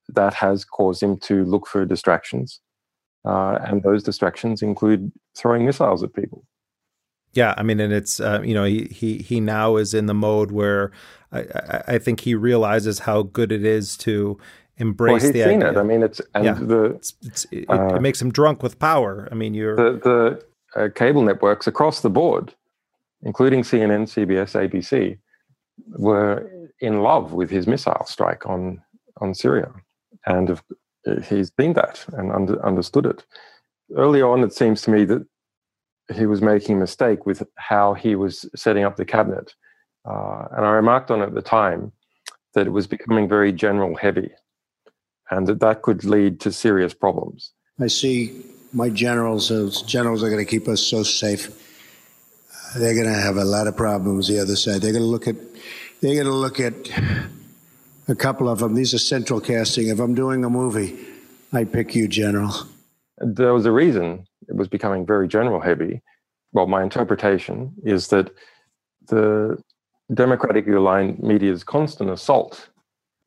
that 0.09 0.34
has 0.34 0.64
caused 0.64 1.03
him 1.03 1.16
to 1.18 1.45
look 1.45 1.66
for 1.66 1.84
distractions, 1.84 2.61
uh, 3.24 3.59
and 3.66 3.82
those 3.82 4.03
distractions 4.03 4.62
include 4.62 5.12
throwing 5.36 5.64
missiles 5.66 6.03
at 6.03 6.14
people. 6.14 6.45
Yeah, 7.32 7.54
I 7.56 7.62
mean, 7.62 7.78
and 7.80 7.92
it's 7.92 8.20
uh, 8.20 8.42
you 8.44 8.54
know 8.54 8.64
he 8.64 8.84
he 8.90 9.18
he 9.18 9.40
now 9.40 9.76
is 9.76 9.94
in 9.94 10.06
the 10.06 10.14
mode 10.14 10.50
where 10.50 10.90
I, 11.32 11.40
I, 11.40 11.82
I 11.88 11.98
think 11.98 12.20
he 12.20 12.34
realizes 12.34 13.00
how 13.00 13.22
good 13.22 13.52
it 13.52 13.64
is 13.64 13.96
to 13.98 14.38
embrace 14.78 15.22
well, 15.22 15.32
the 15.32 15.38
he's 15.38 15.44
seen 15.44 15.62
idea. 15.62 15.70
it. 15.70 15.76
I 15.76 15.82
mean, 15.82 16.02
it's 16.02 16.20
and 16.34 16.44
yeah. 16.44 16.54
the 16.54 16.84
it's, 16.84 17.14
it's, 17.22 17.46
it, 17.52 17.70
uh, 17.70 17.94
it, 17.94 18.02
makes 18.02 18.20
him 18.20 18.32
drunk 18.32 18.62
with 18.62 18.78
power. 18.78 19.28
I 19.30 19.34
mean, 19.34 19.54
you're 19.54 19.76
the 19.76 20.40
the 20.74 20.80
uh, 20.80 20.88
cable 20.94 21.22
networks 21.22 21.66
across 21.66 22.00
the 22.00 22.10
board, 22.10 22.54
including 23.22 23.62
CNN, 23.62 24.02
CBS, 24.08 24.54
ABC, 24.58 25.18
were 25.98 26.50
in 26.80 27.02
love 27.02 27.32
with 27.32 27.50
his 27.50 27.66
missile 27.66 28.04
strike 28.06 28.46
on 28.46 28.82
on 29.20 29.34
Syria, 29.34 29.70
and 30.26 30.48
have, 30.48 30.64
he's 31.24 31.52
seen 31.60 31.74
that 31.74 32.04
and 32.14 32.32
under, 32.32 32.64
understood 32.64 33.06
it. 33.06 33.24
Early 33.96 34.22
on, 34.22 34.42
it 34.42 34.52
seems 34.52 34.82
to 34.82 34.90
me 34.90 35.04
that 35.04 35.26
he 36.16 36.26
was 36.26 36.40
making 36.40 36.76
a 36.76 36.80
mistake 36.80 37.26
with 37.26 37.42
how 37.56 37.94
he 37.94 38.14
was 38.14 38.48
setting 38.54 38.84
up 38.84 38.96
the 38.96 39.04
cabinet, 39.04 39.54
uh, 40.04 40.46
and 40.52 40.64
I 40.64 40.70
remarked 40.70 41.11
on 41.11 41.22
it 41.22 41.26
at 41.26 41.34
the 41.34 41.42
time 41.42 41.92
that 42.54 42.66
it 42.66 42.70
was 42.70 42.86
becoming 42.86 43.28
very 43.28 43.52
general 43.52 43.96
heavy 43.96 44.30
and 45.30 45.46
that 45.46 45.61
that 45.61 45.82
could 45.82 46.04
lead 46.04 46.40
to 46.40 46.52
serious 46.52 46.92
problems. 46.92 47.52
I 47.80 47.86
see 47.86 48.42
my 48.72 48.88
generals 48.88 49.50
as 49.50 49.82
generals 49.82 50.22
are 50.22 50.30
going 50.30 50.44
to 50.44 50.50
keep 50.50 50.68
us 50.68 50.82
so 50.82 51.02
safe. 51.02 51.48
They're 52.76 52.94
going 52.94 53.06
to 53.06 53.20
have 53.20 53.36
a 53.36 53.44
lot 53.44 53.66
of 53.66 53.76
problems 53.76 54.28
the 54.28 54.40
other 54.40 54.56
side. 54.56 54.82
They're 54.82 54.92
going 54.92 55.02
to 55.02 55.08
look 55.08 55.26
at 55.26 55.36
they're 56.00 56.14
going 56.14 56.26
to 56.26 56.32
look 56.32 56.61
at 56.61 56.74
a 58.08 58.14
couple 58.14 58.48
of 58.48 58.61
them. 58.61 58.74
These 58.74 58.94
are 58.94 58.98
central 58.98 59.40
casting. 59.40 59.88
If 59.88 60.00
I'm 60.00 60.14
doing 60.14 60.44
a 60.44 60.50
movie, 60.50 60.98
I 61.52 61.64
pick 61.64 61.94
you, 61.94 62.08
General. 62.08 62.52
There 63.20 63.52
was 63.52 63.66
a 63.66 63.72
reason 63.72 64.26
it 64.48 64.56
was 64.56 64.68
becoming 64.68 65.06
very 65.06 65.28
general 65.28 65.60
heavy. 65.60 66.02
Well, 66.52 66.66
my 66.66 66.82
interpretation 66.82 67.74
is 67.84 68.08
that 68.08 68.32
the 69.08 69.62
democratically 70.12 70.72
aligned 70.72 71.20
media's 71.22 71.62
constant 71.62 72.10
assault 72.10 72.68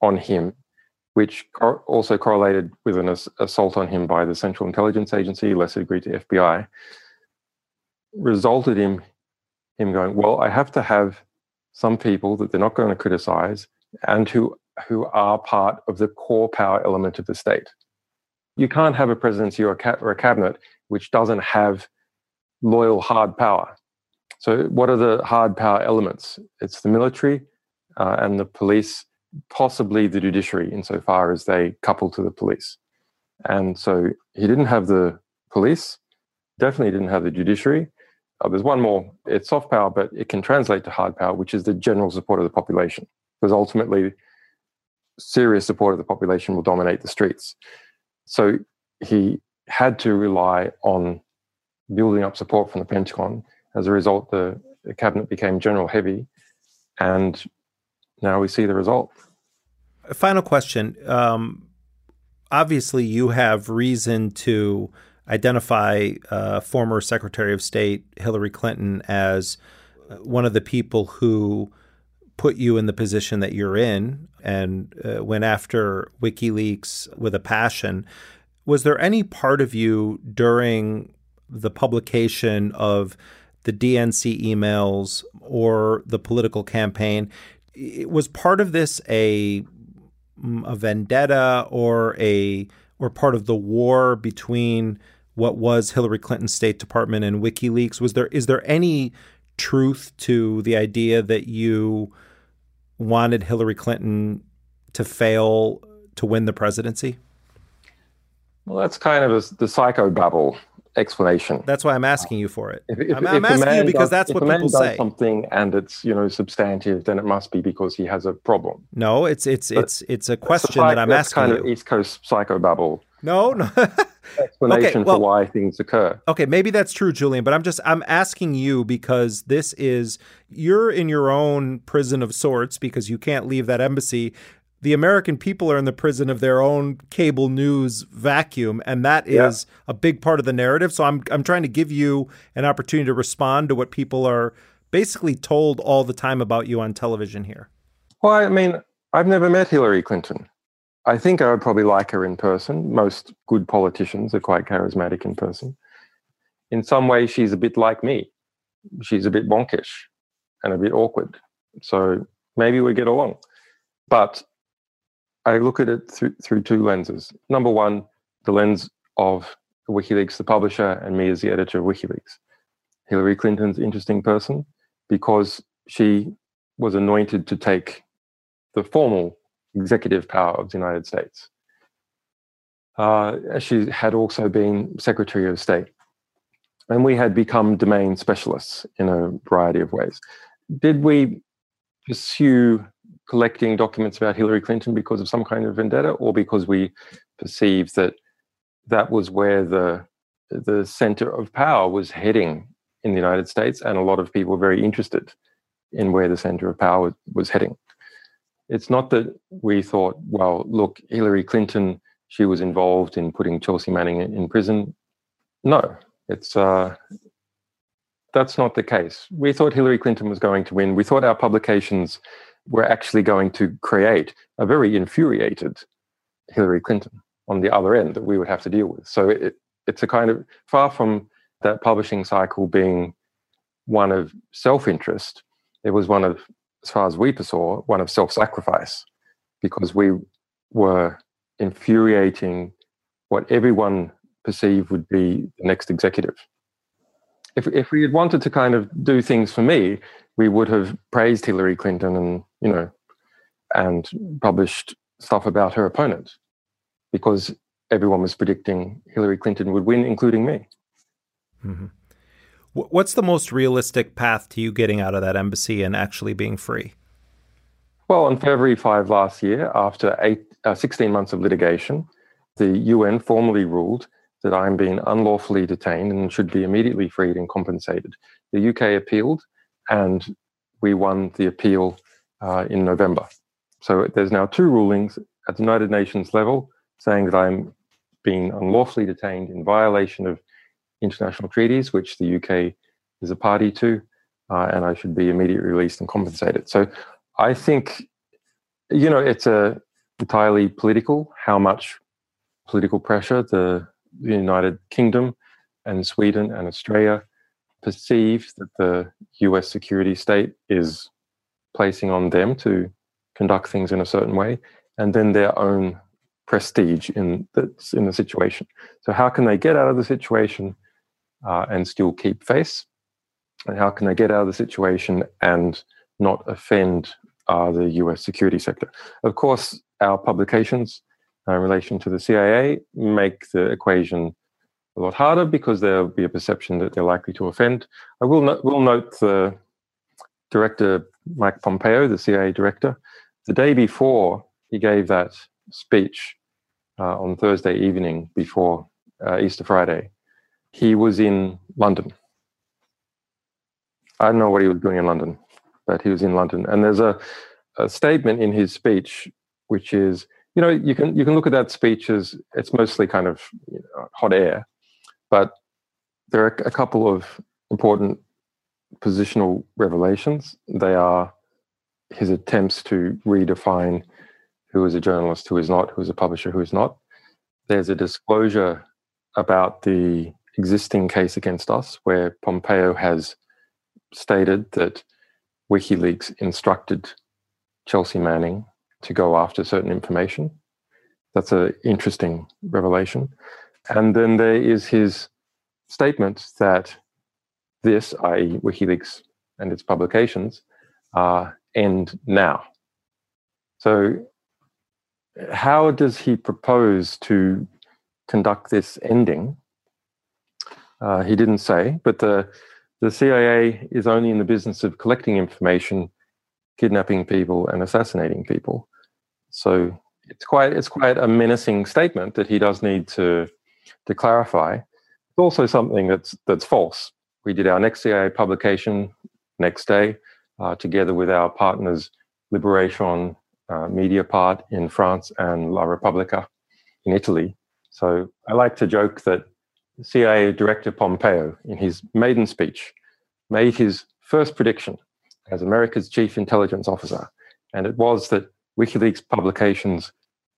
on 0.02 0.18
him 0.18 0.54
which 1.14 1.46
cor- 1.54 1.84
also 1.88 2.18
correlated 2.18 2.72
with 2.86 2.98
an 2.98 3.10
ass- 3.10 3.30
assault 3.40 3.78
on 3.78 3.88
him 3.88 4.08
by 4.08 4.26
the 4.26 4.36
Central 4.36 4.68
Intelligence 4.68 5.14
Agency, 5.14 5.54
lesser 5.54 5.82
degree 5.82 6.02
to 6.02 6.20
FBI, 6.20 6.68
resulted 8.14 8.78
in 8.78 9.02
him 9.78 9.92
going, 9.92 10.16
Well, 10.16 10.42
I 10.42 10.50
have 10.50 10.72
to 10.72 10.82
have 10.82 11.22
some 11.74 11.98
people 11.98 12.38
that 12.38 12.52
they're 12.52 12.60
not 12.60 12.76
going 12.76 12.90
to 12.90 12.96
criticize 12.96 13.68
and 14.08 14.28
who, 14.28 14.58
who 14.88 15.06
are 15.06 15.38
part 15.40 15.84
of 15.88 15.98
the 15.98 16.08
core 16.08 16.50
power 16.50 16.84
element 16.86 17.20
of 17.20 17.26
the 17.26 17.36
state. 17.36 17.70
You 18.56 18.68
can't 18.68 18.96
have 18.96 19.10
a 19.10 19.16
presidency 19.16 19.64
or 19.64 19.72
a, 19.72 19.76
ca- 19.76 19.98
or 20.00 20.12
a 20.12 20.16
cabinet 20.16 20.58
which 20.88 21.12
doesn't 21.12 21.42
have 21.42 21.88
loyal 22.62 23.02
hard 23.02 23.36
power. 23.38 23.76
So, 24.40 24.66
what 24.66 24.90
are 24.90 24.98
the 24.98 25.24
hard 25.24 25.56
power 25.56 25.82
elements? 25.82 26.38
It's 26.62 26.82
the 26.82 26.90
military 26.90 27.42
uh, 27.98 28.18
and 28.20 28.40
the 28.40 28.46
police 28.46 29.06
possibly 29.50 30.08
the 30.08 30.22
judiciary 30.22 30.72
insofar 30.72 31.32
as 31.32 31.46
they 31.46 31.76
couple 31.82 32.10
to 32.12 32.22
the 32.22 32.32
police. 32.32 32.78
And 33.46 33.78
so 33.78 34.10
he 34.34 34.48
didn't 34.48 34.68
have 34.68 34.88
the 34.88 35.20
police, 35.52 35.98
definitely 36.60 36.92
didn't 36.92 37.10
have 37.10 37.24
the 37.24 37.32
judiciary. 37.32 37.88
Uh, 38.42 38.50
there's 38.50 38.64
one 38.64 38.82
more, 38.82 39.12
it's 39.26 39.50
soft 39.50 39.72
power, 39.72 39.90
but 39.90 40.10
it 40.16 40.30
can 40.30 40.42
translate 40.42 40.84
to 40.84 40.90
hard 40.90 41.16
power, 41.16 41.34
which 41.34 41.54
is 41.54 41.64
the 41.64 41.74
general 41.74 42.12
support 42.12 42.40
of 42.40 42.44
the 42.44 42.50
population. 42.50 43.08
Because 43.42 43.52
ultimately, 43.52 44.14
serious 45.20 45.66
support 45.66 45.94
of 45.94 45.98
the 45.98 46.04
population 46.04 46.56
will 46.56 46.62
dominate 46.62 47.02
the 47.02 47.08
streets. 47.08 47.56
So 48.26 48.60
he 49.06 49.42
had 49.68 50.00
to 50.00 50.14
rely 50.14 50.72
on 50.84 51.22
building 51.94 52.24
up 52.24 52.38
support 52.38 52.72
from 52.72 52.80
the 52.80 52.86
Pentagon. 52.86 53.44
As 53.76 53.88
a 53.88 53.92
result, 53.92 54.32
the, 54.32 54.60
the 54.84 54.94
cabinet 54.94 55.30
became 55.30 55.60
general 55.60 55.88
heavy 55.88 56.28
and 57.00 57.44
now 58.22 58.40
we 58.40 58.48
see 58.48 58.66
the 58.66 58.74
result. 58.74 59.12
Final 60.14 60.42
question. 60.42 60.96
Um, 61.06 61.68
obviously, 62.52 63.04
you 63.04 63.30
have 63.30 63.70
reason 63.70 64.32
to 64.32 64.92
identify 65.28 66.12
uh, 66.30 66.60
former 66.60 67.02
Secretary 67.02 67.54
of 67.54 67.62
State 67.62 68.06
Hillary 68.18 68.50
Clinton 68.50 69.02
as 69.08 69.58
one 70.22 70.46
of 70.46 70.54
the 70.54 70.62
people 70.62 71.06
who 71.06 71.72
put 72.38 72.56
you 72.56 72.78
in 72.78 72.86
the 72.86 72.94
position 72.94 73.40
that 73.40 73.54
you're 73.54 73.78
in 73.78 74.28
and 74.44 74.94
uh, 75.04 75.24
went 75.24 75.44
after 75.44 76.12
WikiLeaks 76.22 77.16
with 77.18 77.36
a 77.36 77.40
passion. 77.40 78.06
Was 78.66 78.84
there 78.84 79.00
any 79.00 79.24
part 79.24 79.62
of 79.62 79.74
you 79.74 80.20
during 80.34 81.14
the 81.50 81.70
publication 81.70 82.72
of 82.74 83.16
the 83.64 83.74
DNC 83.74 84.42
emails 84.42 85.24
or 85.42 86.04
the 86.06 86.20
political 86.20 86.64
campaign 86.64 87.30
was 88.06 88.28
part 88.28 88.62
of 88.62 88.72
this 88.72 89.02
a 89.10 89.66
a 90.66 90.76
vendetta 90.76 91.68
or 91.70 92.16
a 92.20 92.68
or 93.00 93.10
part 93.10 93.36
of 93.36 93.46
the 93.46 93.56
war 93.56 94.16
between 94.16 95.00
what 95.36 95.58
was 95.58 95.92
Hillary 95.92 96.20
Clinton's 96.20 96.54
State 96.54 96.80
Department 96.80 97.26
and 97.26 97.42
WikiLeaks? 97.42 98.00
Was 98.00 98.14
there 98.14 98.28
is 98.28 98.46
there 98.46 98.68
any 98.70 99.14
truth 99.58 100.12
to 100.18 100.62
the 100.64 100.76
idea 100.76 101.22
that 101.22 101.48
you 101.48 102.14
wanted 102.98 103.44
Hillary 103.44 103.76
Clinton 103.76 104.44
to 104.94 105.04
fail 105.04 105.82
to 106.16 106.26
win 106.26 106.46
the 106.46 106.54
presidency? 106.54 107.18
Well, 108.66 108.78
that's 108.78 108.98
kind 108.98 109.24
of 109.24 109.32
a, 109.32 109.56
the 109.56 109.68
psycho 109.68 110.10
babble 110.10 110.58
explanation. 110.96 111.64
That's 111.66 111.84
why 111.84 111.96
I'm 111.96 112.06
asking 112.06 112.40
you 112.40 112.48
for 112.48 112.72
it. 112.72 112.84
If, 112.88 113.00
if, 113.00 113.18
I'm, 113.18 113.28
I'm 113.28 113.46
if 113.46 113.52
a 113.52 113.54
asking 113.54 113.76
you 113.78 113.84
because 113.86 114.00
does- 114.02 114.10
that's 114.12 114.34
what 114.34 114.44
a 114.44 114.46
people 114.46 114.70
say. 114.70 114.96
Something 114.98 115.46
and 115.52 115.74
it's 115.76 116.04
you 116.06 116.14
know 116.14 116.28
substantive, 116.28 117.06
then 117.06 117.18
it 117.20 117.26
must 117.26 117.52
be 117.52 117.62
because 117.62 117.96
he 117.96 118.06
has 118.06 118.26
a 118.26 118.34
problem. 118.34 118.84
No, 118.94 119.26
it's 119.26 119.48
it's 119.48 119.70
But 119.70 119.84
it's 119.86 120.02
it's 120.04 120.30
a 120.30 120.38
question 120.38 120.74
psych- 120.74 120.96
that 120.96 121.00
I'm 121.00 121.12
asking 121.12 121.36
kind 121.36 121.52
you. 121.54 121.60
of 121.60 121.66
East 121.68 121.86
Coast 121.86 122.24
psychobabble 122.24 123.02
No, 123.22 123.54
no. 123.54 123.70
explanation 124.40 125.04
well- 125.04 125.18
for 125.18 125.22
why 125.22 125.46
things 125.46 125.80
occur. 125.80 126.20
Okay, 126.28 126.46
maybe 126.46 126.70
that's 126.70 126.94
true, 126.94 127.12
Julian, 127.12 127.44
but 127.44 127.54
I'm 127.54 127.64
just 127.64 127.80
I'm 127.86 128.04
asking 128.08 128.56
you 128.56 128.84
because 128.86 129.44
this 129.44 129.74
is 129.74 130.18
you're 130.50 130.92
in 130.92 131.10
your 131.10 131.30
own 131.32 131.80
prison 131.80 132.22
of 132.24 132.34
sorts 132.36 132.78
because 132.78 133.10
you 133.10 133.18
can't 133.18 133.48
leave 133.48 133.66
that 133.66 133.82
embassy. 133.82 134.34
The 134.84 134.92
American 134.92 135.38
people 135.38 135.72
are 135.72 135.78
in 135.78 135.86
the 135.86 135.94
prison 135.94 136.30
of 136.30 136.42
their 136.42 136.62
own 136.62 136.98
cable 137.10 137.48
news 137.48 138.02
vacuum, 138.12 138.82
and 138.86 139.06
that 139.06 139.26
is 139.26 139.66
Yeah. 139.66 139.76
a 139.88 139.94
big 139.94 140.22
part 140.22 140.42
of 140.42 140.46
the 140.46 140.52
narrative. 140.52 140.92
So 140.92 141.06
I'm 141.06 141.24
I'm 141.32 141.42
trying 141.42 141.62
to 141.62 141.70
give 141.70 141.90
you 141.90 142.28
an 142.54 142.66
opportunity 142.66 143.06
to 143.06 143.14
respond 143.14 143.70
to 143.70 143.76
what 143.76 143.92
people 143.92 144.26
are 144.26 144.54
basically 144.92 145.36
told 145.36 145.80
all 145.80 146.04
the 146.04 146.14
time 146.14 146.42
about 146.42 146.68
you 146.68 146.82
on 146.82 146.94
television 146.94 147.46
here. 147.46 147.70
Well, 148.22 148.34
I 148.34 148.50
mean, 148.50 148.82
I've 149.14 149.26
never 149.26 149.50
met 149.50 149.70
Hillary 149.70 150.02
Clinton. 150.02 150.50
I 151.06 151.18
think 151.18 151.42
I 151.42 151.50
would 151.50 151.62
probably 151.62 151.84
like 151.84 152.12
her 152.12 152.26
in 152.26 152.36
person. 152.36 152.94
Most 152.94 153.34
good 153.48 153.66
politicians 153.68 154.34
are 154.36 154.42
quite 154.42 154.66
charismatic 154.66 155.24
in 155.24 155.34
person. 155.34 155.78
In 156.72 156.84
some 156.84 157.08
ways, 157.08 157.32
she's 157.32 157.54
a 157.54 157.58
bit 157.58 157.78
like 157.78 158.04
me. 158.04 158.30
She's 159.02 159.26
a 159.26 159.32
bit 159.32 159.48
wonkish 159.48 159.92
and 160.62 160.74
a 160.74 160.78
bit 160.78 160.92
awkward. 160.92 161.38
So 161.82 162.26
maybe 162.58 162.82
we 162.82 162.94
get 162.94 163.08
along. 163.08 163.38
But 164.10 164.44
I 165.46 165.58
look 165.58 165.80
at 165.80 165.90
it 165.90 166.10
through, 166.10 166.36
through 166.44 166.64
two 166.64 166.84
lenses. 166.84 167.32
Number 167.50 167.70
one, 167.70 168.06
the 168.46 168.52
lens 168.52 168.90
of 169.18 169.56
WikiLeaks, 169.90 170.38
the 170.38 170.44
publisher, 170.44 170.92
and 170.92 171.18
me 171.18 171.30
as 171.30 171.42
the 171.42 171.52
editor 171.52 171.80
of 171.80 171.86
WikiLeaks. 171.86 172.38
Hillary 173.08 173.36
Clinton's 173.36 173.80
interesting 173.80 174.22
person 174.22 174.66
because 175.10 175.62
she 175.88 176.32
was 176.78 176.96
anointed 176.96 177.46
to 177.48 177.58
take 177.58 178.04
the 178.76 178.84
formal 178.84 179.38
executive 179.76 180.28
power 180.28 180.54
of 180.54 180.70
the 180.70 180.78
United 180.78 181.06
States. 181.06 181.50
Uh, 182.98 183.60
she 183.60 183.90
had 183.90 184.14
also 184.14 184.48
been 184.48 184.98
Secretary 185.00 185.50
of 185.50 185.60
State. 185.60 185.88
And 186.90 187.04
we 187.04 187.16
had 187.16 187.34
become 187.34 187.78
domain 187.78 188.18
specialists 188.18 188.86
in 188.98 189.10
a 189.10 189.32
variety 189.50 189.80
of 189.80 189.94
ways. 189.94 190.20
Did 190.80 191.04
we 191.04 191.42
pursue 192.08 192.86
collecting 193.30 193.76
documents 193.76 194.18
about 194.18 194.36
Hillary 194.36 194.62
Clinton 194.62 194.94
because 194.94 195.22
of 195.22 195.30
some 195.30 195.44
kind 195.44 195.66
of 195.66 195.76
vendetta 195.76 196.12
or 196.12 196.34
because 196.34 196.68
we 196.68 196.92
perceived 197.40 197.96
that 197.96 198.16
that 198.88 199.10
was 199.10 199.32
where 199.32 199.64
the, 199.64 200.06
the 200.50 200.86
center 200.86 201.30
of 201.30 201.54
power 201.54 201.90
was 201.90 202.12
heading 202.12 202.68
in 203.04 203.12
the 203.12 203.20
United 203.20 203.48
States? 203.48 203.82
And 203.82 203.98
a 203.98 204.02
lot 204.02 204.20
of 204.20 204.32
people 204.32 204.52
were 204.52 204.58
very 204.58 204.84
interested 204.84 205.34
in 205.92 206.12
where 206.12 206.28
the 206.28 206.38
center 206.38 206.70
of 206.70 206.78
power 206.78 207.16
was 207.34 207.50
heading 207.50 207.78
it's 208.70 208.90
not 208.90 209.10
that 209.12 209.34
we 209.62 209.82
thought, 209.82 210.18
well, 210.28 210.64
look, 210.68 211.00
Hillary 211.10 211.44
Clinton, 211.44 212.02
she 212.30 212.46
was 212.46 212.62
involved 212.62 213.18
in 213.18 213.32
putting 213.32 213.60
Chelsea 213.60 213.92
Manning 213.92 214.22
in, 214.22 214.34
in 214.34 214.50
prison. 214.50 214.96
No, 215.64 215.96
it's 216.30 216.56
uh, 216.56 216.96
that's 218.34 218.58
not 218.58 218.76
the 218.76 218.84
case. 218.84 219.28
We 219.32 219.54
thought 219.54 219.74
Hillary 219.74 219.98
Clinton 220.00 220.30
was 220.30 220.40
going 220.40 220.64
to 220.66 220.74
win. 220.74 220.96
We 220.96 221.04
thought 221.04 221.24
our 221.24 221.36
publications 221.36 222.20
were 222.68 222.84
actually 222.84 223.22
going 223.22 223.52
to 223.52 223.78
create 223.82 224.34
a 224.58 224.66
very 224.66 224.96
infuriated 224.96 225.78
Hillary 226.50 226.82
Clinton 226.82 227.22
on 227.48 227.62
the 227.62 227.74
other 227.74 227.96
end 227.96 228.16
that 228.16 228.24
we 228.24 228.38
would 228.38 228.48
have 228.48 228.62
to 228.64 228.70
deal 228.70 228.88
with. 228.88 229.08
So 229.08 229.30
it, 229.30 229.56
it's 229.88 230.04
a 230.04 230.08
kind 230.08 230.30
of 230.30 230.46
far 230.68 230.90
from 230.90 231.30
that 231.62 231.82
publishing 231.82 232.24
cycle 232.24 232.68
being 232.68 233.14
one 233.86 234.12
of 234.12 234.34
self-interest. 234.54 235.44
It 235.84 235.92
was 235.92 236.08
one 236.08 236.24
of 236.24 236.40
as 236.84 236.92
far 236.92 237.08
as 237.08 237.18
we 237.18 237.34
saw, 237.42 237.82
one 237.84 238.02
of 238.02 238.10
self 238.10 238.32
sacrifice 238.32 239.06
because 239.62 239.96
we 239.96 240.12
were 240.72 241.18
infuriating 241.60 242.74
what 243.30 243.50
everyone 243.50 244.12
perceived 244.44 244.90
would 244.90 245.08
be 245.08 245.50
the 245.58 245.68
next 245.68 245.90
executive. 245.90 246.36
If, 247.56 247.68
if 247.68 247.92
we 247.92 248.02
had 248.02 248.12
wanted 248.12 248.42
to 248.42 248.50
kind 248.50 248.76
of 248.76 248.90
do 249.04 249.22
things 249.22 249.54
for 249.54 249.62
me, 249.62 250.00
we 250.38 250.50
would 250.50 250.68
have 250.68 250.98
praised 251.12 251.46
Hillary 251.46 251.76
Clinton 251.76 252.16
and, 252.16 252.44
you 252.62 252.70
know, 252.72 252.92
and 253.76 254.10
published 254.42 254.96
stuff 255.20 255.46
about 255.46 255.74
her 255.74 255.86
opponent 255.86 256.32
because 257.12 257.54
everyone 257.92 258.22
was 258.22 258.36
predicting 258.36 259.02
Hillary 259.08 259.38
Clinton 259.38 259.72
would 259.74 259.86
win, 259.86 260.04
including 260.04 260.46
me. 260.46 260.68
Mhm. 261.64 261.92
What's 262.74 263.14
the 263.14 263.22
most 263.22 263.52
realistic 263.52 264.16
path 264.16 264.50
to 264.50 264.62
you 264.62 264.72
getting 264.72 265.00
out 265.00 265.14
of 265.14 265.22
that 265.22 265.36
embassy 265.36 265.84
and 265.84 265.96
actually 265.96 266.34
being 266.34 266.58
free? 266.58 266.94
Well, 268.10 268.26
on 268.26 268.38
February 268.38 268.76
5 268.76 269.10
last 269.10 269.44
year, 269.44 269.72
after 269.76 270.18
eight, 270.22 270.44
uh, 270.66 270.74
16 270.74 271.12
months 271.12 271.34
of 271.34 271.40
litigation, 271.40 272.08
the 272.58 272.78
UN 272.80 273.20
formally 273.20 273.64
ruled 273.66 274.08
that 274.42 274.54
I'm 274.54 274.76
being 274.76 275.00
unlawfully 275.06 275.66
detained 275.66 276.12
and 276.12 276.34
should 276.34 276.52
be 276.52 276.64
immediately 276.64 277.08
freed 277.10 277.38
and 277.38 277.48
compensated. 277.48 278.14
The 278.52 278.60
UK 278.60 278.96
appealed, 278.96 279.44
and 279.90 280.36
we 280.82 280.94
won 280.94 281.32
the 281.36 281.48
appeal 281.48 281.98
uh, 282.42 282.66
in 282.70 282.84
November. 282.84 283.28
So 283.82 284.08
there's 284.14 284.32
now 284.32 284.46
two 284.46 284.64
rulings 284.64 285.18
at 285.48 285.58
the 285.58 285.64
United 285.64 285.92
Nations 285.92 286.34
level 286.34 286.70
saying 287.00 287.26
that 287.26 287.36
I'm 287.36 287.74
being 288.24 288.52
unlawfully 288.52 289.06
detained 289.06 289.50
in 289.50 289.64
violation 289.64 290.26
of 290.26 290.40
international 291.02 291.50
treaties, 291.50 291.92
which 291.92 292.18
the 292.18 292.36
UK 292.38 292.74
is 293.22 293.30
a 293.30 293.36
party 293.36 293.72
to, 293.72 294.02
uh, 294.50 294.70
and 294.74 294.86
I 294.86 294.94
should 294.94 295.16
be 295.16 295.30
immediately 295.30 295.66
released 295.66 296.00
and 296.00 296.08
compensated. 296.08 296.70
So 296.70 296.88
I 297.38 297.54
think, 297.54 298.04
you 298.90 299.10
know, 299.10 299.20
it's 299.20 299.48
a 299.48 299.82
entirely 300.20 300.70
political. 300.70 301.34
How 301.46 301.60
much 301.60 302.00
political 302.70 303.00
pressure 303.00 303.44
the, 303.44 303.88
the 304.22 304.36
United 304.36 304.78
Kingdom 304.90 305.36
and 305.86 306.06
Sweden 306.06 306.54
and 306.54 306.68
Australia 306.68 307.24
perceive 307.84 308.52
that 308.58 308.70
the 308.78 309.12
U.S. 309.42 309.68
security 309.68 310.16
state 310.16 310.54
is 310.70 311.10
placing 311.76 312.12
on 312.12 312.30
them 312.30 312.56
to 312.56 312.92
conduct 313.36 313.68
things 313.68 313.92
in 313.92 314.02
a 314.02 314.06
certain 314.06 314.36
way, 314.36 314.60
and 314.98 315.14
then 315.14 315.32
their 315.32 315.58
own 315.58 316.00
prestige 316.48 317.10
in 317.12 317.48
the, 317.54 317.74
in 317.94 318.06
the 318.06 318.14
situation. 318.14 318.68
So 319.02 319.12
how 319.12 319.30
can 319.30 319.46
they 319.46 319.58
get 319.58 319.76
out 319.76 319.90
of 319.90 319.98
the 319.98 320.04
situation 320.04 320.76
uh, 321.48 321.66
and 321.70 321.88
still 321.88 322.12
keep 322.12 322.44
face? 322.44 322.86
And 323.68 323.78
how 323.78 323.90
can 323.90 324.08
they 324.08 324.16
get 324.16 324.32
out 324.32 324.42
of 324.42 324.48
the 324.48 324.54
situation 324.54 325.24
and 325.42 325.82
not 326.20 326.44
offend 326.48 327.14
uh, 327.48 327.72
the 327.72 327.90
US 327.92 328.24
security 328.24 328.60
sector? 328.60 328.92
Of 329.24 329.36
course, 329.36 329.82
our 330.02 330.18
publications 330.18 331.02
uh, 331.48 331.54
in 331.54 331.62
relation 331.62 332.00
to 332.00 332.10
the 332.10 332.20
CIA 332.20 332.80
make 332.94 333.46
the 333.54 333.66
equation 333.72 334.36
a 334.96 335.02
lot 335.02 335.14
harder 335.14 335.46
because 335.46 335.82
there'll 335.82 336.08
be 336.08 336.24
a 336.24 336.30
perception 336.30 336.78
that 336.80 336.94
they're 336.94 337.04
likely 337.04 337.34
to 337.34 337.48
offend. 337.48 337.88
I 338.22 338.26
will, 338.26 338.42
no- 338.42 338.62
will 338.64 338.82
note 338.82 339.20
the 339.20 339.56
director, 340.52 341.08
Mike 341.36 341.62
Pompeo, 341.62 342.08
the 342.08 342.18
CIA 342.18 342.52
director, 342.52 343.00
the 343.48 343.54
day 343.54 343.74
before 343.74 344.46
he 344.70 344.80
gave 344.80 345.08
that 345.08 345.34
speech 345.72 346.36
uh, 347.00 347.20
on 347.20 347.36
Thursday 347.36 347.76
evening 347.76 348.30
before 348.36 348.88
uh, 349.26 349.40
Easter 349.40 349.64
Friday, 349.64 350.10
he 350.72 350.96
was 350.96 351.20
in 351.20 351.60
London. 351.78 352.14
I 354.20 354.28
don't 354.28 354.40
know 354.40 354.50
what 354.50 354.62
he 354.62 354.68
was 354.68 354.80
doing 354.80 354.98
in 354.98 355.06
London, 355.06 355.38
but 355.88 356.02
he 356.02 356.10
was 356.10 356.22
in 356.22 356.36
London. 356.36 356.66
And 356.68 356.84
there's 356.84 357.00
a, 357.00 357.20
a 357.78 357.90
statement 357.90 358.42
in 358.42 358.54
his 358.54 358.72
speech, 358.74 359.30
which 359.68 359.94
is, 359.94 360.28
you 360.56 360.62
know, 360.62 360.70
you 360.70 360.94
can 360.94 361.16
you 361.16 361.26
can 361.26 361.34
look 361.34 361.48
at 361.48 361.52
that 361.52 361.72
speech 361.72 362.10
as 362.10 362.36
it's 362.56 362.74
mostly 362.74 363.08
kind 363.08 363.28
of 363.28 363.42
you 363.72 363.80
know, 363.80 364.08
hot 364.14 364.34
air, 364.34 364.68
but 365.34 365.54
there 366.30 366.44
are 366.46 366.56
a 366.64 366.70
couple 366.70 367.12
of 367.12 367.42
important 367.72 368.20
positional 369.00 369.64
revelations. 369.78 370.56
They 370.68 370.94
are 370.94 371.34
his 372.12 372.30
attempts 372.30 372.84
to 372.84 373.20
redefine 373.26 374.04
who 374.72 374.86
is 374.86 374.94
a 374.94 375.02
journalist, 375.02 375.48
who 375.48 375.58
is 375.58 375.72
not, 375.72 375.90
who 375.90 376.04
is 376.04 376.10
a 376.10 376.14
publisher, 376.14 376.52
who 376.52 376.60
is 376.60 376.72
not. 376.72 376.98
There's 377.68 377.90
a 377.90 377.96
disclosure 377.96 378.86
about 379.36 379.82
the 379.82 380.32
existing 380.60 381.08
case 381.08 381.36
against 381.36 381.72
us, 381.72 381.98
where 382.04 382.38
Pompeo 382.46 382.94
has 382.94 383.36
stated 384.14 384.72
that 384.74 385.04
WikiLeaks 385.72 386.32
instructed 386.38 387.10
Chelsea 387.88 388.20
Manning 388.20 388.66
to 389.02 389.14
go 389.14 389.36
after 389.36 389.64
certain 389.64 389.92
information. 389.92 390.52
That's 391.34 391.52
an 391.52 391.74
interesting 391.84 392.46
revelation. 392.62 393.30
And 393.90 394.16
then 394.16 394.38
there 394.38 394.56
is 394.56 394.88
his 394.88 395.30
statement 395.90 396.46
that 396.60 396.96
this, 397.84 398.14
i.e., 398.24 398.60
WikiLeaks 398.64 399.22
and 399.60 399.72
its 399.72 399.84
publications, 399.84 400.62
uh, 401.14 401.52
end 401.76 402.18
now. 402.26 402.64
So, 403.78 404.26
how 405.52 405.92
does 405.92 406.18
he 406.18 406.36
propose 406.36 407.18
to 407.18 407.68
conduct 408.28 408.70
this 408.70 408.98
ending? 409.02 409.58
Uh, 411.02 411.24
he 411.24 411.36
didn't 411.36 411.58
say, 411.58 412.00
but 412.04 412.20
the 412.20 412.48
the 413.04 413.12
CIA 413.12 413.86
is 413.92 414.08
only 414.08 414.30
in 414.30 414.38
the 414.38 414.46
business 414.46 414.86
of 414.86 414.98
collecting 414.98 415.36
information, 415.36 416.10
kidnapping 416.78 417.26
people, 417.26 417.68
and 417.68 417.84
assassinating 417.84 418.46
people. 418.46 418.88
So 419.50 420.00
it's 420.30 420.46
quite 420.46 420.72
it's 420.72 420.88
quite 420.88 421.18
a 421.18 421.28
menacing 421.28 421.86
statement 421.86 422.36
that 422.36 422.48
he 422.48 422.60
does 422.60 422.82
need 422.82 423.10
to 423.10 423.50
to 424.06 424.16
clarify. 424.16 424.76
It's 424.76 425.38
also 425.38 425.66
something 425.66 426.08
that's 426.08 426.36
that's 426.48 426.66
false. 426.66 427.12
We 427.46 427.54
did 427.54 427.68
our 427.68 427.80
next 427.80 428.02
CIA 428.02 428.30
publication 428.30 429.12
next 429.60 429.88
day, 429.88 430.18
uh, 430.60 430.76
together 430.76 431.14
with 431.14 431.30
our 431.30 431.50
partners 431.50 432.10
Liberation 432.52 433.36
uh, 433.70 433.88
Mediapart 433.88 434.62
in 434.70 434.88
France 434.88 435.32
and 435.40 435.74
La 435.74 435.84
Repubblica 435.84 436.48
in 437.06 437.14
Italy. 437.14 437.58
So 437.90 438.30
I 438.48 438.54
like 438.54 438.76
to 438.78 438.88
joke 438.88 439.22
that 439.22 439.46
CIA 440.02 440.52
Director 440.52 440.92
Pompeo, 440.92 441.58
in 441.66 441.78
his 441.78 442.02
maiden 442.14 442.48
speech, 442.48 442.94
made 443.50 443.76
his 443.76 444.06
first 444.22 444.56
prediction 444.56 444.98
as 445.52 445.62
America's 445.62 446.10
chief 446.10 446.38
intelligence 446.38 446.88
officer, 446.88 447.30
and 447.74 447.86
it 447.86 447.98
was 447.98 448.30
that 448.30 448.50
WikiLeaks 448.80 449.28
publications 449.28 450.12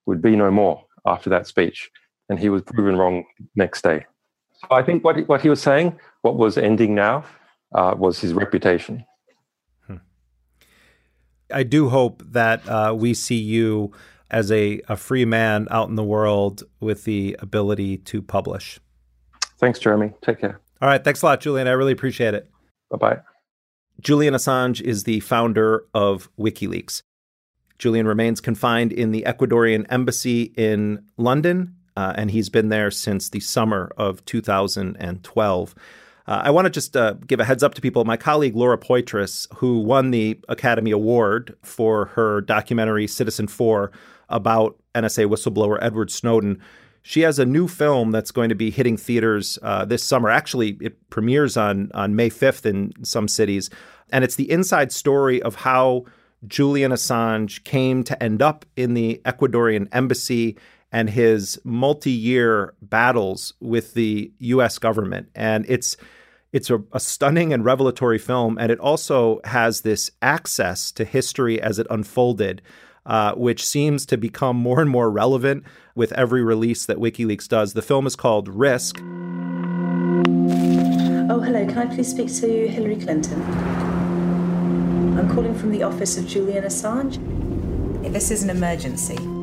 would 0.06 0.22
be 0.22 0.36
no 0.36 0.52
more 0.52 0.84
after 1.06 1.30
that 1.30 1.48
speech, 1.48 1.90
and 2.30 2.40
he 2.40 2.50
was 2.50 2.62
proven 2.64 2.98
wrong 2.98 3.26
next 3.56 3.84
day. 3.84 4.06
So 4.54 4.68
I 4.72 4.84
think 4.84 5.04
what 5.04 5.18
he, 5.18 5.24
what 5.24 5.42
he 5.42 5.50
was 5.50 5.62
saying, 5.62 6.00
what 6.22 6.38
was 6.38 6.58
ending 6.58 6.96
now, 6.96 7.26
uh, 7.74 7.94
was 7.98 8.20
his 8.20 8.34
reputation. 8.34 9.06
I 11.54 11.64
do 11.64 11.90
hope 11.90 12.24
that 12.32 12.68
uh, 12.68 12.96
we 12.98 13.14
see 13.14 13.36
you 13.36 13.92
as 14.32 14.52
a, 14.52 14.82
a 14.90 14.98
free 14.98 15.26
man 15.26 15.68
out 15.70 15.90
in 15.90 15.96
the 15.96 16.04
world 16.04 16.64
with 16.80 17.04
the 17.04 17.38
ability 17.40 17.98
to 18.00 18.22
publish. 18.22 18.80
Thanks, 19.60 19.80
Jeremy. 19.80 20.14
Take 20.24 20.40
care. 20.40 20.60
All 20.82 20.90
right. 20.90 21.04
Thanks 21.04 21.22
a 21.22 21.26
lot, 21.26 21.42
Julian. 21.42 21.68
I 21.68 21.72
really 21.72 21.94
appreciate 21.94 22.34
it. 22.34 22.50
Bye 22.90 22.98
bye. 22.98 23.20
Julian 24.02 24.34
Assange 24.34 24.82
is 24.82 25.04
the 25.04 25.20
founder 25.22 25.86
of 25.94 26.30
WikiLeaks. 26.38 27.04
Julian 27.78 28.08
remains 28.08 28.42
confined 28.42 28.92
in 28.92 29.12
the 29.12 29.24
Ecuadorian 29.28 29.86
embassy 29.90 30.54
in 30.58 31.06
London, 31.18 31.76
uh, 31.96 32.14
and 32.16 32.32
he's 32.32 32.50
been 32.50 32.70
there 32.70 32.92
since 32.92 33.30
the 33.30 33.40
summer 33.40 33.92
of 33.98 34.24
2012. 34.26 35.76
Uh, 36.28 36.42
I 36.44 36.50
want 36.50 36.66
to 36.66 36.70
just 36.72 36.98
uh, 36.98 37.14
give 37.28 37.40
a 37.40 37.46
heads 37.46 37.64
up 37.64 37.76
to 37.76 37.82
people. 37.82 38.04
My 38.04 38.18
colleague 38.18 38.56
Laura 38.56 38.78
Poitras, 38.78 39.48
who 39.56 39.80
won 39.80 40.12
the 40.12 40.40
Academy 40.50 40.92
Award 40.92 41.56
for 41.62 42.06
her 42.08 42.42
documentary 42.42 43.06
Citizenfour 43.06 43.92
about 44.30 44.78
NSA 44.96 45.28
whistleblower 45.28 45.78
Edward 45.82 46.10
Snowden, 46.10 46.60
she 47.04 47.22
has 47.22 47.38
a 47.38 47.46
new 47.46 47.68
film 47.68 48.10
that's 48.10 48.32
going 48.32 48.50
to 48.50 48.56
be 48.56 48.72
hitting 48.72 48.98
theaters 48.98 49.60
uh, 49.62 49.86
this 49.86 50.04
summer. 50.04 50.32
Actually, 50.32 50.78
it 50.82 51.10
premieres 51.12 51.56
on 51.56 51.92
on 51.94 52.16
May 52.16 52.32
5th 52.32 52.66
in 52.66 52.94
some 53.06 53.28
cities, 53.28 53.70
and 54.12 54.24
it's 54.24 54.36
the 54.36 54.50
inside 54.50 54.92
story 54.92 55.40
of 55.44 55.54
how 55.54 56.06
Julian 56.48 56.92
Assange 56.92 57.64
came 57.64 58.04
to 58.06 58.22
end 58.22 58.42
up 58.42 58.66
in 58.76 58.96
the 58.96 59.22
Ecuadorian 59.24 59.88
embassy 59.92 60.58
and 60.96 61.10
his 61.10 61.60
multi-year 61.66 62.74
battles 62.82 63.54
with 63.60 63.96
the 63.96 64.32
U.S. 64.40 64.80
government. 64.80 65.28
And 65.36 65.66
it's 65.68 65.98
it's 66.54 66.70
a, 66.70 66.82
a, 66.94 67.02
stunning 67.02 67.52
and 67.52 67.66
revelatory 67.66 68.18
film, 68.18 68.58
and 68.58 68.72
it 68.72 68.80
also 68.80 69.42
has 69.44 69.82
this 69.82 70.10
access 70.22 70.94
to 70.94 71.04
history 71.04 71.62
as 71.62 71.80
it 71.80 71.88
unfolded, 71.90 72.62
uh, 73.06 73.34
which 73.34 73.66
seems 73.66 74.06
to 74.06 74.16
become 74.16 74.56
more 74.56 74.80
and 74.80 74.90
more 74.90 75.12
relevant 75.12 75.66
with 75.96 76.14
every 76.14 76.42
release 76.42 76.86
that 76.86 76.96
WikiLeaks 76.98 77.50
does. 77.50 77.74
The 77.74 77.82
film 77.82 78.08
is 78.08 78.16
called 78.16 78.48
Risk. 78.48 78.98
Oh, 81.30 81.42
hello. 81.42 81.66
Can 81.66 81.78
I 81.78 81.88
please 81.94 82.10
speak 82.10 82.34
to 82.36 82.70
Hillary 82.70 82.96
Clinton? 82.96 83.42
I'm 85.20 85.28
calling 85.36 85.56
from 85.56 85.72
the 85.72 85.84
office 85.84 86.18
of 86.18 86.26
Julian 86.26 86.64
Assange. 86.64 87.20
This 88.14 88.32
is 88.32 88.44
an 88.44 88.50
emergency. 88.50 89.35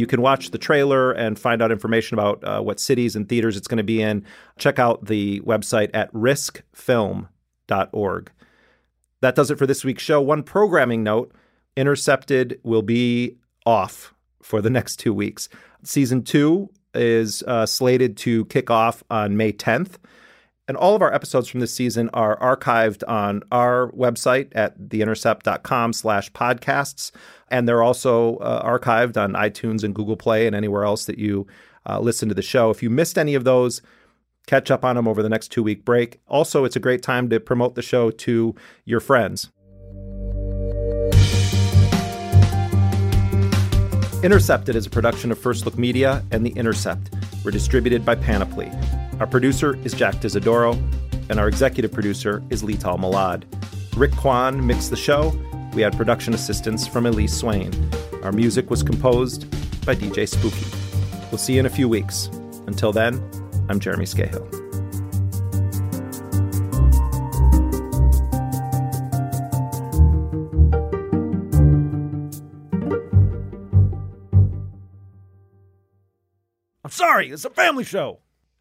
You 0.00 0.06
can 0.06 0.22
watch 0.22 0.50
the 0.50 0.56
trailer 0.56 1.12
and 1.12 1.38
find 1.38 1.60
out 1.60 1.70
information 1.70 2.18
about 2.18 2.42
uh, 2.42 2.62
what 2.62 2.80
cities 2.80 3.14
and 3.14 3.28
theaters 3.28 3.58
it's 3.58 3.68
going 3.68 3.76
to 3.76 3.84
be 3.84 4.00
in. 4.00 4.24
Check 4.58 4.78
out 4.78 5.04
the 5.04 5.40
website 5.40 5.90
at 5.92 6.10
riskfilm.org. 6.14 8.32
That 9.20 9.34
does 9.34 9.50
it 9.50 9.58
for 9.58 9.66
this 9.66 9.84
week's 9.84 10.02
show. 10.02 10.22
One 10.22 10.42
programming 10.42 11.02
note 11.02 11.34
Intercepted 11.76 12.58
will 12.62 12.80
be 12.80 13.36
off 13.66 14.14
for 14.42 14.62
the 14.62 14.70
next 14.70 14.96
two 14.96 15.12
weeks. 15.12 15.50
Season 15.82 16.22
two 16.22 16.70
is 16.94 17.42
uh, 17.42 17.66
slated 17.66 18.16
to 18.16 18.46
kick 18.46 18.70
off 18.70 19.04
on 19.10 19.36
May 19.36 19.52
10th. 19.52 19.96
And 20.70 20.76
all 20.76 20.94
of 20.94 21.02
our 21.02 21.12
episodes 21.12 21.48
from 21.48 21.58
this 21.58 21.74
season 21.74 22.10
are 22.14 22.38
archived 22.38 23.02
on 23.08 23.42
our 23.50 23.90
website 23.90 24.52
at 24.54 24.78
theintercept.com 24.78 25.92
slash 25.92 26.30
podcasts. 26.30 27.10
And 27.48 27.66
they're 27.66 27.82
also 27.82 28.36
uh, 28.36 28.64
archived 28.64 29.20
on 29.20 29.32
iTunes 29.32 29.82
and 29.82 29.92
Google 29.92 30.16
Play 30.16 30.46
and 30.46 30.54
anywhere 30.54 30.84
else 30.84 31.06
that 31.06 31.18
you 31.18 31.48
uh, 31.88 31.98
listen 31.98 32.28
to 32.28 32.36
the 32.36 32.40
show. 32.40 32.70
If 32.70 32.84
you 32.84 32.88
missed 32.88 33.18
any 33.18 33.34
of 33.34 33.42
those, 33.42 33.82
catch 34.46 34.70
up 34.70 34.84
on 34.84 34.94
them 34.94 35.08
over 35.08 35.24
the 35.24 35.28
next 35.28 35.48
two 35.48 35.64
week 35.64 35.84
break. 35.84 36.20
Also, 36.28 36.64
it's 36.64 36.76
a 36.76 36.80
great 36.80 37.02
time 37.02 37.28
to 37.30 37.40
promote 37.40 37.74
the 37.74 37.82
show 37.82 38.12
to 38.12 38.54
your 38.84 39.00
friends. 39.00 39.50
Intercepted 44.22 44.76
is 44.76 44.86
a 44.86 44.90
production 44.90 45.32
of 45.32 45.38
First 45.40 45.64
Look 45.64 45.76
Media 45.76 46.24
and 46.30 46.46
The 46.46 46.50
Intercept. 46.50 47.10
We're 47.44 47.50
distributed 47.50 48.04
by 48.04 48.14
Panoply. 48.14 48.70
Our 49.20 49.26
producer 49.26 49.78
is 49.84 49.92
Jack 49.92 50.18
D'Isidoro, 50.20 50.72
and 51.28 51.38
our 51.38 51.46
executive 51.46 51.92
producer 51.92 52.42
is 52.48 52.62
Leital 52.62 52.98
Molad. 52.98 53.44
Rick 53.94 54.12
Kwan 54.12 54.66
mixed 54.66 54.88
the 54.88 54.96
show. 54.96 55.38
We 55.74 55.82
had 55.82 55.94
production 55.94 56.32
assistance 56.32 56.86
from 56.86 57.04
Elise 57.04 57.36
Swain. 57.36 57.70
Our 58.22 58.32
music 58.32 58.70
was 58.70 58.82
composed 58.82 59.42
by 59.84 59.94
DJ 59.94 60.26
Spooky. 60.26 60.64
We'll 61.30 61.36
see 61.36 61.52
you 61.52 61.60
in 61.60 61.66
a 61.66 61.68
few 61.68 61.86
weeks. 61.86 62.30
Until 62.66 62.92
then, 62.92 63.22
I'm 63.68 63.78
Jeremy 63.78 64.06
Scahill. 64.06 64.40
I'm 76.82 76.90
sorry, 76.90 77.28
it's 77.28 77.44
a 77.44 77.50
family 77.50 77.84
show. 77.84 78.20